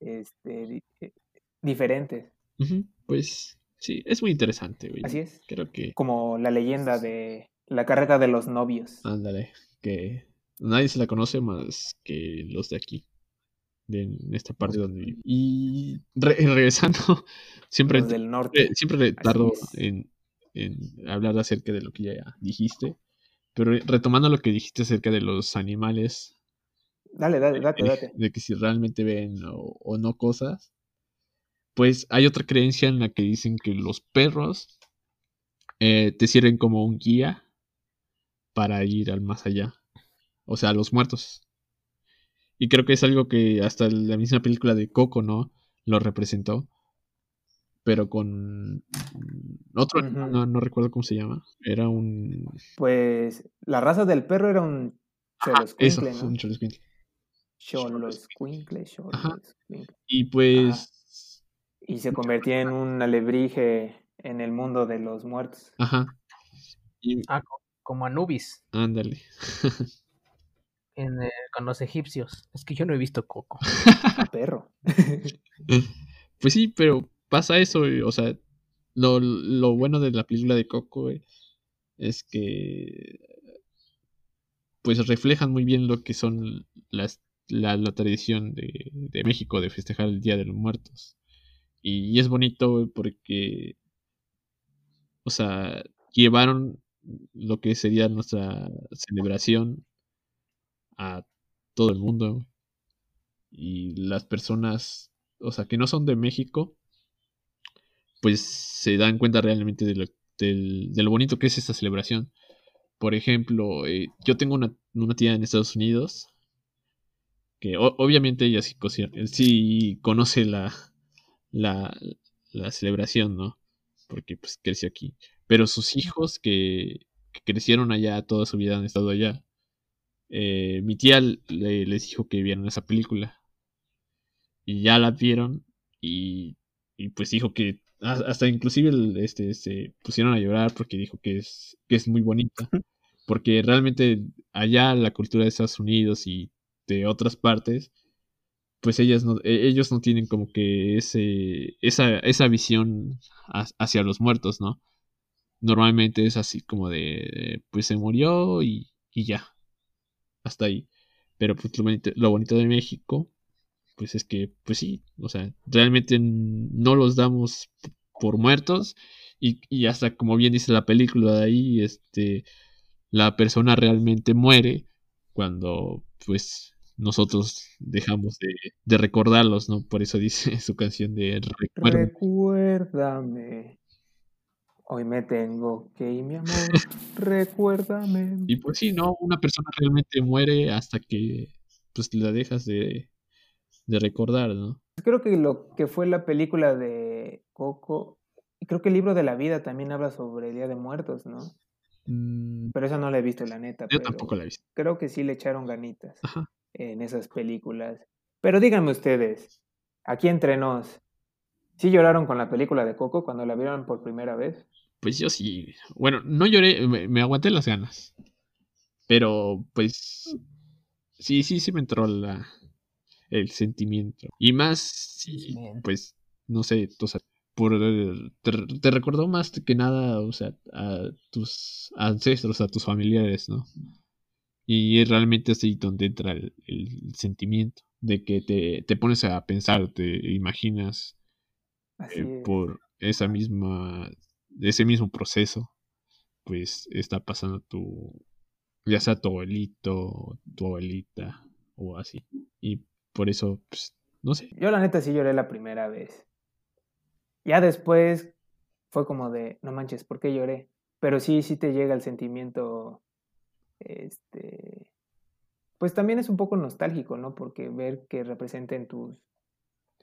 este, 0.00 0.82
eh, 1.00 1.12
diferentes. 1.62 2.32
Pues 3.06 3.58
sí, 3.78 4.02
es 4.04 4.22
muy 4.22 4.30
interesante. 4.30 4.92
Así 5.02 5.20
es. 5.20 5.40
Creo 5.48 5.70
que... 5.70 5.92
Como 5.94 6.38
la 6.38 6.50
leyenda 6.50 6.98
de 6.98 7.50
la 7.66 7.84
carreta 7.84 8.18
de 8.18 8.28
los 8.28 8.46
novios. 8.46 9.04
Ándale, 9.04 9.50
que 9.80 10.25
nadie 10.58 10.88
se 10.88 10.98
la 10.98 11.06
conoce 11.06 11.40
más 11.40 11.96
que 12.02 12.46
los 12.48 12.68
de 12.68 12.76
aquí, 12.76 13.06
de 13.86 14.18
esta 14.32 14.54
parte 14.54 14.78
donde 14.78 15.04
vivo. 15.04 15.20
Y 15.24 16.00
regresando, 16.14 17.24
siempre, 17.68 18.02
del 18.02 18.30
norte. 18.30 18.70
siempre 18.74 19.12
tardo 19.12 19.52
en, 19.74 20.10
hablar 21.06 21.38
acerca 21.38 21.72
de 21.72 21.82
lo 21.82 21.92
que 21.92 22.04
ya 22.04 22.36
dijiste, 22.40 22.96
pero 23.54 23.72
retomando 23.86 24.28
lo 24.28 24.38
que 24.38 24.50
dijiste 24.50 24.82
acerca 24.82 25.10
de 25.10 25.20
los 25.20 25.56
animales. 25.56 26.38
Dale, 27.12 27.38
dale, 27.38 27.60
date, 27.60 27.84
date. 27.84 28.12
De 28.14 28.30
que 28.30 28.40
si 28.40 28.54
realmente 28.54 29.04
ven 29.04 29.40
o, 29.44 29.96
no 29.98 30.16
cosas. 30.16 30.72
Pues 31.74 32.06
hay 32.08 32.24
otra 32.24 32.46
creencia 32.46 32.88
en 32.88 32.98
la 32.98 33.10
que 33.10 33.22
dicen 33.22 33.58
que 33.62 33.74
los 33.74 34.00
perros 34.00 34.78
eh, 35.78 36.16
te 36.18 36.26
sirven 36.26 36.56
como 36.56 36.86
un 36.86 36.96
guía 36.96 37.44
para 38.54 38.82
ir 38.82 39.10
al 39.10 39.20
más 39.20 39.44
allá 39.44 39.74
o 40.46 40.56
sea, 40.56 40.72
los 40.72 40.92
muertos. 40.92 41.42
Y 42.58 42.68
creo 42.68 42.84
que 42.84 42.94
es 42.94 43.04
algo 43.04 43.28
que 43.28 43.60
hasta 43.62 43.88
la 43.88 44.16
misma 44.16 44.40
película 44.40 44.74
de 44.74 44.90
Coco, 44.90 45.22
¿no? 45.22 45.52
Lo 45.84 45.98
representó. 45.98 46.68
Pero 47.84 48.08
con 48.08 48.82
otro, 49.74 50.02
no, 50.02 50.60
recuerdo 50.60 50.90
cómo 50.90 51.02
se 51.02 51.14
llama. 51.14 51.44
Era 51.60 51.88
un... 51.88 52.46
Pues 52.76 53.48
la 53.60 53.80
raza 53.80 54.04
del 54.04 54.24
perro 54.24 54.50
era 54.50 54.60
un 54.60 54.98
Eso, 55.78 56.02
¿no? 56.02 56.26
un 56.26 56.38
Y 60.08 60.24
pues... 60.24 61.44
Y 61.80 61.98
se 61.98 62.12
convertía 62.12 62.60
en 62.60 62.70
un 62.70 63.00
alebrije 63.02 64.04
en 64.18 64.40
el 64.40 64.50
mundo 64.50 64.86
de 64.86 64.98
los 64.98 65.24
muertos. 65.24 65.72
Ajá. 65.78 66.06
Ah, 67.28 67.42
como 67.84 68.06
Anubis. 68.06 68.64
Ándale. 68.72 69.22
con 71.52 71.66
los 71.66 71.80
egipcios. 71.80 72.48
Es 72.54 72.64
que 72.64 72.74
yo 72.74 72.86
no 72.86 72.94
he 72.94 72.98
visto 72.98 73.26
Coco. 73.26 73.58
Perro. 74.32 74.72
pues 76.40 76.54
sí, 76.54 76.68
pero 76.68 77.10
pasa 77.28 77.58
eso, 77.58 77.82
o 78.04 78.12
sea, 78.12 78.36
lo, 78.94 79.76
bueno 79.76 80.00
de 80.00 80.10
la 80.10 80.24
película 80.24 80.54
de 80.54 80.66
Coco 80.66 81.10
es 81.98 82.24
que 82.24 83.20
pues 84.82 85.04
reflejan 85.06 85.50
muy 85.50 85.64
bien 85.64 85.88
lo 85.88 86.02
que 86.02 86.14
son 86.14 86.66
las, 86.90 87.20
la, 87.48 87.76
tradición 87.92 88.54
de, 88.54 88.90
de, 88.92 89.24
México 89.24 89.60
de 89.60 89.68
festejar 89.68 90.06
el 90.06 90.20
Día 90.20 90.36
de 90.36 90.44
los 90.44 90.54
Muertos. 90.54 91.16
Y, 91.82 92.18
es 92.20 92.28
bonito 92.28 92.90
porque, 92.94 93.76
o 95.24 95.30
sea, 95.30 95.82
llevaron 96.12 96.80
lo 97.34 97.60
que 97.60 97.74
sería 97.74 98.08
nuestra 98.08 98.70
celebración 98.92 99.84
a 100.96 101.24
todo 101.74 101.90
el 101.90 101.98
mundo. 101.98 102.46
Y 103.50 103.94
las 103.96 104.24
personas, 104.24 105.10
o 105.40 105.52
sea, 105.52 105.66
que 105.66 105.78
no 105.78 105.86
son 105.86 106.04
de 106.06 106.16
México, 106.16 106.76
pues 108.22 108.40
se 108.40 108.96
dan 108.96 109.18
cuenta 109.18 109.40
realmente 109.40 109.84
de 109.84 109.94
lo, 109.94 110.04
de 110.38 111.02
lo 111.02 111.10
bonito 111.10 111.38
que 111.38 111.46
es 111.46 111.58
esta 111.58 111.74
celebración. 111.74 112.30
Por 112.98 113.14
ejemplo, 113.14 113.86
eh, 113.86 114.08
yo 114.24 114.36
tengo 114.36 114.54
una, 114.54 114.74
una, 114.94 115.14
tía 115.14 115.34
en 115.34 115.42
Estados 115.42 115.76
Unidos 115.76 116.28
que 117.60 117.76
obviamente 117.78 118.46
ella 118.46 118.62
sí, 118.62 118.76
sí 119.26 119.98
conoce 120.02 120.44
la, 120.44 120.72
la, 121.50 121.96
la, 122.52 122.70
celebración, 122.70 123.36
¿no? 123.36 123.58
Porque 124.08 124.36
pues 124.36 124.58
creció 124.62 124.88
aquí. 124.88 125.14
Pero 125.46 125.66
sus 125.66 125.96
hijos 125.96 126.38
que, 126.38 127.06
que 127.32 127.40
crecieron 127.44 127.92
allá, 127.92 128.22
toda 128.22 128.46
su 128.46 128.56
vida 128.56 128.76
han 128.76 128.84
estado 128.84 129.10
allá, 129.10 129.44
eh, 130.28 130.80
mi 130.82 130.96
tía 130.96 131.20
les 131.20 132.08
dijo 132.08 132.28
que 132.28 132.42
vieran 132.42 132.66
esa 132.66 132.84
película. 132.86 133.40
Y 134.64 134.82
ya 134.82 134.98
la 134.98 135.10
vieron 135.12 135.64
y, 136.00 136.56
pues 137.14 137.30
dijo 137.30 137.52
que 137.54 137.80
hasta 138.00 138.46
inclusive 138.48 138.90
este, 139.24 139.54
se 139.54 139.94
pusieron 140.02 140.34
a 140.34 140.38
llorar 140.38 140.74
porque 140.74 140.96
dijo 140.98 141.18
que 141.22 141.38
es, 141.38 141.78
que 141.88 141.96
es 141.96 142.08
muy 142.08 142.22
bonita. 142.22 142.68
Porque 143.26 143.62
realmente 143.62 144.22
allá 144.52 144.94
la 144.94 145.12
cultura 145.12 145.44
de 145.44 145.48
Estados 145.50 145.80
Unidos 145.80 146.26
y 146.26 146.50
de 146.88 147.06
otras 147.06 147.36
partes, 147.36 147.92
pues 148.80 149.00
ellas 149.00 149.24
no, 149.24 149.38
e, 149.44 149.68
ellos 149.68 149.92
no 149.92 150.00
tienen 150.00 150.26
como 150.26 150.48
que 150.52 150.96
ese, 150.98 151.76
esa, 151.80 152.18
esa 152.20 152.48
visión 152.48 153.20
hacia 153.78 154.02
los 154.02 154.20
muertos, 154.20 154.60
¿no? 154.60 154.80
Normalmente 155.60 156.26
es 156.26 156.36
así 156.36 156.60
como 156.62 156.88
de, 156.90 157.62
pues 157.70 157.86
se 157.86 157.96
murió 157.96 158.62
y, 158.62 158.90
y 159.12 159.24
ya 159.26 159.55
hasta 160.46 160.66
ahí. 160.66 160.88
Pero 161.38 161.54
pues 161.56 161.72
lo 162.16 162.30
bonito, 162.30 162.56
de 162.56 162.66
México, 162.66 163.28
pues 163.96 164.14
es 164.14 164.24
que, 164.24 164.52
pues 164.64 164.78
sí, 164.78 165.02
o 165.18 165.28
sea, 165.28 165.52
realmente 165.66 166.18
no 166.20 166.94
los 166.94 167.16
damos 167.16 167.70
por 168.20 168.38
muertos 168.38 168.96
y, 169.38 169.60
y, 169.68 169.86
hasta 169.86 170.16
como 170.16 170.36
bien 170.36 170.52
dice 170.52 170.72
la 170.72 170.86
película 170.86 171.38
de 171.38 171.44
ahí, 171.44 171.80
este, 171.82 172.44
la 173.10 173.36
persona 173.36 173.76
realmente 173.76 174.32
muere 174.34 174.86
cuando 175.34 176.02
pues 176.24 176.72
nosotros 176.96 177.68
dejamos 177.78 178.38
de, 178.38 178.54
de 178.84 178.98
recordarlos, 178.98 179.68
¿no? 179.68 179.82
Por 179.86 180.02
eso 180.02 180.18
dice 180.18 180.58
su 180.60 180.74
canción 180.76 181.14
de 181.14 181.40
Recuérdame. 181.82 183.78
Hoy 184.88 185.04
me 185.04 185.22
tengo 185.22 185.90
que 185.96 186.12
ir, 186.12 186.22
mi 186.22 186.36
amor, 186.36 186.46
recuérdame. 187.16 188.44
Y 188.46 188.56
pues 188.56 188.78
sí, 188.78 188.92
¿no? 188.92 189.16
Una 189.20 189.38
persona 189.40 189.68
realmente 189.76 190.22
muere 190.22 190.70
hasta 190.70 191.00
que 191.00 191.48
pues 191.92 192.14
la 192.14 192.30
dejas 192.30 192.64
de, 192.64 193.08
de 193.86 193.98
recordar, 193.98 194.50
¿no? 194.50 194.80
Creo 195.02 195.22
que 195.22 195.36
lo 195.36 195.70
que 195.74 195.88
fue 195.88 196.06
la 196.06 196.24
película 196.24 196.74
de 196.74 197.42
Coco, 197.52 198.18
y 198.60 198.66
creo 198.66 198.80
que 198.80 198.88
el 198.88 198.94
libro 198.94 199.14
de 199.14 199.22
la 199.22 199.34
vida 199.34 199.62
también 199.62 199.92
habla 199.92 200.10
sobre 200.10 200.50
el 200.50 200.54
Día 200.54 200.68
de 200.68 200.76
Muertos, 200.76 201.26
¿no? 201.26 201.38
Mm. 202.06 202.70
Pero 202.72 202.86
esa 202.86 202.98
no 202.98 203.10
la 203.10 203.18
he 203.18 203.22
visto, 203.22 203.44
la 203.44 203.58
neta. 203.58 203.86
Yo 203.90 204.00
tampoco 204.00 204.36
la 204.36 204.42
he 204.42 204.46
visto. 204.46 204.64
Creo 204.74 204.98
que 204.98 205.08
sí 205.08 205.22
le 205.22 205.32
echaron 205.32 205.66
ganitas 205.66 206.20
en 206.74 207.02
esas 207.02 207.28
películas. 207.28 208.00
Pero 208.40 208.60
díganme 208.60 208.92
ustedes, 208.92 209.60
aquí 210.04 210.28
entre 210.28 210.56
nos, 210.56 211.00
¿sí 211.76 211.90
lloraron 211.90 212.26
con 212.26 212.38
la 212.38 212.48
película 212.48 212.84
de 212.84 212.96
Coco 212.96 213.24
cuando 213.24 213.44
la 213.44 213.54
vieron 213.54 213.86
por 213.86 214.02
primera 214.02 214.36
vez? 214.36 214.66
Pues 215.06 215.20
yo 215.20 215.30
sí. 215.30 215.72
Bueno, 215.94 216.20
no 216.24 216.46
lloré, 216.46 216.84
me, 216.88 217.20
aguanté 217.20 217.48
las 217.50 217.66
ganas. 217.66 218.12
Pero, 219.06 219.64
pues. 219.72 220.36
Sí, 221.14 221.44
sí, 221.44 221.60
sí 221.60 221.70
me 221.70 221.78
entró 221.78 222.08
la, 222.08 222.44
el 223.30 223.50
sentimiento. 223.50 224.26
Y 224.40 224.52
más, 224.52 224.80
sí, 224.80 225.54
pues 225.84 226.16
no 226.48 226.64
sé, 226.64 226.88
o 227.00 227.06
sea, 227.06 227.20
por, 227.54 227.78
te, 228.42 228.52
te, 228.80 228.90
recordó 228.90 229.28
más 229.28 229.52
que 229.52 229.76
nada, 229.76 230.18
o 230.20 230.32
sea, 230.32 230.56
a 230.72 231.08
tus 231.30 231.92
ancestros, 231.94 232.60
a 232.60 232.66
tus 232.66 232.84
familiares, 232.84 233.48
¿no? 233.48 233.64
Y 234.66 234.98
es 234.98 235.08
realmente 235.08 235.52
así 235.52 235.76
donde 235.76 236.06
entra 236.06 236.32
el, 236.32 236.52
sentimiento 237.14 237.82
de 238.00 238.24
que 238.24 238.40
te, 238.40 238.82
te, 238.82 238.96
pones 238.96 239.22
a 239.22 239.46
pensar, 239.46 239.88
te 239.92 240.32
imaginas 240.32 241.16
eh, 242.16 242.42
por 242.44 242.80
esa 242.98 243.28
misma, 243.28 244.10
ese 244.60 244.84
mismo 244.84 245.08
proceso, 245.08 245.70
pues 246.44 246.88
está 246.90 247.20
pasando 247.20 247.60
tu, 247.60 248.12
ya 248.84 249.00
sea 249.00 249.16
tu 249.16 249.28
abuelito, 249.28 250.38
tu 250.54 250.66
abuelita 250.66 251.44
o 251.74 251.98
así. 251.98 252.26
Y 252.60 252.84
por 253.12 253.28
eso, 253.28 253.60
pues, 253.68 253.96
no 254.22 254.34
sé. 254.34 254.48
Yo 254.52 254.70
la 254.70 254.80
neta 254.80 255.00
sí 255.00 255.12
lloré 255.12 255.32
la 255.32 255.48
primera 255.48 255.88
vez. 255.88 256.26
Ya 257.44 257.60
después 257.60 258.32
fue 258.90 259.06
como 259.06 259.30
de, 259.30 259.58
no 259.62 259.72
manches, 259.72 260.04
¿por 260.04 260.20
qué 260.20 260.34
lloré? 260.34 260.68
Pero 261.00 261.20
sí, 261.20 261.42
sí 261.42 261.56
te 261.56 261.72
llega 261.72 261.94
el 261.94 262.00
sentimiento, 262.00 263.02
este, 263.78 264.90
pues 265.78 265.94
también 265.94 266.18
es 266.18 266.28
un 266.28 266.36
poco 266.36 266.56
nostálgico, 266.56 267.16
¿no? 267.16 267.34
Porque 267.34 267.68
ver 267.68 268.06
que 268.08 268.24
representen 268.24 268.88
tus, 268.88 269.16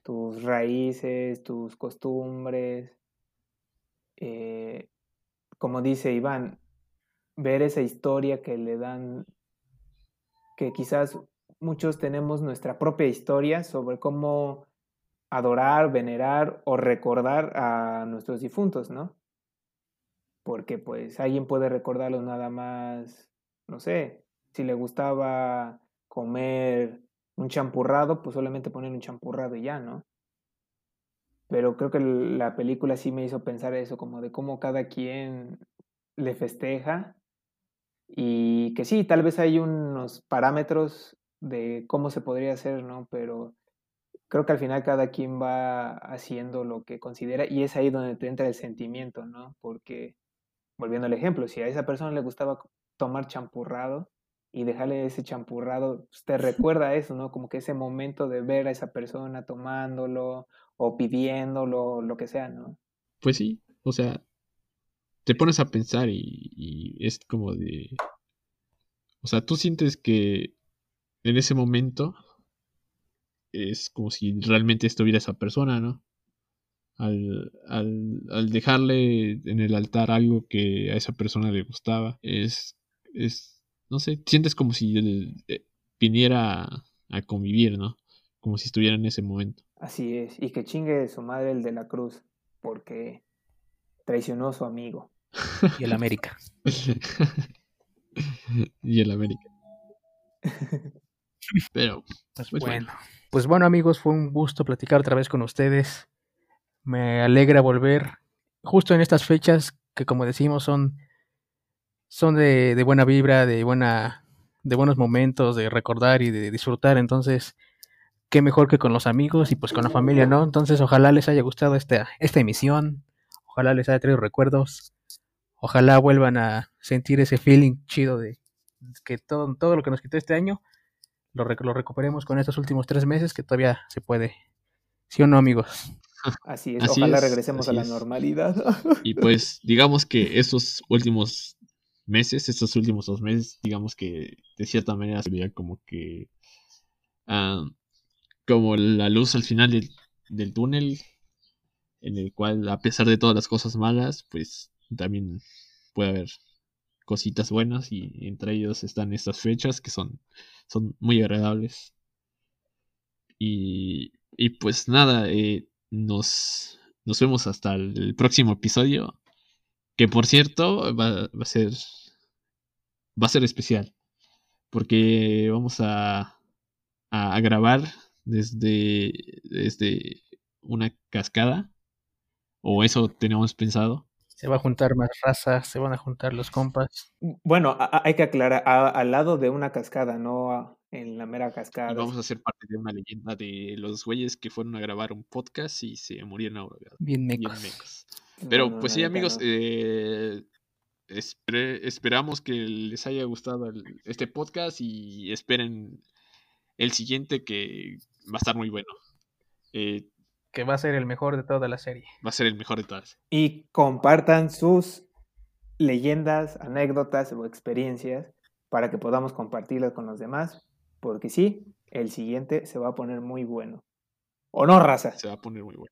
tus 0.03 0.43
raíces, 0.43 1.43
tus 1.43 1.75
costumbres, 1.75 2.95
eh, 4.25 4.89
como 5.57 5.81
dice 5.81 6.13
Iván, 6.13 6.59
ver 7.35 7.61
esa 7.61 7.81
historia 7.81 8.41
que 8.41 8.57
le 8.57 8.77
dan, 8.77 9.25
que 10.55 10.71
quizás 10.71 11.19
muchos 11.59 11.99
tenemos 11.99 12.41
nuestra 12.41 12.79
propia 12.79 13.07
historia 13.07 13.65
sobre 13.65 13.99
cómo 13.99 14.65
adorar, 15.29 15.91
venerar 15.91 16.61
o 16.63 16.77
recordar 16.77 17.57
a 17.57 18.05
nuestros 18.05 18.39
difuntos, 18.39 18.89
¿no? 18.89 19.13
Porque 20.43 20.77
pues 20.77 21.19
alguien 21.19 21.45
puede 21.45 21.67
recordarlos 21.67 22.23
nada 22.23 22.49
más, 22.49 23.29
no 23.67 23.81
sé, 23.81 24.23
si 24.51 24.63
le 24.63 24.73
gustaba 24.73 25.81
comer 26.07 27.01
un 27.35 27.49
champurrado, 27.49 28.21
pues 28.21 28.35
solamente 28.35 28.69
poner 28.69 28.91
un 28.91 29.01
champurrado 29.01 29.57
y 29.57 29.63
ya, 29.63 29.79
¿no? 29.79 30.05
Pero 31.53 31.77
creo 31.77 31.91
que 31.91 31.99
la 31.99 32.55
película 32.55 32.97
sí 32.97 33.11
me 33.11 33.23
hizo 33.23 33.43
pensar 33.43 33.75
eso, 33.75 33.95
como 33.95 34.21
de 34.21 34.31
cómo 34.31 34.59
cada 34.59 34.87
quien 34.87 35.59
le 36.15 36.33
festeja 36.33 37.15
y 38.07 38.73
que 38.73 38.85
sí, 38.85 39.03
tal 39.03 39.21
vez 39.21 39.37
hay 39.37 39.59
unos 39.59 40.23
parámetros 40.23 41.15
de 41.41 41.85
cómo 41.87 42.09
se 42.09 42.21
podría 42.21 42.53
hacer, 42.53 42.81
¿no? 42.81 43.07
Pero 43.11 43.53
creo 44.29 44.47
que 44.47 44.53
al 44.53 44.57
final 44.57 44.81
cada 44.83 45.11
quien 45.11 45.39
va 45.39 45.91
haciendo 45.91 46.63
lo 46.63 46.81
que 46.85 46.99
considera 46.99 47.45
y 47.45 47.61
es 47.61 47.75
ahí 47.75 47.91
donde 47.91 48.15
te 48.15 48.25
entra 48.25 48.47
el 48.47 48.55
sentimiento, 48.55 49.27
¿no? 49.27 49.55
Porque, 49.61 50.15
volviendo 50.79 51.05
al 51.05 51.13
ejemplo, 51.13 51.47
si 51.47 51.61
a 51.61 51.67
esa 51.67 51.85
persona 51.85 52.09
le 52.09 52.21
gustaba 52.21 52.63
tomar 52.97 53.27
champurrado 53.27 54.09
y 54.51 54.63
dejarle 54.63 55.05
ese 55.05 55.23
champurrado, 55.23 56.07
pues 56.07 56.23
te 56.25 56.35
recuerda 56.39 56.95
eso, 56.95 57.13
¿no? 57.13 57.29
Como 57.29 57.47
que 57.47 57.57
ese 57.57 57.75
momento 57.75 58.27
de 58.27 58.41
ver 58.41 58.67
a 58.67 58.71
esa 58.71 58.91
persona 58.91 59.45
tomándolo 59.45 60.47
o 60.77 60.97
pidiéndolo, 60.97 62.01
lo 62.01 62.17
que 62.17 62.27
sea, 62.27 62.49
¿no? 62.49 62.77
Pues 63.19 63.37
sí, 63.37 63.61
o 63.83 63.91
sea, 63.91 64.23
te 65.23 65.35
pones 65.35 65.59
a 65.59 65.65
pensar 65.65 66.09
y, 66.09 66.95
es 66.99 67.19
como 67.19 67.53
de... 67.53 67.89
O 69.21 69.27
sea, 69.27 69.45
tú 69.45 69.55
sientes 69.55 69.95
que 69.95 70.53
en 71.23 71.37
ese 71.37 71.55
momento 71.55 72.15
es 73.53 73.89
como 73.89 74.11
si 74.11 74.33
realmente 74.41 74.87
estuviera 74.87 75.17
esa 75.17 75.33
persona, 75.33 75.79
¿no? 75.79 76.03
Al, 76.97 77.51
al, 77.67 78.49
dejarle 78.49 79.41
en 79.45 79.59
el 79.59 79.73
altar 79.75 80.11
algo 80.11 80.45
que 80.47 80.91
a 80.91 80.95
esa 80.95 81.13
persona 81.13 81.51
le 81.51 81.63
gustaba, 81.63 82.19
es, 82.21 82.77
es 83.13 83.53
no 83.89 83.99
sé, 83.99 84.21
sientes 84.25 84.55
como 84.55 84.73
si 84.73 84.97
eh, 85.47 85.65
viniera 85.99 86.63
a, 87.09 87.21
convivir, 87.27 87.77
¿no? 87.77 87.97
Como 88.39 88.57
si 88.57 88.65
estuviera 88.65 88.95
en 88.95 89.05
ese 89.05 89.21
momento. 89.21 89.63
Así 89.83 90.17
es, 90.17 90.41
y 90.41 90.51
que 90.51 90.63
chingue 90.63 91.09
su 91.09 91.21
madre 91.21 91.51
el 91.51 91.61
de 91.61 91.73
la 91.73 91.89
cruz, 91.89 92.23
porque 92.61 93.21
traicionó 94.05 94.47
a 94.47 94.53
su 94.53 94.63
amigo. 94.63 95.11
Y 95.77 95.83
el 95.83 95.91
América. 95.91 96.37
y 98.81 99.01
el 99.01 99.11
América. 99.11 99.43
Pero, 101.73 102.01
pues, 102.33 102.49
pues 102.49 102.63
bueno. 102.63 102.87
Pues 103.29 103.45
bueno, 103.45 103.65
amigos, 103.65 103.99
fue 103.99 104.13
un 104.13 104.31
gusto 104.31 104.63
platicar 104.63 105.01
otra 105.01 105.17
vez 105.17 105.27
con 105.27 105.41
ustedes. 105.41 106.07
Me 106.85 107.21
alegra 107.21 107.59
volver 107.59 108.19
justo 108.63 108.95
en 108.95 109.01
estas 109.01 109.25
fechas 109.25 109.77
que, 109.95 110.05
como 110.05 110.25
decimos, 110.25 110.63
son, 110.63 110.97
son 112.07 112.35
de, 112.35 112.75
de 112.75 112.83
buena 112.83 113.03
vibra, 113.03 113.45
de 113.45 113.65
buena, 113.65 114.25
de 114.61 114.77
buenos 114.77 114.97
momentos, 114.97 115.57
de 115.57 115.69
recordar 115.69 116.21
y 116.21 116.31
de 116.31 116.51
disfrutar. 116.51 116.97
Entonces, 116.97 117.57
qué 118.33 118.41
mejor 118.41 118.67
que 118.67 118.79
con 118.79 118.93
los 118.93 119.05
amigos 119.05 119.51
y 119.51 119.55
pues 119.55 119.73
con 119.73 119.83
la 119.83 119.91
familia, 119.91 120.25
¿no? 120.25 120.43
Entonces, 120.43 120.81
ojalá 120.81 121.11
les 121.11 121.29
haya 121.29 121.43
gustado 121.43 121.75
esta, 121.75 122.09
esta 122.19 122.39
emisión. 122.39 123.05
Ojalá 123.45 123.75
les 123.75 123.89
haya 123.89 123.99
traído 123.99 124.19
recuerdos. 124.19 124.91
Ojalá 125.53 125.99
vuelvan 125.99 126.37
a 126.37 126.71
sentir 126.79 127.19
ese 127.19 127.37
feeling 127.37 127.85
chido 127.85 128.17
de 128.17 128.39
que 129.05 129.19
todo, 129.19 129.53
todo 129.53 129.75
lo 129.75 129.83
que 129.83 129.91
nos 129.91 130.01
quitó 130.01 130.17
este 130.17 130.33
año 130.33 130.63
lo, 131.33 131.45
lo 131.45 131.73
recuperemos 131.75 132.25
con 132.25 132.39
estos 132.39 132.57
últimos 132.57 132.87
tres 132.87 133.05
meses 133.05 133.35
que 133.35 133.43
todavía 133.43 133.81
se 133.89 134.01
puede. 134.01 134.33
¿Sí 135.09 135.21
o 135.21 135.27
no, 135.27 135.37
amigos? 135.37 135.91
Así 136.43 136.75
es, 136.75 136.89
ojalá 136.89 137.19
regresemos 137.19 137.69
a 137.69 137.73
la 137.73 137.83
normalidad. 137.83 138.55
Y 139.03 139.13
pues 139.13 139.59
digamos 139.61 140.07
que 140.07 140.39
esos 140.39 140.81
últimos 140.89 141.55
meses, 142.07 142.49
estos 142.49 142.75
últimos 142.75 143.05
dos 143.05 143.21
meses, 143.21 143.59
digamos 143.61 143.95
que 143.95 144.37
de 144.57 144.65
cierta 144.65 144.95
manera 144.95 145.21
sería 145.21 145.51
como 145.51 145.79
que 145.85 146.29
ah, 147.27 147.63
como 148.47 148.75
la 148.75 149.09
luz 149.09 149.35
al 149.35 149.43
final 149.43 149.71
del, 149.71 149.89
del, 150.29 150.53
túnel, 150.53 150.99
en 152.01 152.17
el 152.17 152.33
cual 152.33 152.67
a 152.69 152.79
pesar 152.79 153.07
de 153.07 153.17
todas 153.17 153.35
las 153.35 153.47
cosas 153.47 153.75
malas, 153.75 154.23
pues 154.29 154.71
también 154.95 155.41
puede 155.93 156.09
haber 156.09 156.29
cositas 157.05 157.49
buenas 157.51 157.91
y 157.91 158.27
entre 158.27 158.53
ellos 158.53 158.83
están 158.83 159.13
estas 159.13 159.39
fechas 159.39 159.81
que 159.81 159.91
son, 159.91 160.19
son 160.67 160.95
muy 160.99 161.21
agradables. 161.21 161.93
Y, 163.39 164.13
y 164.37 164.49
pues 164.51 164.87
nada, 164.87 165.29
eh, 165.29 165.67
nos, 165.89 166.79
nos 167.05 167.19
vemos 167.19 167.47
hasta 167.47 167.75
el 167.75 168.15
próximo 168.15 168.53
episodio, 168.53 169.19
que 169.95 170.07
por 170.07 170.25
cierto 170.25 170.95
va, 170.95 171.27
va, 171.27 171.41
a 171.41 171.45
ser 171.45 171.71
va 173.21 173.27
a 173.27 173.29
ser 173.29 173.43
especial, 173.43 173.93
porque 174.69 175.49
vamos 175.51 175.79
a, 175.79 176.39
a, 177.11 177.39
grabar 177.41 177.83
desde, 178.25 179.13
desde 179.43 180.23
una 180.61 180.95
cascada, 181.09 181.71
o 182.61 182.83
eso 182.83 183.09
tenemos 183.09 183.53
pensado. 183.53 184.07
Se 184.27 184.47
va 184.47 184.55
a 184.55 184.59
juntar 184.59 184.95
más 184.95 185.09
razas, 185.23 185.67
se 185.67 185.79
van 185.79 185.93
a 185.93 185.97
juntar 185.97 186.33
los 186.33 186.51
compas. 186.51 187.13
Bueno, 187.19 187.77
hay 187.79 188.15
que 188.15 188.23
aclarar, 188.23 188.63
al 188.65 189.11
lado 189.11 189.37
de 189.37 189.49
una 189.49 189.71
cascada, 189.71 190.17
no 190.17 190.79
en 190.91 191.17
la 191.17 191.25
mera 191.25 191.51
cascada. 191.51 191.93
vamos 191.93 192.17
a 192.17 192.23
ser 192.23 192.41
parte 192.41 192.67
de 192.69 192.77
una 192.77 192.91
leyenda 192.91 193.35
de 193.35 193.75
los 193.77 194.05
güeyes 194.05 194.37
que 194.37 194.49
fueron 194.49 194.75
a 194.75 194.79
grabar 194.79 195.11
un 195.11 195.23
podcast 195.23 195.81
y 195.83 195.95
se 195.95 196.23
murieron 196.23 196.57
ahogados. 196.57 196.97
Bien 196.99 197.25
mecos. 197.25 198.05
Pero 198.49 198.79
pues 198.79 198.93
sí, 198.93 199.03
amigos, 199.03 199.37
eh, 199.41 200.43
esperamos 201.07 202.41
que 202.41 202.53
les 202.53 203.07
haya 203.07 203.23
gustado 203.23 203.71
este 204.05 204.27
podcast 204.27 204.81
y 204.81 205.31
esperen 205.31 206.01
el 206.77 206.91
siguiente 206.91 207.43
que 207.43 207.97
va 208.27 208.35
a 208.35 208.37
estar 208.37 208.55
muy 208.55 208.69
bueno. 208.69 208.87
Eh, 209.73 210.07
que 210.51 210.63
va 210.63 210.75
a 210.75 210.77
ser 210.77 210.93
el 210.93 211.05
mejor 211.05 211.35
de 211.35 211.43
toda 211.43 211.67
la 211.67 211.77
serie. 211.77 212.05
Va 212.25 212.29
a 212.29 212.31
ser 212.31 212.45
el 212.45 212.55
mejor 212.55 212.77
de 212.77 212.83
todas. 212.83 213.17
Y 213.29 213.65
compartan 213.71 214.51
sus 214.51 215.03
leyendas, 215.79 216.57
anécdotas 216.61 217.33
o 217.33 217.45
experiencias 217.45 218.31
para 218.69 218.91
que 218.91 218.97
podamos 218.97 219.33
compartirlas 219.33 219.93
con 219.93 220.05
los 220.05 220.19
demás, 220.19 220.65
porque 220.99 221.29
sí, 221.29 221.75
el 221.87 222.11
siguiente 222.11 222.65
se 222.65 222.79
va 222.79 222.89
a 222.89 222.95
poner 222.95 223.21
muy 223.21 223.43
bueno. 223.43 223.83
¿O 224.51 224.65
no, 224.67 224.79
raza? 224.79 225.11
Se 225.17 225.27
va 225.27 225.33
a 225.33 225.41
poner 225.41 225.63
muy 225.63 225.75
bueno. 225.75 225.91